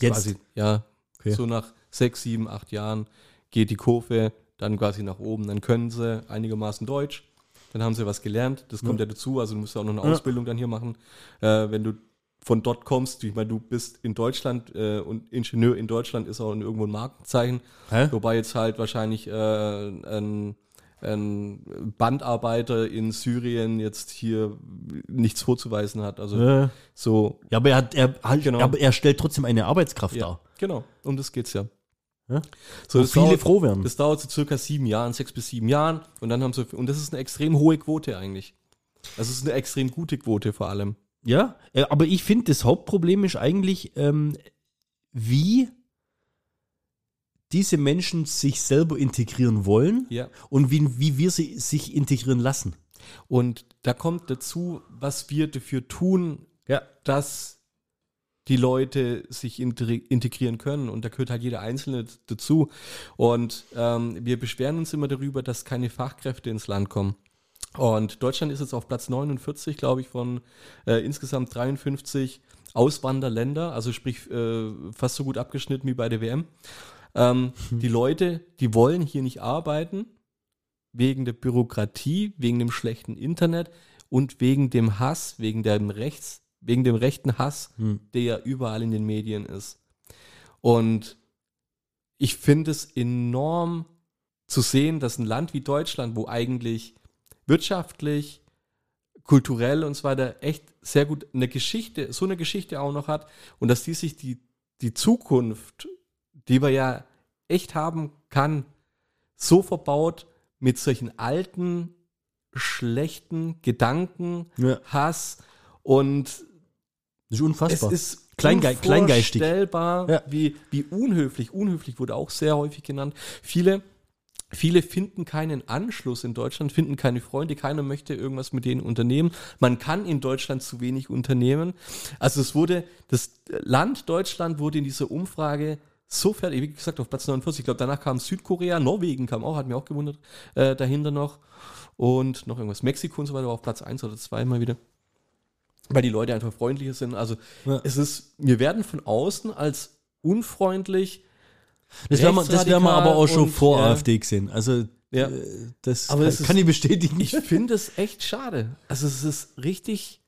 Jetzt, 0.00 0.12
Quasi, 0.12 0.36
ja. 0.54 0.84
Okay. 1.18 1.32
So 1.32 1.46
nach 1.46 1.74
sechs, 1.90 2.22
sieben, 2.22 2.46
acht 2.46 2.70
Jahren 2.70 3.08
geht 3.50 3.70
die 3.70 3.76
Kurve 3.76 4.32
dann 4.56 4.78
quasi 4.78 5.02
nach 5.02 5.18
oben. 5.18 5.48
Dann 5.48 5.60
können 5.60 5.90
sie 5.90 6.22
einigermaßen 6.28 6.86
Deutsch. 6.86 7.24
Dann 7.74 7.82
haben 7.82 7.94
sie 7.94 8.06
was 8.06 8.22
gelernt. 8.22 8.64
Das 8.68 8.84
kommt 8.84 9.00
ja, 9.00 9.06
dazu. 9.06 9.40
Also 9.40 9.54
du 9.54 9.60
musst 9.60 9.74
ja 9.74 9.80
auch 9.80 9.84
noch 9.84 9.92
eine 9.92 10.02
Ja. 10.02 10.12
Ausbildung 10.12 10.44
dann 10.44 10.56
hier 10.56 10.68
machen. 10.68 10.96
Äh, 11.40 11.70
wenn 11.72 11.82
du 11.82 11.94
von 12.40 12.62
dort 12.62 12.84
kommst, 12.84 13.24
ich 13.24 13.34
meine, 13.34 13.48
du 13.48 13.58
bist 13.58 13.98
in 14.02 14.14
Deutschland 14.14 14.72
äh, 14.76 15.00
und 15.00 15.32
Ingenieur 15.32 15.76
in 15.76 15.88
Deutschland 15.88 16.28
ist 16.28 16.40
auch 16.40 16.54
irgendwo 16.54 16.86
ein 16.86 16.90
Markenzeichen. 16.92 17.60
Hä? 17.90 18.08
Wobei 18.12 18.36
jetzt 18.36 18.54
halt 18.54 18.78
wahrscheinlich 18.78 19.26
äh, 19.26 19.32
ein, 19.88 20.54
ein 21.00 21.94
Bandarbeiter 21.98 22.88
in 22.88 23.10
Syrien 23.10 23.80
jetzt 23.80 24.10
hier 24.10 24.56
nichts 25.08 25.42
vorzuweisen 25.42 26.02
hat. 26.02 26.20
Also 26.20 26.38
Äh, 26.38 26.68
so, 26.94 27.40
ja, 27.50 27.58
aber 27.58 27.70
er, 27.70 27.76
hat, 27.76 27.94
er, 27.96 28.14
halt, 28.22 28.44
Genau. 28.44 28.60
aber 28.60 28.78
er 28.78 28.92
stellt 28.92 29.18
trotzdem 29.18 29.44
eine 29.46 29.64
Arbeitskraft 29.66 30.14
ja, 30.14 30.26
dar. 30.26 30.40
genau. 30.58 30.84
Um 31.02 31.16
das 31.16 31.32
geht's 31.32 31.54
ja. 31.54 31.64
Ja? 32.28 32.40
So, 32.88 33.00
Wo 33.00 33.04
viele 33.04 33.26
dauert, 33.26 33.40
froh 33.40 33.62
werden. 33.62 33.82
das 33.82 33.96
dauert 33.96 34.20
so 34.20 34.28
circa 34.28 34.56
sieben 34.56 34.86
Jahren, 34.86 35.12
sechs 35.12 35.32
bis 35.32 35.48
sieben 35.48 35.68
Jahren. 35.68 36.00
Und 36.20 36.28
dann 36.30 36.42
haben 36.42 36.52
sie, 36.52 36.64
und 36.74 36.86
das 36.86 36.98
ist 36.98 37.12
eine 37.12 37.20
extrem 37.20 37.58
hohe 37.58 37.76
Quote 37.78 38.16
eigentlich. 38.16 38.54
Das 39.16 39.28
ist 39.28 39.42
eine 39.42 39.52
extrem 39.52 39.90
gute 39.90 40.16
Quote 40.18 40.52
vor 40.52 40.68
allem. 40.68 40.96
Ja, 41.26 41.56
äh, 41.72 41.82
aber 41.84 42.06
ich 42.06 42.22
finde, 42.22 42.44
das 42.44 42.64
Hauptproblem 42.64 43.24
ist 43.24 43.36
eigentlich, 43.36 43.92
ähm, 43.96 44.36
wie 45.12 45.68
diese 47.52 47.76
Menschen 47.76 48.24
sich 48.24 48.60
selber 48.62 48.98
integrieren 48.98 49.64
wollen 49.64 50.06
Ja. 50.10 50.28
und 50.50 50.70
wie, 50.70 50.98
wie 50.98 51.18
wir 51.18 51.30
sie 51.30 51.58
sich 51.58 51.94
integrieren 51.94 52.40
lassen. 52.40 52.74
Und 53.28 53.64
da 53.82 53.92
kommt 53.92 54.28
dazu, 54.30 54.80
was 54.88 55.30
wir 55.30 55.46
dafür 55.46 55.86
tun, 55.86 56.46
Ja. 56.66 56.82
dass 57.04 57.53
die 58.48 58.56
Leute 58.56 59.24
sich 59.28 59.58
integ- 59.60 60.06
integrieren 60.08 60.58
können. 60.58 60.88
Und 60.88 61.04
da 61.04 61.08
gehört 61.08 61.30
halt 61.30 61.42
jeder 61.42 61.60
Einzelne 61.60 62.04
dazu. 62.26 62.70
Und 63.16 63.64
ähm, 63.74 64.18
wir 64.24 64.38
beschweren 64.38 64.78
uns 64.78 64.92
immer 64.92 65.08
darüber, 65.08 65.42
dass 65.42 65.64
keine 65.64 65.90
Fachkräfte 65.90 66.50
ins 66.50 66.66
Land 66.66 66.90
kommen. 66.90 67.16
Und 67.76 68.22
Deutschland 68.22 68.52
ist 68.52 68.60
jetzt 68.60 68.74
auf 68.74 68.86
Platz 68.86 69.08
49, 69.08 69.76
glaube 69.76 70.00
ich, 70.00 70.08
von 70.08 70.40
äh, 70.86 71.04
insgesamt 71.04 71.54
53 71.54 72.40
Auswanderländer, 72.72 73.72
also 73.72 73.92
sprich 73.92 74.30
äh, 74.30 74.70
fast 74.92 75.16
so 75.16 75.24
gut 75.24 75.38
abgeschnitten 75.38 75.88
wie 75.88 75.94
bei 75.94 76.08
der 76.08 76.20
WM. 76.20 76.44
Ähm, 77.14 77.52
Die 77.70 77.88
Leute, 77.88 78.40
die 78.60 78.74
wollen 78.74 79.02
hier 79.02 79.22
nicht 79.22 79.40
arbeiten, 79.42 80.06
wegen 80.92 81.24
der 81.24 81.32
Bürokratie, 81.32 82.34
wegen 82.36 82.58
dem 82.60 82.70
schlechten 82.70 83.16
Internet 83.16 83.70
und 84.08 84.40
wegen 84.40 84.70
dem 84.70 85.00
Hass, 85.00 85.36
wegen 85.38 85.62
dem 85.64 85.90
Rechts, 85.90 86.43
wegen 86.66 86.84
dem 86.84 86.94
rechten 86.96 87.38
Hass, 87.38 87.70
Hm. 87.76 88.00
der 88.14 88.22
ja 88.22 88.38
überall 88.38 88.82
in 88.82 88.90
den 88.90 89.04
Medien 89.04 89.46
ist. 89.46 89.78
Und 90.60 91.16
ich 92.18 92.36
finde 92.36 92.70
es 92.70 92.84
enorm 92.84 93.86
zu 94.46 94.60
sehen, 94.60 95.00
dass 95.00 95.18
ein 95.18 95.26
Land 95.26 95.52
wie 95.54 95.60
Deutschland, 95.60 96.16
wo 96.16 96.26
eigentlich 96.26 96.94
wirtschaftlich, 97.46 98.40
kulturell 99.24 99.84
und 99.84 99.94
so 99.94 100.04
weiter 100.04 100.36
echt 100.42 100.64
sehr 100.82 101.06
gut 101.06 101.26
eine 101.34 101.48
Geschichte, 101.48 102.12
so 102.12 102.24
eine 102.26 102.36
Geschichte 102.36 102.80
auch 102.80 102.92
noch 102.92 103.08
hat 103.08 103.26
und 103.58 103.68
dass 103.68 103.82
die 103.82 103.94
sich 103.94 104.16
die, 104.16 104.38
die 104.82 104.92
Zukunft, 104.92 105.88
die 106.48 106.60
wir 106.60 106.68
ja 106.68 107.04
echt 107.48 107.74
haben 107.74 108.12
kann, 108.28 108.66
so 109.34 109.62
verbaut 109.62 110.26
mit 110.58 110.78
solchen 110.78 111.18
alten, 111.18 111.94
schlechten 112.52 113.60
Gedanken, 113.62 114.50
Ja. 114.58 114.80
Hass 114.84 115.38
und 115.82 116.44
Das 117.34 117.40
ist 117.40 117.46
unfassbar. 117.46 117.92
es 117.92 118.02
ist 118.14 118.28
Kleingei- 118.36 118.74
kleingeistig. 118.74 119.40
unvorstellbar, 119.42 120.10
Ja. 120.10 120.22
wie, 120.28 120.56
wie 120.70 120.82
unhöflich. 120.84 121.52
Unhöflich 121.52 121.98
wurde 121.98 122.14
auch 122.16 122.30
sehr 122.30 122.56
häufig 122.56 122.82
genannt. 122.82 123.14
Viele, 123.42 123.82
viele 124.50 124.82
finden 124.82 125.24
keinen 125.24 125.68
Anschluss 125.68 126.24
in 126.24 126.34
Deutschland, 126.34 126.72
finden 126.72 126.96
keine 126.96 127.20
Freunde, 127.20 127.54
keiner 127.56 127.82
möchte 127.82 128.14
irgendwas 128.14 128.52
mit 128.52 128.64
denen 128.64 128.80
unternehmen. 128.80 129.30
Man 129.60 129.78
kann 129.78 130.06
in 130.06 130.20
Deutschland 130.20 130.62
zu 130.62 130.80
wenig 130.80 131.10
unternehmen. 131.10 131.74
Also 132.18 132.40
es 132.40 132.54
wurde, 132.54 132.84
das 133.08 133.30
Land 133.48 134.08
Deutschland 134.08 134.58
wurde 134.58 134.78
in 134.78 134.84
dieser 134.84 135.10
Umfrage 135.10 135.78
so 136.06 136.32
fertig, 136.32 136.62
wie 136.62 136.68
gesagt, 136.72 137.00
auf 137.00 137.08
Platz 137.08 137.26
49. 137.26 137.60
Ich 137.60 137.64
glaube, 137.64 137.78
danach 137.78 137.98
kam 138.00 138.18
Südkorea, 138.18 138.78
Norwegen 138.78 139.26
kam 139.26 139.42
auch, 139.44 139.56
hat 139.56 139.66
mich 139.66 139.74
auch 139.74 139.84
gewundert, 139.84 140.18
äh, 140.54 140.76
dahinter 140.76 141.10
noch. 141.10 141.38
Und 141.96 142.46
noch 142.48 142.58
irgendwas. 142.58 142.82
Mexiko 142.82 143.20
und 143.20 143.26
so 143.28 143.34
weiter 143.34 143.46
war 143.46 143.54
auf 143.54 143.62
Platz 143.62 143.80
1 143.80 144.02
oder 144.04 144.16
2 144.16 144.44
mal 144.44 144.60
wieder 144.60 144.76
weil 145.88 146.02
die 146.02 146.08
Leute 146.08 146.34
einfach 146.34 146.52
freundlicher 146.52 146.94
sind. 146.94 147.14
Also 147.14 147.36
Ja. 147.64 147.80
es 147.84 147.96
ist, 147.96 148.34
wir 148.38 148.58
werden 148.58 148.84
von 148.84 149.04
außen 149.04 149.52
als 149.52 149.98
unfreundlich. 150.22 151.22
das 152.08 152.20
werden 152.22 152.34
wir, 152.36 152.44
das 152.44 152.66
werden 152.66 152.82
wir 152.82 152.92
aber 152.92 153.14
auch 153.16 153.26
schon 153.28 153.44
und, 153.44 153.50
vor 153.50 153.78
ja. 153.78 153.90
AfD 153.92 154.18
gesehen. 154.18 154.48
Also 154.50 154.86
Ja. 155.10 155.28
äh, 155.28 155.68
das 155.82 156.10
Aber 156.10 156.22
kann, 156.22 156.28
ist- 156.28 156.44
kann 156.44 156.56
ich 156.56 156.66
bestätigen. 156.66 157.20
Ich 157.20 157.30
finde 157.36 157.74
es 157.74 157.98
echt 157.98 158.22
schade. 158.22 158.74
Also 158.88 159.06
es 159.06 159.22
ist 159.24 159.58
richtig, 159.58 160.20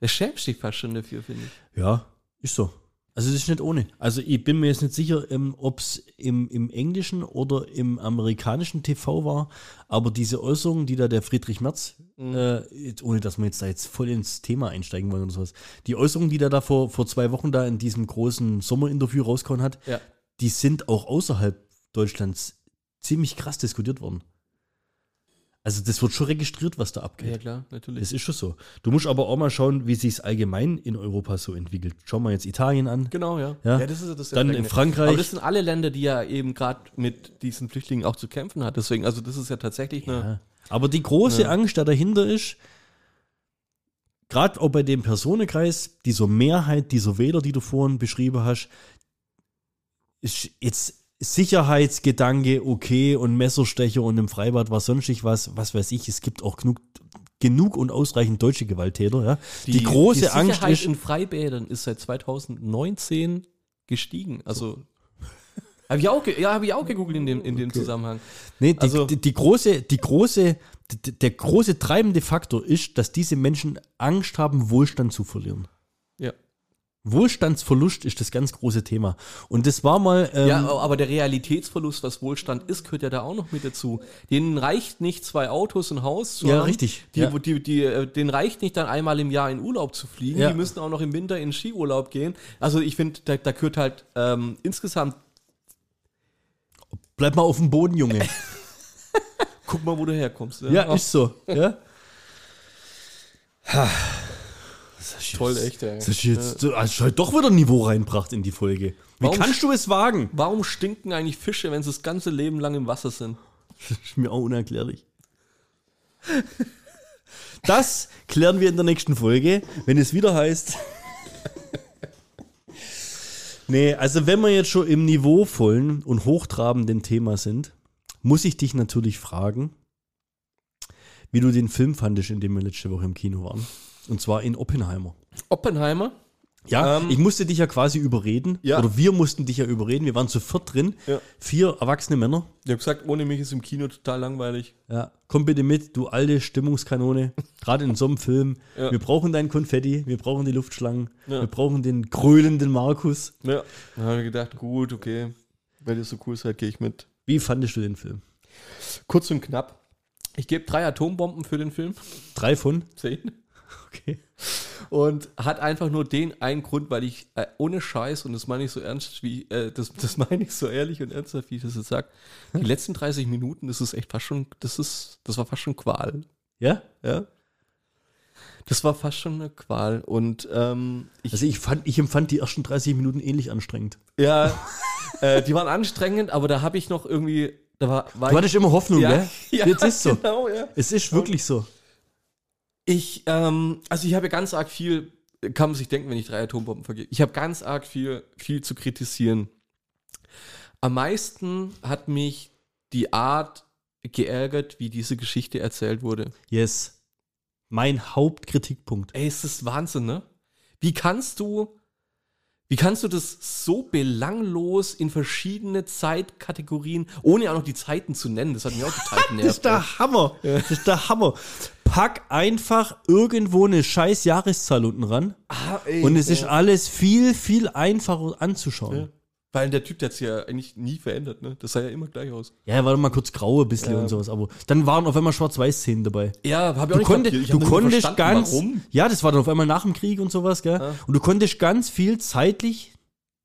der 0.00 0.08
schämt 0.08 0.38
sich 0.40 0.56
fast 0.56 0.78
schon 0.78 0.94
dafür, 0.94 1.22
finde 1.22 1.42
ich. 1.44 1.78
Ja, 1.78 2.04
ist 2.40 2.54
so. 2.54 2.72
Also 3.16 3.28
es 3.28 3.36
ist 3.36 3.48
nicht 3.48 3.60
ohne. 3.60 3.86
Also 4.00 4.20
ich 4.20 4.42
bin 4.42 4.58
mir 4.58 4.66
jetzt 4.66 4.82
nicht 4.82 4.92
sicher, 4.94 5.30
ähm, 5.30 5.54
ob 5.56 5.78
es 5.78 6.02
im, 6.16 6.48
im 6.48 6.68
englischen 6.70 7.22
oder 7.22 7.68
im 7.68 8.00
amerikanischen 8.00 8.82
TV 8.82 9.24
war, 9.24 9.48
aber 9.86 10.10
diese 10.10 10.42
Äußerung, 10.42 10.84
die 10.86 10.96
da 10.96 11.06
der 11.06 11.22
Friedrich 11.22 11.60
Merz, 11.60 11.94
äh, 12.18 12.66
jetzt, 12.86 13.04
ohne 13.04 13.20
dass 13.20 13.38
wir 13.38 13.44
jetzt 13.44 13.62
da 13.62 13.66
jetzt 13.66 13.86
voll 13.86 14.08
ins 14.08 14.42
Thema 14.42 14.70
einsteigen 14.70 15.12
wollen 15.12 15.22
oder 15.22 15.32
sowas, 15.32 15.52
die 15.86 15.94
Äußerung, 15.94 16.28
die 16.28 16.38
der 16.38 16.50
da 16.50 16.60
vor, 16.60 16.90
vor 16.90 17.06
zwei 17.06 17.30
Wochen 17.30 17.52
da 17.52 17.64
in 17.66 17.78
diesem 17.78 18.04
großen 18.06 18.60
Sommerinterview 18.60 19.22
rausgehauen 19.22 19.62
hat, 19.62 19.78
Ja. 19.86 20.00
die 20.40 20.48
sind 20.48 20.88
auch 20.88 21.06
außerhalb 21.06 21.56
Deutschlands 21.92 22.58
ziemlich 23.00 23.36
krass 23.36 23.58
diskutiert 23.58 24.00
worden. 24.00 24.22
Also 25.66 25.82
das 25.82 26.02
wird 26.02 26.12
schon 26.12 26.26
registriert, 26.26 26.78
was 26.78 26.92
da 26.92 27.00
abgeht. 27.00 27.30
Ja, 27.30 27.38
klar, 27.38 27.64
natürlich. 27.70 28.00
Das 28.00 28.12
ist 28.12 28.20
schon 28.20 28.34
so. 28.34 28.54
Du 28.82 28.90
musst 28.90 29.06
aber 29.06 29.26
auch 29.26 29.36
mal 29.38 29.48
schauen, 29.48 29.86
wie 29.86 29.94
sich 29.94 30.22
allgemein 30.22 30.76
in 30.76 30.94
Europa 30.94 31.38
so 31.38 31.54
entwickelt. 31.54 31.94
Schau 32.04 32.20
mal 32.20 32.32
jetzt 32.32 32.44
Italien 32.44 32.86
an. 32.86 33.08
Genau, 33.08 33.38
ja. 33.38 33.56
Ja. 33.64 33.78
das 33.78 34.02
ist 34.02 34.18
das 34.18 34.28
Dann 34.28 34.50
in. 34.50 34.66
Frankreich. 34.66 35.08
Aber 35.08 35.16
das 35.16 35.30
sind 35.30 35.38
alle 35.38 35.62
Länder, 35.62 35.90
die 35.90 36.02
ja 36.02 36.22
eben 36.22 36.52
gerade 36.52 36.80
mit 36.96 37.40
diesen 37.42 37.70
Flüchtlingen 37.70 38.04
auch 38.04 38.16
zu 38.16 38.28
kämpfen 38.28 38.62
hat. 38.62 38.76
Deswegen, 38.76 39.06
also 39.06 39.22
das 39.22 39.38
ist 39.38 39.48
ja 39.48 39.56
tatsächlich 39.56 40.06
eine. 40.06 40.18
Ja. 40.18 40.40
Aber 40.68 40.90
die 40.90 41.02
große 41.02 41.42
Ja. 41.42 41.48
Angst, 41.48 41.78
die 41.78 41.84
dahinter 41.84 42.26
ist, 42.26 42.56
gerade 44.28 44.60
auch 44.60 44.68
bei 44.68 44.82
dem 44.82 45.02
Personenkreis, 45.02 45.98
dieser 46.04 46.26
Mehrheit 46.26 46.92
dieser 46.92 47.16
Wähler, 47.16 47.40
die 47.40 47.52
du 47.52 47.60
vorhin 47.60 47.98
beschrieben 47.98 48.40
hast, 48.44 48.68
ist 50.20 50.50
jetzt 50.60 51.03
Sicherheitsgedanke 51.20 52.64
okay 52.66 53.16
und 53.16 53.36
Messerstecher 53.36 54.02
und 54.02 54.18
im 54.18 54.28
Freibad 54.28 54.70
was 54.70 54.86
sonstig 54.86 55.24
was, 55.24 55.56
was 55.56 55.74
weiß 55.74 55.92
ich, 55.92 56.08
es 56.08 56.20
gibt 56.20 56.42
auch 56.42 56.56
genug, 56.56 56.80
genug 57.40 57.76
und 57.76 57.90
ausreichend 57.90 58.42
deutsche 58.42 58.66
Gewalttäter. 58.66 59.24
Ja. 59.24 59.38
Die, 59.66 59.82
große 59.82 60.20
die 60.22 60.28
Angst 60.28 60.64
ist, 60.64 60.84
in 60.84 60.94
Freibädern 60.94 61.66
ist 61.66 61.84
seit 61.84 62.00
2019 62.00 63.46
gestiegen. 63.86 64.40
Also 64.44 64.82
habe 65.88 66.00
ich 66.00 66.08
auch, 66.08 66.26
ja, 66.26 66.54
habe 66.54 66.66
ich 66.66 66.74
auch 66.74 66.86
gegoogelt 66.86 67.16
in 67.16 67.26
dem, 67.26 67.42
in 67.42 67.56
dem 67.56 67.72
Zusammenhang. 67.72 68.20
Nee, 68.60 68.74
die, 68.74 68.80
Also- 68.80 69.06
die, 69.06 69.20
die 69.20 69.34
große, 69.34 69.82
die 69.82 69.98
große, 69.98 70.56
der 71.20 71.30
große 71.30 71.78
treibende 71.78 72.20
Faktor 72.20 72.64
ist, 72.64 72.98
dass 72.98 73.12
diese 73.12 73.36
Menschen 73.36 73.78
Angst 73.98 74.38
haben, 74.38 74.70
Wohlstand 74.70 75.12
zu 75.12 75.24
verlieren. 75.24 75.68
Ja. 77.04 77.12
Wohlstandsverlust 77.12 78.04
ist 78.06 78.20
das 78.20 78.30
ganz 78.30 78.52
große 78.52 78.82
Thema. 78.82 79.16
Und 79.48 79.66
das 79.66 79.84
war 79.84 79.98
mal. 79.98 80.30
Ähm, 80.32 80.48
Ja, 80.48 80.66
aber 80.78 80.96
der 80.96 81.08
Realitätsverlust, 81.08 82.02
was 82.02 82.22
Wohlstand 82.22 82.68
ist, 82.70 82.84
gehört 82.84 83.02
ja 83.02 83.10
da 83.10 83.20
auch 83.22 83.34
noch 83.34 83.52
mit 83.52 83.64
dazu. 83.64 84.00
Denen 84.30 84.56
reicht 84.56 85.00
nicht 85.02 85.24
zwei 85.24 85.50
Autos, 85.50 85.90
ein 85.90 86.02
Haus 86.02 86.38
zu 86.38 86.46
Ja, 86.46 86.54
haben. 86.58 86.62
richtig. 86.64 87.04
Die, 87.14 87.20
Ja. 87.20 87.30
die, 87.30 87.62
die, 87.62 87.84
äh, 87.84 88.06
denen 88.06 88.30
reicht 88.30 88.62
nicht 88.62 88.76
dann 88.76 88.86
einmal 88.86 89.20
im 89.20 89.30
Jahr 89.30 89.50
in 89.50 89.60
Urlaub 89.60 89.94
zu 89.94 90.06
fliegen. 90.06 90.40
Ja. 90.40 90.48
Die 90.50 90.56
müssen 90.56 90.78
auch 90.78 90.88
noch 90.88 91.00
im 91.02 91.12
Winter 91.12 91.38
in 91.38 91.52
Skiurlaub 91.52 92.10
gehen. 92.10 92.34
Also 92.58 92.80
ich 92.80 92.96
finde, 92.96 93.20
da, 93.24 93.36
da 93.36 93.52
gehört 93.52 93.76
halt 93.76 94.04
ähm, 94.14 94.56
insgesamt, 94.62 95.14
bleib 97.16 97.36
mal 97.36 97.42
auf 97.42 97.58
dem 97.58 97.68
Boden, 97.70 97.96
Junge. 97.98 98.26
guck 99.66 99.84
mal, 99.84 99.96
wo 99.98 100.04
du 100.06 100.12
herkommst. 100.14 100.62
ja, 100.62 100.88
Auch 100.88 100.96
ist 100.96 101.10
so. 101.12 101.34
Ja. 101.48 101.76
Das 105.12 105.22
ist 105.22 105.34
toll, 105.36 105.56
echt. 105.58 105.82
Ey. 105.82 105.96
Das 105.96 106.08
ist 106.08 106.24
jetzt 106.24 106.60
so, 106.60 106.74
also 106.74 107.04
halt 107.04 107.18
doch 107.18 107.32
wieder 107.32 107.50
Niveau 107.50 107.84
reinbracht 107.84 108.32
in 108.32 108.42
die 108.42 108.52
Folge. 108.52 108.94
Wie 109.18 109.24
Warum 109.24 109.38
kannst 109.38 109.62
du 109.62 109.70
es 109.70 109.88
wagen? 109.88 110.30
Warum 110.32 110.64
stinken 110.64 111.12
eigentlich 111.12 111.36
Fische, 111.36 111.70
wenn 111.70 111.82
sie 111.82 111.90
das 111.90 112.02
ganze 112.02 112.30
Leben 112.30 112.58
lang 112.58 112.74
im 112.74 112.86
Wasser 112.86 113.10
sind? 113.10 113.36
Das 113.88 113.98
ist 114.04 114.16
mir 114.16 114.30
auch 114.30 114.40
unerklärlich. 114.40 115.04
Das 117.64 118.08
klären 118.28 118.60
wir 118.60 118.68
in 118.68 118.76
der 118.76 118.84
nächsten 118.84 119.16
Folge, 119.16 119.62
wenn 119.84 119.98
es 119.98 120.14
wieder 120.14 120.34
heißt. 120.34 120.76
Nee, 123.66 123.94
also 123.94 124.26
wenn 124.26 124.40
wir 124.40 124.50
jetzt 124.50 124.68
schon 124.68 124.86
im 124.86 125.04
niveauvollen 125.06 126.02
und 126.02 126.26
hochtrabenden 126.26 127.02
Thema 127.02 127.36
sind, 127.36 127.72
muss 128.22 128.44
ich 128.44 128.56
dich 128.56 128.74
natürlich 128.74 129.18
fragen, 129.18 129.74
wie 131.32 131.40
du 131.40 131.50
den 131.50 131.68
Film 131.68 131.94
fandest, 131.94 132.30
in 132.30 132.40
dem 132.40 132.54
wir 132.54 132.62
letzte 132.62 132.90
Woche 132.90 133.06
im 133.06 133.14
Kino 133.14 133.44
waren. 133.44 133.66
Und 134.08 134.20
zwar 134.20 134.42
in 134.42 134.56
Oppenheimer. 134.56 135.14
Oppenheimer? 135.48 136.12
Ja, 136.66 136.96
Ähm, 136.98 137.10
ich 137.10 137.18
musste 137.18 137.44
dich 137.44 137.58
ja 137.58 137.66
quasi 137.66 137.98
überreden. 137.98 138.58
Ja. 138.62 138.78
Oder 138.78 138.96
wir 138.96 139.12
mussten 139.12 139.44
dich 139.44 139.58
ja 139.58 139.66
überreden. 139.66 140.06
Wir 140.06 140.14
waren 140.14 140.28
zu 140.28 140.40
viert 140.40 140.72
drin. 140.72 140.94
Ja. 141.06 141.20
Vier 141.38 141.76
erwachsene 141.80 142.16
Männer. 142.16 142.46
Ich 142.64 142.70
habe 142.70 142.78
gesagt, 142.78 143.06
ohne 143.06 143.26
mich 143.26 143.40
ist 143.40 143.52
im 143.52 143.60
Kino 143.60 143.86
total 143.88 144.20
langweilig. 144.20 144.74
Ja, 144.88 145.12
komm 145.28 145.44
bitte 145.44 145.62
mit, 145.62 145.94
du 145.94 146.06
alte 146.06 146.40
Stimmungskanone. 146.40 147.34
Gerade 147.60 147.84
in 147.84 147.94
so 147.96 148.06
einem 148.06 148.16
Film. 148.16 148.56
Ja. 148.78 148.90
Wir 148.90 148.98
brauchen 148.98 149.32
dein 149.32 149.50
Konfetti, 149.50 150.04
wir 150.06 150.16
brauchen 150.16 150.46
die 150.46 150.52
Luftschlangen, 150.52 151.10
wir 151.26 151.46
brauchen 151.46 151.82
den 151.82 152.08
grölenden 152.08 152.70
Markus. 152.70 153.34
Ja. 153.42 153.62
Dann 153.96 154.04
habe 154.06 154.18
ich 154.20 154.24
gedacht, 154.24 154.56
gut, 154.56 154.94
okay. 154.94 155.34
Weil 155.80 155.98
ihr 155.98 156.04
so 156.04 156.16
cool 156.26 156.36
seid, 156.36 156.56
gehe 156.56 156.68
ich 156.70 156.80
mit. 156.80 157.06
Wie 157.26 157.38
fandest 157.40 157.76
du 157.76 157.80
den 157.82 157.96
Film? 157.96 158.22
Kurz 159.06 159.30
und 159.30 159.42
knapp. 159.42 159.80
Ich 160.36 160.48
gebe 160.48 160.64
drei 160.64 160.86
Atombomben 160.86 161.44
für 161.44 161.58
den 161.58 161.70
Film. 161.72 161.94
Drei 162.34 162.56
von? 162.56 162.84
Zehn. 162.96 163.20
Okay. 163.94 164.18
Und 164.90 165.28
hat 165.36 165.60
einfach 165.60 165.88
nur 165.88 166.04
den 166.04 166.40
einen 166.42 166.62
Grund, 166.62 166.90
weil 166.90 167.04
ich 167.04 167.28
äh, 167.36 167.46
ohne 167.58 167.80
Scheiß, 167.80 168.24
und 168.26 168.32
das 168.32 168.48
meine 168.48 168.64
ich 168.64 168.70
so 168.72 168.80
ernst, 168.80 169.22
wie, 169.22 169.48
äh, 169.50 169.70
das, 169.70 169.92
das 170.00 170.16
meine 170.16 170.42
ich 170.42 170.52
so 170.52 170.68
ehrlich 170.68 171.00
und 171.00 171.12
ernsthaft, 171.12 171.50
wie 171.50 171.56
ich 171.56 171.62
das 171.62 171.76
jetzt 171.76 171.88
sage. 171.88 172.08
Die 172.52 172.60
letzten 172.62 172.92
30 172.92 173.26
Minuten, 173.26 173.68
das 173.68 173.80
ist 173.80 173.94
echt 173.94 174.10
fast 174.10 174.24
schon, 174.26 174.46
das 174.60 174.78
ist, 174.78 175.20
das 175.24 175.38
war 175.38 175.46
fast 175.46 175.62
schon 175.62 175.76
Qual. 175.76 176.22
Ja? 176.58 176.82
Ja. 177.02 177.24
Das 178.66 178.82
war 178.82 178.94
fast 178.94 179.18
schon 179.18 179.34
eine 179.34 179.50
Qual. 179.50 180.00
Und 180.00 180.48
ähm, 180.52 181.08
ich, 181.22 181.32
Also 181.32 181.46
ich 181.46 181.58
fand, 181.58 181.86
ich 181.86 181.98
empfand 181.98 182.30
die 182.30 182.38
ersten 182.40 182.62
30 182.62 182.94
Minuten 182.94 183.20
ähnlich 183.20 183.50
anstrengend. 183.50 183.98
ja, 184.18 184.52
äh, 185.20 185.42
die 185.42 185.54
waren 185.54 185.68
anstrengend, 185.68 186.30
aber 186.30 186.48
da 186.48 186.62
habe 186.62 186.78
ich 186.78 186.88
noch 186.88 187.06
irgendwie, 187.06 187.52
da 187.78 187.88
war, 187.88 188.06
war 188.14 188.30
Du 188.30 188.36
hattest 188.36 188.54
immer 188.54 188.72
Hoffnung, 188.72 189.00
ja, 189.00 189.10
gell? 189.10 189.28
ja, 189.50 189.66
Jetzt 189.66 189.84
ist 189.84 190.02
so. 190.02 190.16
Genau, 190.16 190.48
ja. 190.48 190.68
Es 190.74 190.92
ist 190.92 191.12
wirklich 191.12 191.44
so. 191.44 191.66
Ich, 192.86 193.22
ähm, 193.26 193.80
also 193.88 194.06
ich 194.06 194.14
habe 194.14 194.28
ganz 194.28 194.54
arg 194.54 194.70
viel, 194.70 195.12
kann 195.54 195.70
man 195.70 195.74
sich 195.74 195.88
denken, 195.88 196.10
wenn 196.10 196.18
ich 196.18 196.26
drei 196.26 196.42
Atombomben 196.42 196.84
vergebe. 196.84 197.08
Ich 197.10 197.20
habe 197.20 197.32
ganz 197.32 197.62
arg 197.62 197.86
viel, 197.86 198.24
viel 198.36 198.62
zu 198.62 198.74
kritisieren. 198.74 199.48
Am 200.80 200.94
meisten 200.94 201.72
hat 201.82 202.08
mich 202.08 202.50
die 202.92 203.12
Art 203.12 203.64
geärgert, 204.02 204.78
wie 204.78 204.90
diese 204.90 205.16
Geschichte 205.16 205.60
erzählt 205.60 206.02
wurde. 206.02 206.32
Yes. 206.50 207.02
Mein 207.70 208.14
Hauptkritikpunkt. 208.14 209.14
Ey, 209.14 209.26
es 209.26 209.44
ist 209.44 209.64
Wahnsinn, 209.64 210.04
ne? 210.04 210.22
Wie 210.80 210.92
kannst 210.92 211.40
du, 211.40 211.78
wie 212.68 212.76
kannst 212.76 213.02
du 213.02 213.08
das 213.08 213.64
so 213.64 213.84
belanglos 213.84 214.92
in 214.92 215.08
verschiedene 215.08 215.86
Zeitkategorien, 215.86 217.06
ohne 217.22 217.50
auch 217.50 217.54
noch 217.54 217.64
die 217.64 217.74
Zeiten 217.74 218.14
zu 218.14 218.28
nennen, 218.28 218.52
das 218.52 218.66
hat 218.66 218.74
mich 218.74 218.84
auch 218.84 218.92
total 218.92 219.24
genervt. 219.30 219.48
Das 219.48 219.56
ist 219.56 219.64
der 219.64 219.98
Hammer. 219.98 220.36
Das 220.42 220.70
ist 220.70 220.86
der 220.86 221.08
Hammer. 221.08 221.34
Pack 221.94 222.22
einfach 222.28 222.96
irgendwo 223.06 223.66
eine 223.66 223.84
scheiß 223.84 224.24
Jahreszahl 224.24 224.84
unten 224.84 225.04
ran 225.04 225.36
Ah, 225.46 225.78
ey, 225.86 226.02
und 226.02 226.16
es 226.16 226.28
oh. 226.28 226.32
ist 226.32 226.42
alles 226.42 226.88
viel, 226.88 227.34
viel 227.34 227.68
einfacher 227.68 228.34
anzuschauen. 228.42 228.96
Ja. 228.96 229.08
Weil 229.52 229.70
der 229.70 229.84
Typ, 229.84 230.00
der 230.00 230.08
hat 230.08 230.14
sich 230.14 230.26
ja 230.26 230.40
eigentlich 230.40 230.74
nie 230.76 230.98
verändert, 230.98 231.40
ne? 231.40 231.56
Das 231.60 231.70
sah 231.70 231.82
ja 231.82 231.90
immer 231.90 232.08
gleich 232.08 232.32
aus. 232.32 232.52
Ja, 232.64 232.74
er 232.74 232.84
war 232.84 232.96
mal 232.96 233.10
kurz 233.10 233.30
grau 233.30 233.62
ein 233.62 233.68
bisschen 233.68 233.92
Ja. 233.92 234.00
und 234.00 234.08
sowas, 234.08 234.28
aber 234.28 234.48
dann 234.66 234.86
waren 234.86 235.06
auf 235.06 235.16
einmal 235.16 235.32
Schwarz-Weiß-Szenen 235.32 236.02
dabei. 236.02 236.32
Ja, 236.44 236.74
habe 236.74 236.98
Du, 236.98 237.04
konntest. 237.04 237.36
Ich 237.36 237.50
du 237.50 237.60
hab 237.60 237.68
konntest 237.68 238.16
ganz, 238.16 238.50
Warum? 238.50 238.80
ja, 238.90 239.08
das 239.08 239.22
war 239.22 239.30
dann 239.30 239.42
auf 239.42 239.48
einmal 239.48 239.66
nach 239.66 239.82
dem 239.82 239.92
Krieg 239.92 240.18
und 240.18 240.32
sowas, 240.32 240.62
gell? 240.62 240.80
Ja. 240.80 240.96
Und 241.06 241.14
du 241.14 241.20
konntest 241.20 241.60
ganz 241.60 241.90
viel 241.90 242.18
zeitlich 242.18 242.92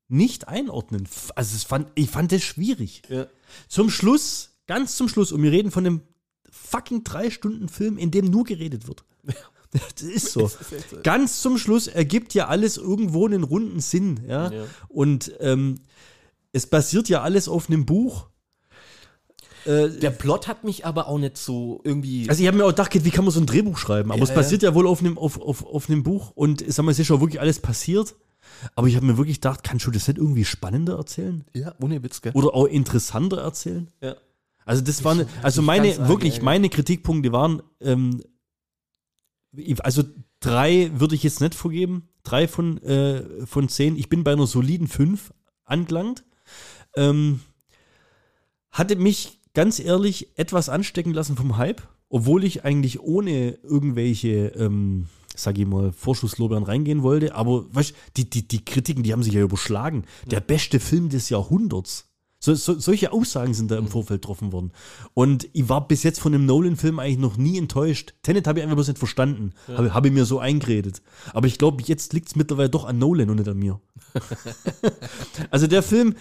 nicht 0.08 0.48
einordnen. 0.48 1.06
Also 1.36 1.54
es 1.54 1.62
fand, 1.62 1.92
ich 1.94 2.10
fand 2.10 2.32
das 2.32 2.42
schwierig. 2.42 3.02
Ja. 3.08 3.26
Zum 3.68 3.90
Schluss 3.90 4.50
Ganz 4.70 4.94
zum 4.94 5.08
Schluss. 5.08 5.32
Und 5.32 5.42
wir 5.42 5.50
reden 5.50 5.72
von 5.72 5.84
einem 5.84 6.02
fucking 6.70 7.04
drei 7.04 7.30
Stunden 7.30 7.68
Film, 7.68 7.98
in 7.98 8.10
dem 8.10 8.26
nur 8.26 8.44
geredet 8.44 8.86
wird. 8.88 9.04
Das 9.72 10.02
ist 10.02 10.32
so. 10.32 10.50
Ganz 11.04 11.40
zum 11.42 11.56
Schluss 11.56 11.86
ergibt 11.86 12.34
ja 12.34 12.48
alles 12.48 12.76
irgendwo 12.76 13.24
einen 13.24 13.44
runden 13.44 13.78
Sinn. 13.78 14.18
Ja? 14.26 14.50
Ja. 14.50 14.64
Und 14.88 15.32
ähm, 15.38 15.76
es 16.50 16.66
basiert 16.66 17.08
ja 17.08 17.22
alles 17.22 17.46
auf 17.48 17.68
einem 17.68 17.86
Buch. 17.86 18.26
Äh, 19.66 19.90
Der 19.90 20.10
Plot 20.10 20.48
hat 20.48 20.64
mich 20.64 20.86
aber 20.86 21.06
auch 21.06 21.18
nicht 21.18 21.36
so 21.36 21.80
irgendwie. 21.84 22.28
also 22.28 22.40
ich 22.40 22.48
habe 22.48 22.56
mir 22.56 22.64
auch 22.64 22.70
gedacht, 22.70 23.04
wie 23.04 23.10
kann 23.10 23.24
man 23.24 23.32
so 23.32 23.38
ein 23.38 23.46
Drehbuch 23.46 23.78
schreiben? 23.78 24.10
Aber 24.10 24.18
Ja, 24.18 24.24
es 24.24 24.34
basiert 24.34 24.64
ja, 24.64 24.74
wohl 24.74 24.88
auf 24.88 25.00
einem, 25.00 25.16
auf, 25.16 25.40
auf, 25.40 25.64
auf 25.64 25.88
einem 25.88 26.02
Buch 26.02 26.32
und 26.34 26.64
sag 26.66 26.84
mal, 26.84 26.90
es 26.90 26.98
ist 26.98 27.06
schon 27.06 27.20
wirklich 27.20 27.40
alles 27.40 27.60
passiert. 27.60 28.16
Aber 28.74 28.88
ich 28.88 28.96
habe 28.96 29.06
mir 29.06 29.18
wirklich 29.18 29.36
gedacht, 29.36 29.62
kannst 29.62 29.86
du 29.86 29.92
das 29.92 30.08
nicht 30.08 30.18
irgendwie 30.18 30.44
spannender 30.44 30.96
erzählen? 30.96 31.44
ja, 31.54 31.74
ohne 31.80 32.02
Witz, 32.02 32.22
gell? 32.22 32.32
Oder 32.34 32.54
auch 32.54 32.64
interessanter 32.64 33.38
erzählen? 33.38 33.88
Ja. 34.02 34.16
Also 34.70 34.84
das 34.84 35.02
waren, 35.02 35.26
also 35.42 35.62
meine, 35.62 36.06
wirklich, 36.06 36.42
meine 36.42 36.68
Kritikpunkte 36.68 37.32
waren, 37.32 37.60
ähm, 37.80 38.22
also 39.80 40.04
drei 40.38 40.92
würde 40.94 41.16
ich 41.16 41.24
jetzt 41.24 41.40
nicht 41.40 41.56
vergeben, 41.56 42.08
drei 42.22 42.46
von, 42.46 42.80
äh, 42.84 43.44
von 43.46 43.68
zehn. 43.68 43.96
Ich 43.96 44.08
bin 44.08 44.22
bei 44.22 44.32
einer 44.32 44.46
soliden 44.46 44.86
fünf 44.86 45.34
angelangt. 45.64 46.22
Ähm, 46.94 47.40
hatte 48.70 48.94
mich 48.94 49.40
ganz 49.54 49.80
ehrlich 49.80 50.38
etwas 50.38 50.68
anstecken 50.68 51.14
lassen 51.14 51.34
vom 51.34 51.56
Hype, 51.56 51.82
obwohl 52.08 52.44
ich 52.44 52.64
eigentlich 52.64 53.00
ohne 53.00 53.58
irgendwelche, 53.64 54.52
ähm, 54.54 55.08
sag 55.34 55.58
ich 55.58 55.66
mal, 55.66 55.90
Vorschusslorbeeren 55.90 56.62
reingehen 56.62 57.02
wollte. 57.02 57.34
Aber 57.34 57.74
weißt, 57.74 57.92
die, 58.16 58.30
die, 58.30 58.46
die 58.46 58.64
Kritiken, 58.64 59.02
die 59.02 59.12
haben 59.12 59.24
sich 59.24 59.34
ja 59.34 59.42
überschlagen. 59.42 60.04
Der 60.26 60.38
beste 60.38 60.78
Film 60.78 61.08
des 61.08 61.28
Jahrhunderts. 61.28 62.09
So, 62.42 62.54
so, 62.54 62.78
solche 62.78 63.12
Aussagen 63.12 63.52
sind 63.52 63.70
da 63.70 63.76
im 63.76 63.88
Vorfeld 63.88 64.22
getroffen 64.22 64.50
worden. 64.50 64.72
Und 65.12 65.50
ich 65.52 65.68
war 65.68 65.86
bis 65.86 66.02
jetzt 66.02 66.20
von 66.20 66.32
dem 66.32 66.46
Nolan-Film 66.46 66.98
eigentlich 66.98 67.18
noch 67.18 67.36
nie 67.36 67.58
enttäuscht. 67.58 68.14
Tenet 68.22 68.46
habe 68.46 68.58
ich 68.58 68.62
einfach 68.62 68.76
bloß 68.76 68.88
nicht 68.88 68.98
verstanden. 68.98 69.52
Habe, 69.68 69.92
habe 69.92 70.08
ich 70.08 70.14
mir 70.14 70.24
so 70.24 70.38
eingeredet. 70.38 71.02
Aber 71.34 71.46
ich 71.46 71.58
glaube, 71.58 71.82
jetzt 71.84 72.14
liegt 72.14 72.28
es 72.28 72.36
mittlerweile 72.36 72.70
doch 72.70 72.86
an 72.86 72.98
Nolan 72.98 73.28
und 73.28 73.36
nicht 73.36 73.48
an 73.48 73.58
mir. 73.58 73.78
also 75.50 75.66
der 75.66 75.82
Film, 75.82 76.14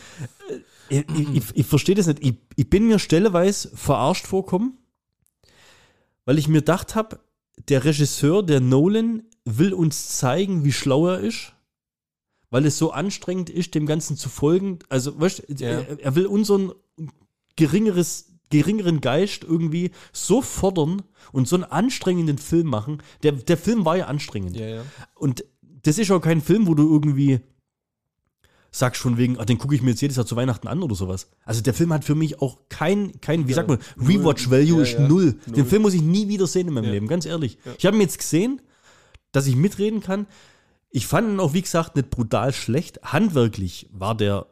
äh, 0.90 1.04
ich, 1.18 1.36
ich, 1.36 1.44
ich 1.54 1.66
verstehe 1.66 1.96
das 1.96 2.08
nicht. 2.08 2.20
Ich, 2.22 2.36
ich 2.58 2.70
bin 2.70 2.88
mir 2.88 3.00
stelleweise 3.00 3.70
verarscht 3.74 4.28
vorkommen, 4.28 4.78
weil 6.26 6.38
ich 6.38 6.50
mir 6.50 6.60
gedacht 6.60 6.96
habe, 6.96 7.22
der 7.70 7.86
Regisseur, 7.86 8.44
der 8.44 8.60
Nolan, 8.60 9.24
will 9.46 9.74
uns 9.74 10.18
zeigen, 10.18 10.66
wie 10.66 10.74
schlau 10.74 11.08
er 11.08 11.20
ist 11.22 11.54
weil 12.50 12.66
es 12.66 12.78
so 12.78 12.92
anstrengend 12.92 13.50
ist, 13.50 13.76
dem 13.76 13.86
Ganzen 13.86 14.18
zu 14.18 14.30
folgen. 14.30 14.80
Also, 14.90 15.20
weißt 15.20 15.44
du, 15.48 15.54
Ja. 15.64 15.70
er, 15.82 16.00
er 16.00 16.16
will 16.16 16.26
unseren 16.26 16.72
geringeres, 17.56 18.32
geringeren 18.50 19.02
Geist 19.02 19.44
irgendwie 19.44 19.92
so 20.14 20.42
fordern 20.42 21.04
und 21.32 21.48
so 21.48 21.56
einen 21.56 21.66
anstrengenden 21.66 22.38
Film 22.38 22.68
machen. 22.68 23.02
Der, 23.24 23.34
der 23.34 23.58
Film 23.58 23.86
war 23.86 23.98
ja 23.98 24.06
anstrengend. 24.08 24.56
Ja, 24.58 24.68
ja. 24.68 24.82
Und 25.16 25.44
das 25.84 25.98
ist 25.98 26.10
auch 26.12 26.20
kein 26.22 26.42
Film, 26.42 26.68
wo 26.68 26.74
du 26.76 26.92
irgendwie 26.92 27.40
sagst 28.72 29.02
von 29.02 29.18
wegen, 29.18 29.40
ah, 29.40 29.46
den 29.46 29.58
gucke 29.58 29.74
ich 29.74 29.82
mir 29.82 29.92
jetzt 29.92 30.02
jedes 30.02 30.18
Jahr 30.18 30.28
zu 30.28 30.36
Weihnachten 30.36 30.68
an 30.68 30.84
oder 30.84 30.94
sowas. 30.96 31.30
Also 31.44 31.62
der 31.62 31.74
Film 31.74 31.92
hat 31.92 32.06
für 32.06 32.14
mich 32.14 32.40
auch 32.40 32.60
kein, 32.70 33.20
kein 33.20 33.48
wie 33.48 33.54
sagt 33.54 33.68
man, 33.68 33.80
Rewatch-Value 33.98 34.78
Ja, 34.78 34.82
ist 34.84 34.94
ja. 34.94 35.08
null. 35.08 35.40
Null. 35.48 35.56
Den 35.56 35.66
Film 35.66 35.82
muss 35.82 35.96
ich 35.96 36.02
nie 36.04 36.28
wieder 36.28 36.46
sehen 36.46 36.68
in 36.68 36.74
meinem 36.76 36.86
Ja. 36.86 36.92
Leben, 36.92 37.08
ganz 37.08 37.26
ehrlich. 37.26 37.58
Ich 37.80 37.86
habe 37.88 37.98
ihn 37.98 38.02
jetzt 38.02 38.20
gesehen, 38.20 38.62
dass 39.32 39.48
ich 39.48 39.56
mitreden 39.56 40.02
kann. 40.02 40.28
Ich 40.92 41.08
fand 41.08 41.30
ihn 41.30 41.40
auch, 41.40 41.54
wie 41.54 41.62
gesagt, 41.62 41.96
nicht 41.96 42.10
brutal 42.10 42.52
schlecht. 42.54 43.00
Handwerklich 43.04 43.88
war 43.92 44.16
der 44.16 44.48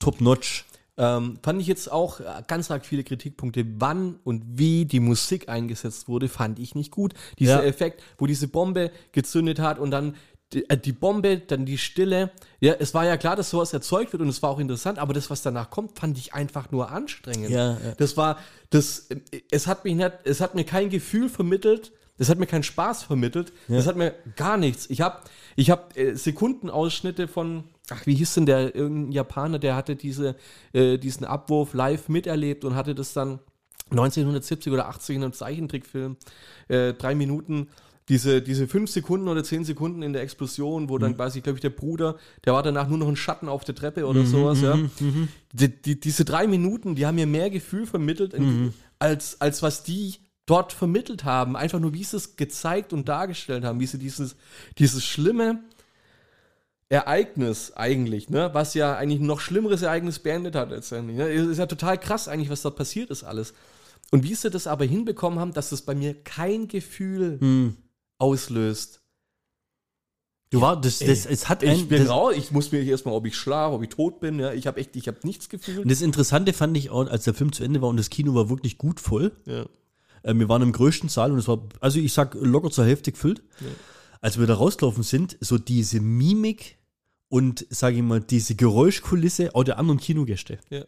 top-notch. 0.00 0.64
Ähm, 0.96 1.38
fand 1.44 1.60
ich 1.60 1.68
jetzt 1.68 1.92
auch 1.92 2.18
äh, 2.18 2.24
ganz 2.48 2.70
arg 2.72 2.84
viele 2.84 3.04
Kritikpunkte. 3.04 3.64
Wann 3.78 4.18
und 4.24 4.42
wie 4.58 4.84
die 4.84 4.98
Musik 4.98 5.48
eingesetzt 5.48 6.08
wurde, 6.08 6.28
fand 6.28 6.58
ich 6.58 6.74
nicht 6.74 6.90
gut. 6.90 7.14
Dieser 7.38 7.62
Ja. 7.62 7.68
Effekt, 7.68 8.02
wo 8.18 8.26
diese 8.26 8.48
Bombe 8.48 8.90
gezündet 9.12 9.60
hat 9.60 9.78
und 9.78 9.92
dann 9.92 10.16
die, 10.52 10.68
äh, 10.68 10.76
die 10.76 10.90
Bombe, 10.92 11.38
dann 11.38 11.66
die 11.66 11.78
Stille. 11.78 12.32
Ja, 12.58 12.74
es 12.80 12.94
war 12.94 13.04
ja 13.04 13.16
klar, 13.16 13.36
dass 13.36 13.50
sowas 13.50 13.72
erzeugt 13.72 14.12
wird 14.12 14.22
und 14.22 14.28
es 14.28 14.42
war 14.42 14.50
auch 14.50 14.58
interessant, 14.58 14.98
aber 14.98 15.12
das, 15.14 15.30
was 15.30 15.42
danach 15.42 15.70
kommt, 15.70 15.96
fand 15.96 16.18
ich 16.18 16.34
einfach 16.34 16.72
nur 16.72 16.90
anstrengend. 16.90 17.50
Ja, 17.50 17.74
ja. 17.74 17.78
Das 17.96 18.16
war, 18.16 18.38
das, 18.70 19.06
äh, 19.10 19.20
es 19.52 19.68
hat 19.68 19.84
mich 19.84 19.94
nicht, 19.94 20.12
es 20.24 20.40
hat 20.40 20.56
mir 20.56 20.64
kein 20.64 20.90
Gefühl 20.90 21.28
vermittelt, 21.28 21.92
es 22.16 22.28
hat 22.28 22.38
mir 22.40 22.46
keinen 22.46 22.64
Spaß 22.64 23.04
vermittelt, 23.04 23.52
das 23.68 23.86
hat 23.86 23.96
mir 23.96 24.12
gar 24.34 24.56
nichts. 24.56 24.90
Ich 24.90 25.00
habe 25.02 25.18
ich 25.58 25.70
hab, 25.70 25.98
äh, 25.98 26.14
Sekundenausschnitte 26.14 27.26
von, 27.26 27.64
ach, 27.90 28.06
wie 28.06 28.14
hieß 28.14 28.34
denn 28.34 28.46
der, 28.46 28.76
irgendein 28.76 29.10
Japaner, 29.10 29.58
der 29.58 29.74
hatte 29.74 29.96
diese, 29.96 30.36
äh, 30.72 30.98
diesen 30.98 31.26
Abwurf 31.26 31.74
live 31.74 32.08
miterlebt 32.08 32.64
und 32.64 32.76
hatte 32.76 32.94
das 32.94 33.12
dann 33.12 33.40
1970 33.90 34.72
oder 34.72 34.86
80 34.88 35.16
in 35.16 35.24
einem 35.24 35.32
Zeichentrickfilm, 35.32 36.16
äh, 36.68 36.94
drei 36.94 37.16
Minuten, 37.16 37.66
diese, 38.08 38.40
diese 38.40 38.68
fünf 38.68 38.88
Sekunden 38.88 39.26
oder 39.26 39.42
zehn 39.42 39.64
Sekunden 39.64 40.02
in 40.02 40.12
der 40.12 40.22
Explosion, 40.22 40.88
wo 40.88 40.96
dann 40.96 41.16
quasi, 41.16 41.40
glaube 41.40 41.56
ich, 41.56 41.62
der 41.62 41.70
Bruder, 41.70 42.16
der 42.44 42.52
war 42.52 42.62
danach 42.62 42.88
nur 42.88 42.98
noch 42.98 43.08
ein 43.08 43.16
Schatten 43.16 43.48
auf 43.48 43.64
der 43.64 43.74
Treppe 43.74 44.06
oder 44.06 44.24
sowas, 44.26 44.60
ja. 44.62 44.78
Die, 45.52 45.68
die, 45.82 45.98
diese 45.98 46.24
drei 46.24 46.46
Minuten, 46.46 46.94
die 46.94 47.04
haben 47.04 47.16
mir 47.16 47.26
mehr 47.26 47.50
Gefühl 47.50 47.84
vermittelt, 47.84 48.32
in, 48.32 48.44
als, 49.00 49.40
als 49.40 49.60
was 49.62 49.82
die 49.82 50.14
dort 50.48 50.72
vermittelt 50.72 51.24
haben. 51.24 51.56
Einfach 51.56 51.78
nur, 51.78 51.92
wie 51.94 52.04
sie 52.04 52.16
es 52.16 52.36
gezeigt 52.36 52.92
und 52.92 53.08
dargestellt 53.08 53.64
haben, 53.64 53.80
wie 53.80 53.86
sie 53.86 53.98
dieses, 53.98 54.36
dieses 54.78 55.04
schlimme 55.04 55.62
Ereignis 56.88 57.72
eigentlich, 57.76 58.30
ne, 58.30 58.50
was 58.54 58.72
ja 58.74 58.96
eigentlich 58.96 59.20
ein 59.20 59.26
noch 59.26 59.40
schlimmeres 59.40 59.82
Ereignis 59.82 60.20
beendet 60.20 60.54
hat 60.54 60.70
letztendlich. 60.70 61.18
Ne? 61.18 61.28
Ist 61.28 61.58
ja 61.58 61.66
total 61.66 61.98
krass 61.98 62.28
eigentlich, 62.28 62.48
was 62.48 62.62
dort 62.62 62.76
passiert 62.76 63.10
ist 63.10 63.24
alles. 63.24 63.52
Und 64.10 64.22
wie 64.22 64.34
sie 64.34 64.48
das 64.48 64.66
aber 64.66 64.86
hinbekommen 64.86 65.38
haben, 65.38 65.52
dass 65.52 65.70
es 65.70 65.82
bei 65.82 65.94
mir 65.94 66.14
kein 66.14 66.66
Gefühl 66.66 67.38
Hm. 67.40 67.76
auslöst. 68.18 69.02
Du 70.50 70.62
war, 70.62 70.80
das, 70.80 71.00
das, 71.00 71.26
es 71.26 71.50
hat 71.50 71.62
Ich 71.62 71.68
ein, 71.68 71.88
bin 71.88 72.04
das, 72.04 72.08
raus, 72.08 72.32
ich 72.34 72.52
muss 72.52 72.72
mir 72.72 72.82
erstmal, 72.82 73.12
ob 73.14 73.26
ich 73.26 73.36
schlafe, 73.36 73.74
ob 73.74 73.82
ich 73.82 73.90
tot 73.90 74.18
bin, 74.18 74.38
ja, 74.38 74.54
ich 74.54 74.66
habe 74.66 74.80
echt, 74.80 74.96
ich 74.96 75.06
habe 75.08 75.18
nichts 75.24 75.50
gefühlt. 75.50 75.80
Und 75.80 75.90
das 75.90 76.00
Interessante 76.00 76.54
fand 76.54 76.74
ich 76.78 76.88
auch, 76.88 77.06
als 77.06 77.24
der 77.24 77.34
Film 77.34 77.52
zu 77.52 77.64
Ende 77.64 77.82
war 77.82 77.90
und 77.90 77.98
das 77.98 78.08
Kino 78.08 78.34
war 78.34 78.48
wirklich 78.48 78.78
gut 78.78 78.98
voll. 78.98 79.32
Ja. 79.44 79.66
Äh, 80.22 80.34
wir 80.34 80.48
waren 80.48 80.62
im 80.62 80.72
größten 80.72 81.08
Saal 81.08 81.32
und 81.32 81.38
es 81.38 81.48
war, 81.48 81.62
also 81.80 81.98
ich 81.98 82.12
sag, 82.12 82.34
locker 82.40 82.70
zur 82.70 82.84
Hälfte 82.84 83.12
gefüllt. 83.12 83.42
Als 84.20 84.38
wir 84.38 84.46
da 84.46 84.54
rausgelaufen 84.54 85.02
sind, 85.04 85.36
so 85.40 85.58
diese 85.58 86.00
Mimik 86.00 86.78
und, 87.28 87.66
sage 87.70 87.96
ich 87.96 88.02
mal, 88.02 88.20
diese 88.20 88.54
Geräuschkulisse 88.54 89.54
auch 89.54 89.64
der 89.64 89.78
anderen 89.78 90.00
Kinogäste. 90.00 90.58
Ja. 90.70 90.84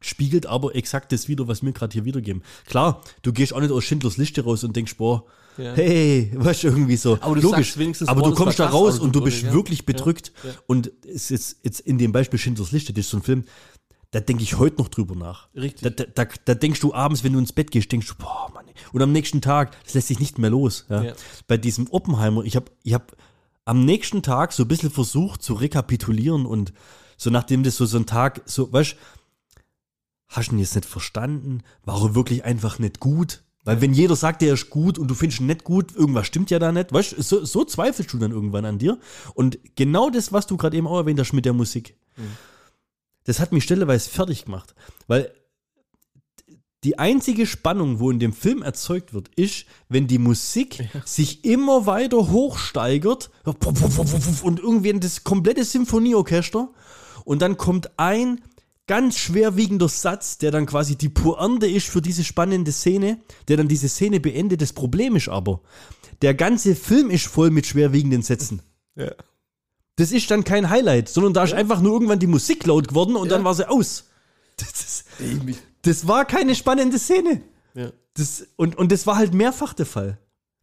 Spiegelt 0.00 0.46
aber 0.46 0.74
exakt 0.74 1.12
das 1.12 1.28
wieder, 1.28 1.48
was 1.48 1.62
wir 1.62 1.72
gerade 1.72 1.92
hier 1.92 2.04
wiedergeben. 2.04 2.42
Klar, 2.66 3.02
du 3.22 3.32
gehst 3.32 3.52
auch 3.54 3.60
nicht 3.60 3.70
aus 3.72 3.84
Schindlers 3.84 4.16
Liste 4.18 4.44
raus 4.44 4.62
und 4.62 4.76
denkst, 4.76 4.96
boah, 4.96 5.24
Ja. 5.56 5.72
hey, 5.74 6.32
was 6.34 6.62
irgendwie 6.64 6.96
so. 6.96 7.18
Aber 7.20 7.34
du 7.36 7.50
wenigstens, 7.52 8.08
aber 8.08 8.20
boah, 8.20 8.30
du 8.30 8.36
kommst 8.36 8.58
da 8.58 8.68
raus 8.68 8.98
und 8.98 9.14
du 9.14 9.22
bist 9.22 9.42
ja. 9.42 9.52
wirklich 9.52 9.80
Ja. 9.80 9.84
bedrückt. 9.86 10.32
Ja. 10.44 10.50
Und 10.66 10.92
es 11.06 11.30
ist 11.30 11.58
jetzt 11.62 11.80
in 11.80 11.98
dem 11.98 12.12
Beispiel 12.12 12.38
Schindlers 12.38 12.72
Liste, 12.72 12.92
das 12.92 13.06
ist 13.06 13.10
so 13.10 13.16
ein 13.18 13.22
Film, 13.22 13.44
da 14.10 14.20
denke 14.20 14.42
ich 14.42 14.58
heute 14.58 14.76
noch 14.78 14.88
drüber 14.88 15.14
nach. 15.14 15.48
Richtig. 15.54 15.82
Da, 15.82 15.90
da, 15.90 16.24
da, 16.24 16.30
da 16.44 16.54
denkst 16.54 16.80
du 16.80 16.94
abends, 16.94 17.24
wenn 17.24 17.32
du 17.32 17.38
ins 17.38 17.52
Bett 17.52 17.70
gehst, 17.70 17.90
denkst 17.90 18.08
du, 18.08 18.14
boah, 18.16 18.50
Mann. 18.54 18.66
Und 18.92 19.02
am 19.02 19.12
nächsten 19.12 19.40
Tag, 19.40 19.76
das 19.84 19.94
lässt 19.94 20.08
sich 20.08 20.20
nicht 20.20 20.38
mehr 20.38 20.50
los. 20.50 20.86
Ja. 20.88 21.02
Ja. 21.02 21.12
Bei 21.46 21.56
diesem 21.56 21.88
Oppenheimer, 21.90 22.44
ich 22.44 22.56
habe 22.56 22.70
ich 22.82 22.94
hab 22.94 23.16
am 23.64 23.84
nächsten 23.84 24.22
Tag 24.22 24.52
so 24.52 24.62
ein 24.64 24.68
bisschen 24.68 24.90
versucht 24.90 25.42
zu 25.42 25.54
rekapitulieren 25.54 26.46
und 26.46 26.72
so 27.16 27.30
nachdem 27.30 27.62
das 27.62 27.76
so, 27.76 27.86
so 27.86 27.96
ein 27.98 28.06
Tag, 28.06 28.42
so, 28.44 28.72
weißt 28.72 28.96
hast 30.28 30.50
du 30.50 30.56
ihn 30.56 30.58
jetzt 30.58 30.74
nicht 30.74 30.86
verstanden? 30.86 31.62
War 31.84 32.02
er 32.02 32.14
wirklich 32.14 32.44
einfach 32.44 32.78
nicht 32.78 33.00
gut? 33.00 33.42
Weil 33.64 33.80
wenn 33.80 33.92
jeder 33.92 34.14
sagt, 34.14 34.42
er 34.44 34.54
ist 34.54 34.70
gut 34.70 34.96
und 34.96 35.08
du 35.08 35.14
findest 35.14 35.40
ihn 35.40 35.46
nicht 35.46 35.64
gut, 35.64 35.94
irgendwas 35.94 36.28
stimmt 36.28 36.50
ja 36.50 36.60
da 36.60 36.70
nicht. 36.70 36.92
Weißt 36.92 37.12
du, 37.12 37.22
so, 37.22 37.44
so 37.44 37.64
zweifelst 37.64 38.12
du 38.12 38.18
dann 38.18 38.30
irgendwann 38.30 38.64
an 38.64 38.78
dir. 38.78 38.98
Und 39.34 39.58
genau 39.74 40.08
das, 40.08 40.32
was 40.32 40.46
du 40.46 40.56
gerade 40.56 40.76
eben 40.76 40.86
auch 40.86 40.98
erwähnt 40.98 41.18
hast 41.18 41.32
mit 41.32 41.44
der 41.44 41.52
Musik, 41.52 41.96
das 43.26 43.40
hat 43.40 43.52
mich 43.52 43.64
stelleweise 43.64 44.08
fertig 44.08 44.46
gemacht. 44.46 44.74
Weil 45.06 45.32
die 46.84 46.98
einzige 46.98 47.46
Spannung, 47.46 47.98
wo 47.98 48.10
in 48.10 48.20
dem 48.20 48.32
Film 48.32 48.62
erzeugt 48.62 49.12
wird, 49.12 49.28
ist, 49.34 49.66
wenn 49.88 50.06
die 50.06 50.18
Musik 50.18 50.88
sich 51.04 51.44
immer 51.44 51.86
weiter 51.86 52.30
hochsteigert 52.30 53.30
und 53.44 54.60
irgendwie 54.60 54.90
in 54.90 55.00
das 55.00 55.24
komplette 55.24 55.64
Symphonieorchester 55.64 56.70
und 57.24 57.42
dann 57.42 57.56
kommt 57.56 57.98
ein 57.98 58.40
ganz 58.86 59.18
schwerwiegender 59.18 59.88
Satz, 59.88 60.38
der 60.38 60.52
dann 60.52 60.66
quasi 60.66 60.94
die 60.94 61.08
Pointe 61.08 61.66
ist 61.66 61.88
für 61.88 62.00
diese 62.00 62.22
spannende 62.22 62.70
Szene, 62.70 63.18
der 63.48 63.56
dann 63.56 63.66
diese 63.66 63.88
Szene 63.88 64.20
beendet. 64.20 64.62
Das 64.62 64.72
Problem 64.72 65.16
ist 65.16 65.28
aber, 65.28 65.60
der 66.22 66.34
ganze 66.34 66.76
Film 66.76 67.10
ist 67.10 67.26
voll 67.26 67.50
mit 67.50 67.66
schwerwiegenden 67.66 68.22
Sätzen. 68.22 68.62
Ja. 68.94 69.10
Das 69.96 70.12
ist 70.12 70.30
dann 70.30 70.44
kein 70.44 70.68
Highlight, 70.70 71.08
sondern 71.08 71.32
da 71.32 71.44
ist 71.44 71.54
einfach 71.54 71.80
nur 71.80 71.94
irgendwann 71.94 72.18
die 72.18 72.26
Musik 72.26 72.66
laut 72.66 72.88
geworden 72.88 73.16
und 73.16 73.28
Ja. 73.30 73.36
dann 73.36 73.44
war 73.44 73.54
sie 73.54 73.68
aus. 73.68 74.04
Das, 74.58 74.68
ist, 74.70 75.04
das 75.82 76.06
war 76.06 76.24
keine 76.24 76.54
spannende 76.54 76.98
Szene. 76.98 77.42
Ja. 77.74 77.90
Das, 78.14 78.46
und, 78.56 78.76
und 78.76 78.92
das 78.92 79.06
war 79.06 79.16
halt 79.16 79.34
mehrfach 79.34 79.74
der 79.74 79.86
Fall. 79.86 80.18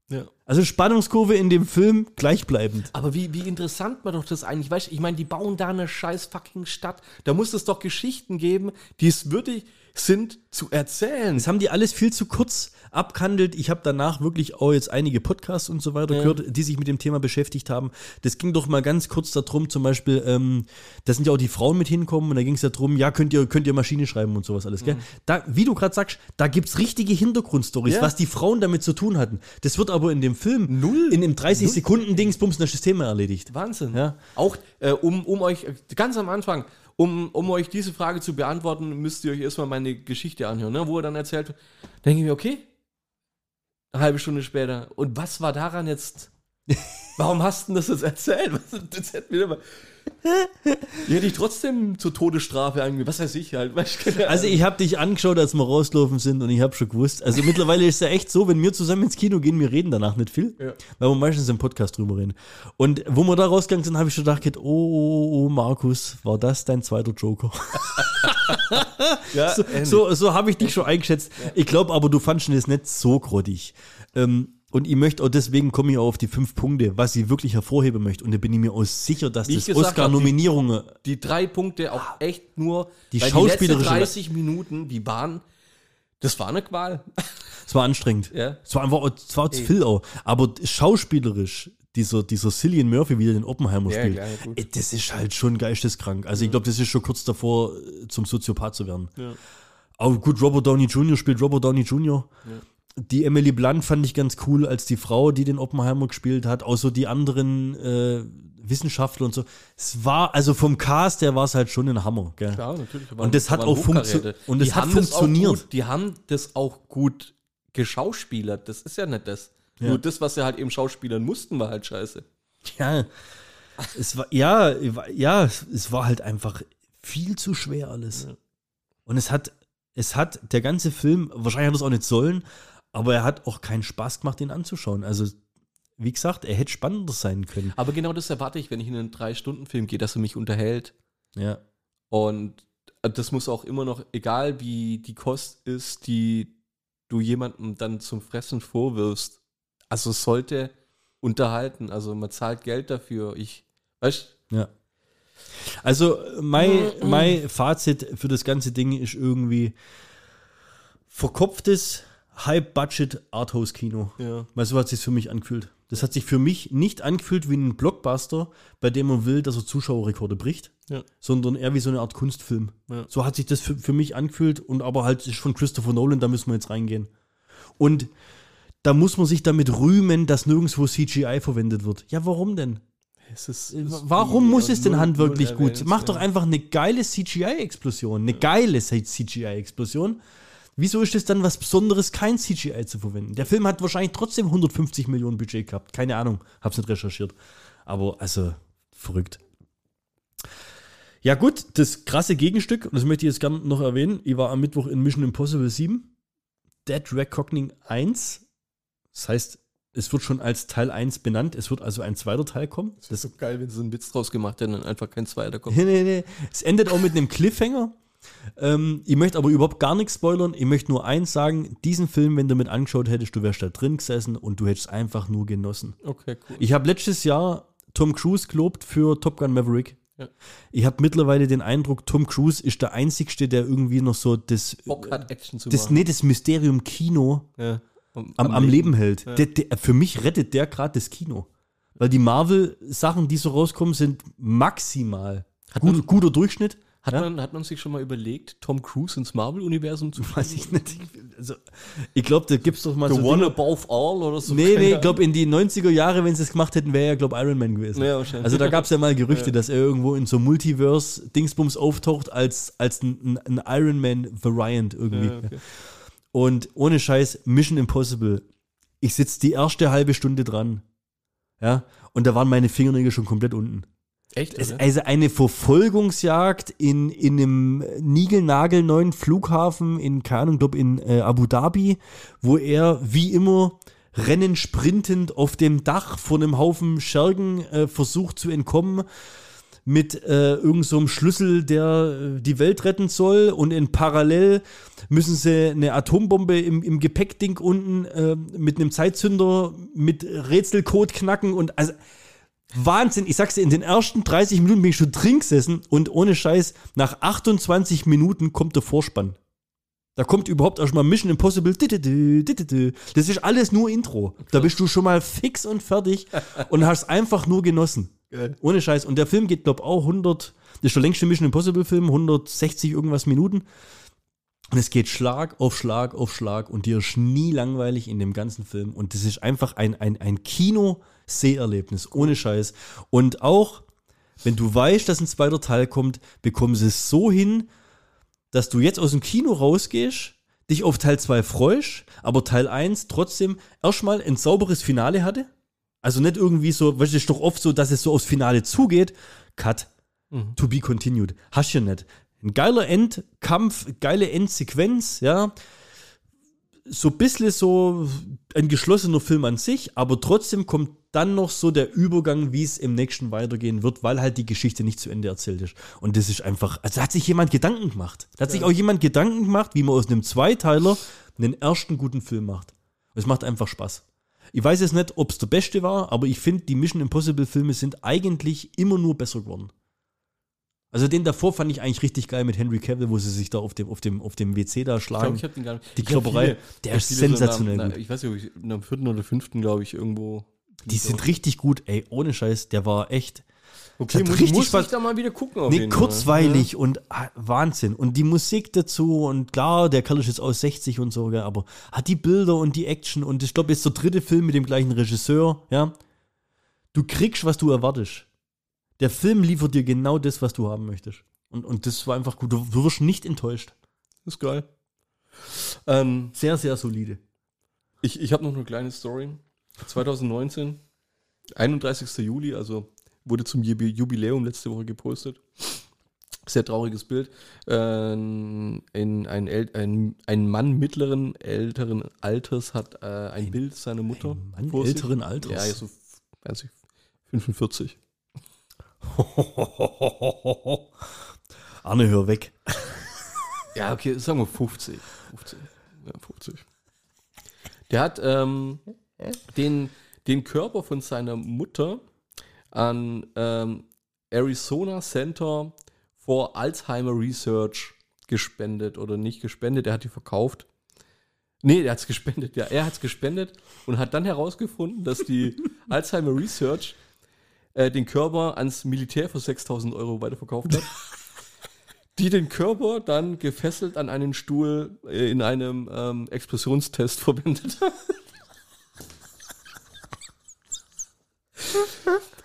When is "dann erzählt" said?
41.04-41.56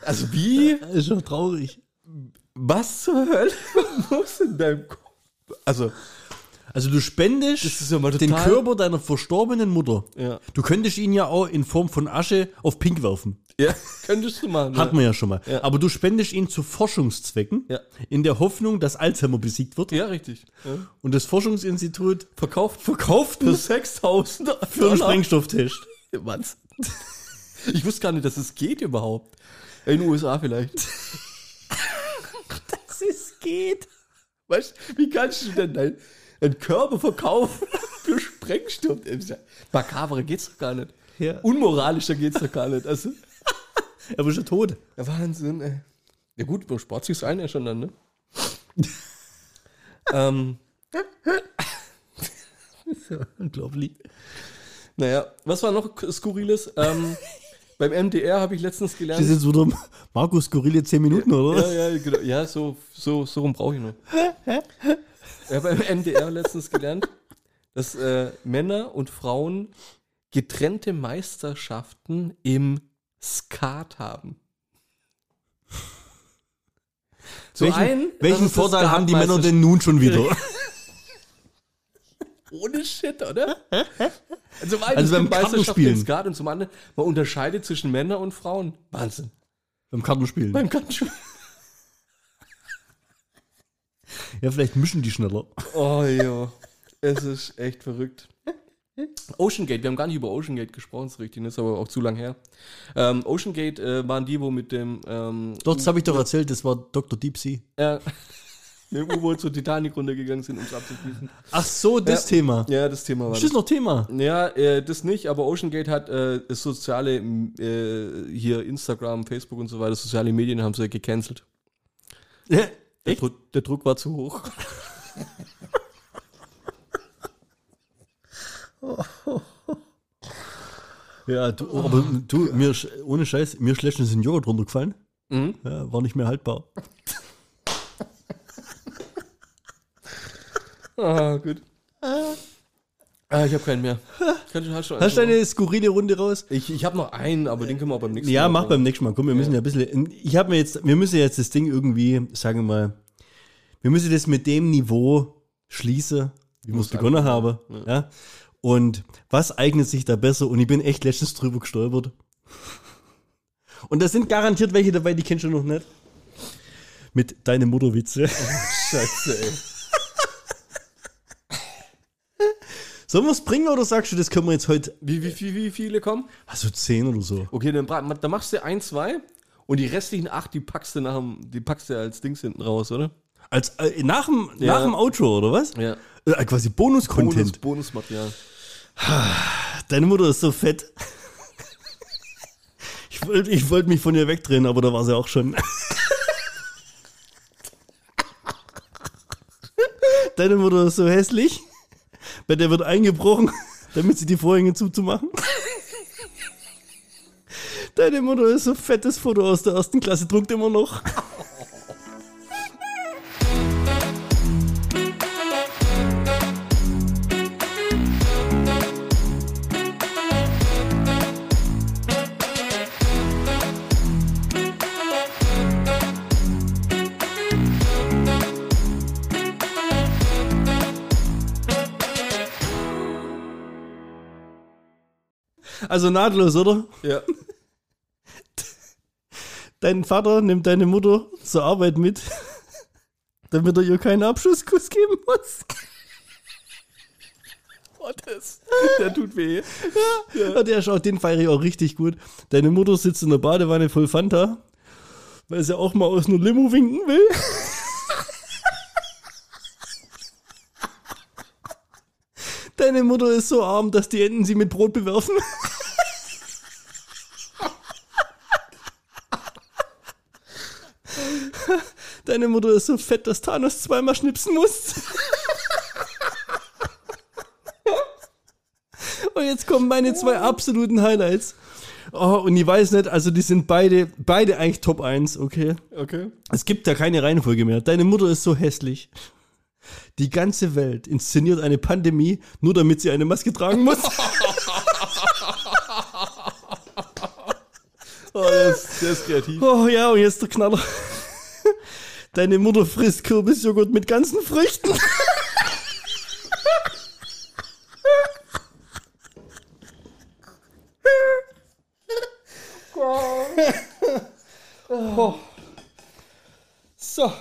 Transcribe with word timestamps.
Also 0.05 0.33
wie? 0.33 0.71
Ist 0.93 1.07
schon 1.09 1.25
traurig. 1.25 1.81
Was 2.55 3.05
zur 3.05 3.27
Hölle 3.27 3.53
muss 4.11 4.41
in 4.41 4.59
deinem 4.59 4.89
Kopf? 4.89 4.99
Also, 5.65 5.93
Also 6.73 6.91
du 6.91 7.01
spendest 7.01 7.91
ja 7.91 7.99
mal 7.99 8.11
den 8.13 8.35
Körper 8.35 8.75
deiner 8.75 8.99
verstorbenen 8.99 9.69
Mutter. 9.71 10.05
ja. 10.17 10.41
Du 10.55 10.63
könntest 10.63 10.99
ihn 10.99 11.13
ja 11.13 11.27
auch 11.27 11.49
in 11.49 11.65
Form 11.65 11.89
von 11.89 12.09
Asche 12.09 12.49
auf 12.63 12.79
Pink 12.79 13.03
werfen. 13.03 13.43
Ja, 13.61 13.75
könntest 14.07 14.43
du 14.43 14.49
machen. 14.49 14.77
Hatten 14.77 14.97
wir 14.97 15.05
ja 15.05 15.13
schon 15.15 15.31
mal. 15.31 15.41
Ja. 15.47 15.63
Aber 15.65 15.79
du 15.79 15.89
spendest 15.89 16.33
ihn 16.33 16.49
zu 16.49 16.63
Forschungszwecken, 16.63 17.67
in 18.09 18.23
der 18.23 18.39
Hoffnung, 18.39 18.79
dass 18.81 18.95
Alzheimer 18.97 19.39
besiegt 19.39 19.77
wird. 19.79 19.91
Ja, 19.93 20.07
richtig. 20.07 20.45
Und 21.03 21.15
das 21.15 21.25
Forschungsinstitut 21.25 22.29
Verkauft, 22.37 22.81
verkauft 22.81 23.41
für 23.41 23.51
ihn 23.51 23.57
6000 23.57 24.57
für 24.71 24.89
einen 24.89 24.97
Sprengstofftest. 24.99 25.77
Was? 26.13 26.57
Ich 27.73 27.85
wusste 27.85 28.01
gar 28.01 28.13
nicht, 28.13 28.25
dass 28.25 28.37
es 28.37 28.55
geht 28.55 28.81
überhaupt. 28.81 29.37
In 29.87 30.01
den 30.01 30.09
USA 30.09 30.39
vielleicht. 30.39 30.75
Dass 32.89 33.03
es 33.09 33.39
geht. 33.41 33.89
Weißt 34.49 34.75
wie 34.97 35.09
kannst 35.09 35.47
du 35.47 35.53
denn 35.53 35.75
deinen 35.75 35.97
deinen 36.41 36.59
Körper 36.59 36.99
verkaufen 36.99 37.67
für 38.03 38.19
Sprengstoff? 38.19 38.99
Makaberer 39.73 40.23
geht's 40.23 40.51
doch 40.51 40.59
gar 40.59 40.75
nicht. 40.75 40.93
Ja. 41.19 41.39
Unmoralischer 41.41 42.15
geht's 42.15 42.41
doch 42.41 42.51
gar 42.51 42.69
nicht. 42.69 42.87
Also, 42.87 43.11
Er 44.17 44.27
ist 44.27 44.37
ja 44.37 44.43
tot. 44.43 44.77
ja, 44.97 45.07
Wahnsinn, 45.07 45.61
ey. 45.61 45.81
Ja 46.37 46.45
gut, 46.45 46.67
spart 46.81 47.05
sich's 47.05 47.25
ein 47.25 47.41
ja 47.41 47.49
schon 47.49 47.65
dann, 47.65 47.81
ne? 47.81 47.89
ähm, 50.13 50.59
Unglaublich. 53.39 53.93
naja, 54.97 55.27
was 55.45 55.63
war 55.63 55.73
noch 55.73 55.91
Skurriles? 56.11 56.73
Ähm, 56.77 57.17
beim 57.79 57.93
MDR 57.93 58.41
habe 58.41 58.57
ich 58.57 58.61
letztens 58.61 58.93
Das 58.93 58.99
gelernt. 58.99 59.23
ist 59.25 59.31
jetzt 59.31 59.47
wieder 59.47 59.67
Markus 60.13 60.47
Skurrile 60.47 60.83
10 60.83 61.01
Minuten, 61.01 61.33
oder? 61.33 61.73
Ja, 61.73 61.89
ja, 61.89 61.99
genau. 61.99 62.19
ja 62.19 62.47
so, 62.47 62.77
so, 62.93 63.25
so 63.25 63.41
rum 63.41 63.53
brauche 63.53 63.77
ich 63.77 63.81
noch. 63.81 63.95
Ich 65.49 65.55
habe 65.55 65.75
beim 65.77 65.99
MDR 66.01 66.31
letztens 66.31 66.71
gelernt, 66.71 67.09
dass 67.75 67.95
äh, 67.95 68.33
Männer 68.45 68.95
und 68.95 69.09
Frauen 69.09 69.69
getrennte 70.33 70.93
Meisterschaften 70.93 72.35
im 72.43 72.81
Skat 73.23 73.99
haben. 73.99 74.37
Zum 77.55 77.67
welchen 77.69 77.81
einen, 77.81 78.11
das 78.19 78.21
welchen 78.21 78.45
das 78.45 78.53
Vorteil 78.53 78.91
haben 78.91 79.07
die 79.07 79.15
Männer 79.15 79.39
denn 79.39 79.61
nun 79.61 79.81
schon 79.81 80.01
wieder? 80.01 80.25
Ohne 82.51 82.85
Shit, 82.85 83.23
oder? 83.23 83.57
Also, 84.61 84.79
Also 84.79 85.15
beim 85.15 85.31
Kartenspielen. 85.31 85.97
Skat 85.97 86.27
und 86.27 86.35
zum 86.35 86.49
anderen, 86.49 86.73
man 86.97 87.07
unterscheidet 87.07 87.65
zwischen 87.65 87.91
Männern 87.91 88.23
und 88.23 88.33
Frauen. 88.33 88.75
Wahnsinn. 88.91 89.31
Beim 89.91 90.03
Kartenspielen. 90.03 90.53
Beim 90.53 90.69
Kartenspiel. 90.69 91.11
Ja, 94.41 94.51
vielleicht 94.51 94.77
mischen 94.77 95.03
die 95.03 95.11
schneller. 95.11 95.45
Oh 95.75 96.03
ja, 96.03 96.51
es 97.01 97.25
ist 97.25 97.59
echt 97.59 97.83
verrückt. 97.83 98.29
Ocean 99.37 99.67
Gate, 99.67 99.83
wir 99.83 99.89
haben 99.91 99.97
gar 99.97 100.07
nicht 100.07 100.17
über 100.17 100.31
Ocean 100.31 100.57
Gate 100.57 100.73
gesprochen, 100.73 101.07
ist 101.07 101.21
richtig, 101.21 101.45
das 101.45 101.55
ist 101.55 101.59
aber 101.59 101.79
auch 101.79 101.89
zu 101.89 102.01
lang 102.01 102.17
her. 102.17 102.35
Ähm, 102.97 103.25
Ocean 103.27 103.53
Gate 103.53 103.79
äh, 103.79 104.07
waren 104.09 104.27
die, 104.27 104.41
wo 104.41 104.51
mit 104.51 104.73
dem, 104.73 105.01
ähm, 105.07 105.55
Doch, 105.63 105.77
das 105.77 105.87
habe 105.87 105.99
ich 105.99 106.05
doch 106.05 106.17
erzählt, 106.17 106.51
das 106.51 106.65
war 106.65 106.77
Dr. 106.91 107.19
Deep 107.19 107.39
Sea. 107.39 107.59
äh, 107.77 107.99
mit 108.91 109.03
dem 109.03 109.11
U-Boot 109.19 109.41
zur 109.41 109.53
Titanic 109.53 109.97
runtergegangen 109.97 110.43
sind, 110.43 110.59
um 110.59 110.65
es 110.65 110.73
abzuschließen. 110.75 111.29
Ach 111.51 111.65
so, 111.65 112.01
das 112.01 112.25
Ja. 112.31 112.37
Thema. 112.37 112.67
Ja, 112.69 112.89
das 112.89 113.05
Thema 113.05 113.27
war 113.27 113.35
Ist 113.35 113.45
das. 113.45 113.53
noch 113.53 113.65
Thema? 113.65 114.09
Ja, 114.13 114.49
äh, 114.49 114.83
das 114.83 115.05
nicht, 115.05 115.27
aber 115.29 115.45
Ocean 115.47 115.71
Gate 115.71 115.89
hat 115.89 116.09
äh, 116.09 116.41
soziale, 116.49 117.17
äh, 117.17 118.33
hier 118.33 118.65
Instagram, 118.65 119.27
Facebook 119.27 119.59
und 119.59 119.69
so 119.69 119.79
weiter, 119.81 119.95
soziale 119.95 120.33
Medien 120.33 120.63
haben 120.63 120.75
sie 120.75 120.89
gecancelt. 120.89 121.45
Ja, 122.49 122.63
Der? 123.07 123.15
Druck, 123.17 123.53
der 123.53 123.63
Druck 123.63 123.85
war 123.85 123.97
zu 123.97 124.15
hoch. 124.15 124.43
Ja, 131.27 131.53
du, 131.53 131.71
aber 131.79 132.03
du, 132.27 132.39
mir, 132.55 132.73
ohne 133.05 133.27
Scheiß, 133.27 133.61
mir 133.61 133.73
ist 133.73 133.83
letztens 133.83 134.15
ein 134.15 134.23
Joghurt 134.23 134.47
runtergefallen. 134.47 134.95
Mhm. 135.29 135.57
Ja, 135.63 135.93
war 135.93 136.01
nicht 136.01 136.17
mehr 136.17 136.27
haltbar. 136.27 136.65
Ah, 140.99 141.37
gut. 141.37 141.63
Ah, 143.31 143.45
ich 143.45 143.55
habe 143.55 143.63
keinen 143.63 143.83
mehr. 143.83 143.99
Kann 144.53 144.65
schon, 144.65 144.75
hast, 144.75 144.87
schon 144.87 145.01
Hast 145.01 145.17
du 145.17 145.21
eine 145.21 145.45
skurrile 145.45 145.91
Runde 145.91 146.17
raus? 146.17 146.47
Ich, 146.51 146.71
ich 146.71 146.85
habe 146.85 146.97
noch 146.97 147.13
einen, 147.13 147.47
aber 147.47 147.67
den 147.67 147.79
können 147.79 147.91
wir 147.91 147.95
auch 147.95 148.01
beim 148.01 148.13
nächsten 148.13 148.33
Ja, 148.33 148.49
Mal 148.49 148.63
mach 148.63 148.69
beim 148.69 148.83
nächsten 148.83 149.05
Mal. 149.05 149.15
Komm, 149.15 149.29
wir 149.29 149.35
müssen 149.35 149.53
ja 149.53 149.61
ein 149.61 149.63
bisschen. 149.63 150.13
Ich 150.23 150.37
habe 150.37 150.51
mir 150.51 150.57
jetzt, 150.57 150.85
wir 150.85 150.97
müssen 150.97 151.19
jetzt 151.19 151.39
das 151.39 151.51
Ding 151.51 151.67
irgendwie, 151.67 152.27
sagen 152.33 152.61
wir 152.61 152.63
mal, 152.63 152.93
wir 153.81 153.91
müssen 153.91 154.11
das 154.11 154.27
mit 154.27 154.47
dem 154.47 154.71
Niveau 154.71 155.43
schließen, 155.69 156.33
wie 156.65 156.73
wir 156.73 156.81
es 156.81 156.89
begonnen 156.89 157.23
haben. 157.23 157.59
Ja. 157.87 158.09
Und 158.61 159.05
was 159.31 159.57
eignet 159.57 159.87
sich 159.89 160.05
da 160.05 160.17
besser? 160.17 160.49
Und 160.49 160.59
ich 160.59 160.67
bin 160.67 160.81
echt 160.81 161.05
letztens 161.05 161.35
drüber 161.35 161.61
gestolpert. 161.61 162.11
Und 163.89 164.03
da 164.03 164.09
sind 164.09 164.29
garantiert 164.29 164.73
welche 164.73 164.91
dabei, 164.91 165.15
die 165.15 165.23
kennst 165.23 165.45
du 165.45 165.51
noch 165.51 165.63
nicht. 165.63 165.87
Mit 167.13 167.37
deine 167.45 167.67
Mutterwitze. 167.67 168.27
Scheiße, 168.91 169.39
ey. 169.39 169.78
Sollen 173.11 173.25
wir 173.25 173.33
es 173.33 173.41
bringen 173.43 173.69
oder 173.69 173.87
sagst 173.87 174.13
du, 174.13 174.17
das 174.17 174.29
können 174.29 174.45
wir 174.47 174.53
jetzt 174.53 174.69
heute, 174.69 174.95
Wie, 175.01 175.23
wie, 175.23 175.41
wie, 175.41 175.55
wie 175.55 175.71
viele 175.71 176.01
kommen? 176.03 176.29
also 176.47 176.69
zehn 176.69 177.07
oder 177.07 177.23
so? 177.23 177.49
Okay, 177.51 177.73
dann, 177.73 177.87
dann 177.87 178.31
machst 178.31 178.53
du 178.53 178.63
ein, 178.63 178.83
zwei 178.83 179.21
und 179.67 179.81
die 179.81 179.87
restlichen 179.87 180.29
acht, 180.29 180.53
die 180.53 180.61
packst 180.61 180.95
du, 180.95 181.01
nach 181.01 181.17
dem, 181.17 181.39
die 181.51 181.63
packst 181.63 181.89
du 181.89 181.99
als 181.99 182.21
Dings 182.21 182.43
hinten 182.43 182.61
raus, 182.61 182.93
oder? 182.93 183.11
Als, 183.49 183.71
äh, 183.79 184.03
nach, 184.03 184.27
dem, 184.27 184.51
Ja. 184.59 184.75
nach 184.75 184.83
dem 184.83 184.95
Outro, 184.95 185.39
oder 185.39 185.53
was? 185.53 185.73
Ja. 185.79 185.97
Äh, 186.27 186.45
quasi 186.45 186.69
Bonus-Content. 186.69 187.59
Bonus, 187.63 187.91
Bonusmaterial. 187.93 188.31
Deine 189.89 190.05
Mutter 190.07 190.29
ist 190.29 190.41
so 190.41 190.53
fett. 190.53 190.93
Ich 193.11 193.27
wollte 193.27 193.51
ich 193.51 193.69
wollt 193.69 193.89
mich 193.89 194.01
von 194.01 194.15
ihr 194.15 194.29
wegdrehen, 194.29 194.65
aber 194.65 194.81
da 194.81 194.93
war 194.93 195.05
sie 195.05 195.15
auch 195.17 195.27
schon. 195.27 195.57
Deine 200.37 200.57
Mutter 200.57 200.85
ist 200.87 200.97
so 200.97 201.09
hässlich. 201.09 201.61
Bei 202.49 202.57
der 202.57 202.71
wird 202.71 202.83
eingebrochen, 202.83 203.53
damit 203.95 204.19
sie 204.19 204.27
die 204.27 204.39
Vorhänge 204.39 204.73
zuzumachen. 204.73 205.29
Deine 207.95 208.23
Mutter 208.23 208.47
ist 208.47 208.65
so 208.65 208.75
fettes 208.75 209.19
Foto 209.19 209.49
aus 209.49 209.63
der 209.63 209.75
ersten 209.75 210.01
Klasse, 210.01 210.27
druckt 210.27 210.51
immer 210.51 210.71
noch. 210.71 211.03
Also 235.89 236.11
nahtlos, 236.11 236.55
oder? 236.55 236.85
Ja. 237.03 237.23
Dein 239.81 240.05
Vater 240.05 240.43
nimmt 240.43 240.67
deine 240.67 240.87
Mutter 240.87 241.27
zur 241.43 241.63
Arbeit 241.63 241.99
mit, 241.99 242.21
damit 243.51 243.77
er 243.77 243.85
ihr 243.85 243.99
keinen 243.99 244.23
Abschusskuss 244.23 244.91
geben 244.91 245.17
muss. 245.27 245.61
Oh, 248.01 248.13
das, 248.25 248.61
der 249.01 249.13
tut 249.13 249.35
weh. 249.37 249.61
Ja, 250.33 250.63
der 250.63 250.81
schaut, 250.81 251.05
den 251.05 251.19
feiere 251.21 251.41
ich 251.41 251.49
auch 251.49 251.61
richtig 251.61 251.97
gut. 251.97 252.17
Deine 252.49 252.71
Mutter 252.71 252.97
sitzt 252.97 253.25
in 253.25 253.29
der 253.29 253.39
Badewanne 253.39 253.91
voll 253.91 254.07
Fanta, 254.09 254.57
weil 255.49 255.63
sie 255.63 255.77
auch 255.77 255.95
mal 255.95 256.07
aus 256.07 256.27
einer 256.27 256.39
Limo 256.39 256.73
winken 256.73 257.07
will. 257.07 257.29
Deine 262.79 263.03
Mutter 263.03 263.31
ist 263.33 263.49
so 263.49 263.63
arm, 263.65 263.91
dass 263.91 264.09
die 264.09 264.23
Enten 264.23 264.45
sie 264.45 264.55
mit 264.55 264.71
Brot 264.71 264.93
bewerfen. 264.93 265.35
Deine 272.25 272.47
Mutter 272.47 272.71
ist 272.71 272.87
so 272.87 272.97
fett, 272.97 273.27
dass 273.27 273.41
Thanos 273.41 273.83
zweimal 273.83 274.15
schnipsen 274.15 274.55
muss. 274.55 274.95
Und 279.35 279.45
jetzt 279.45 279.67
kommen 279.67 279.89
meine 279.89 280.15
zwei 280.15 280.39
absoluten 280.39 281.03
Highlights. 281.03 281.57
Oh, 282.13 282.43
und 282.45 282.57
ich 282.57 282.67
weiß 282.67 282.93
nicht, 282.93 283.07
also 283.07 283.31
die 283.31 283.43
sind 283.43 283.67
beide, 283.67 284.07
beide 284.17 284.57
eigentlich 284.57 284.81
Top 284.81 285.03
1, 285.03 285.37
okay? 285.37 285.77
Okay. 285.95 286.31
Es 286.51 286.65
gibt 286.65 286.87
da 286.87 286.95
keine 286.95 287.23
Reihenfolge 287.23 287.67
mehr. 287.67 287.83
Deine 287.83 288.05
Mutter 288.05 288.29
ist 288.29 288.43
so 288.43 288.57
hässlich. 288.57 289.11
Die 290.19 290.31
ganze 290.31 290.75
Welt 290.75 291.07
inszeniert 291.07 291.61
eine 291.61 291.79
Pandemie, 291.79 292.41
nur 292.61 292.75
damit 292.75 293.01
sie 293.01 293.11
eine 293.11 293.25
Maske 293.25 293.53
tragen 293.53 293.83
muss. 293.83 293.99
Oh, 298.35 298.43
der 298.43 298.69
ist, 298.69 299.03
der 299.03 299.11
ist 299.11 299.27
kreativ. 299.27 299.61
Oh 299.61 299.89
ja, 299.89 300.11
und 300.11 300.19
jetzt 300.21 300.41
der 300.41 300.49
Knaller. 300.49 300.79
Deine 302.35 302.59
Mutter 302.59 302.87
frisst 302.87 303.25
Kürbisjoghurt 303.25 303.91
mit 303.91 304.07
ganzen 304.07 304.41
Früchten. 304.43 304.93
So. 317.19 317.33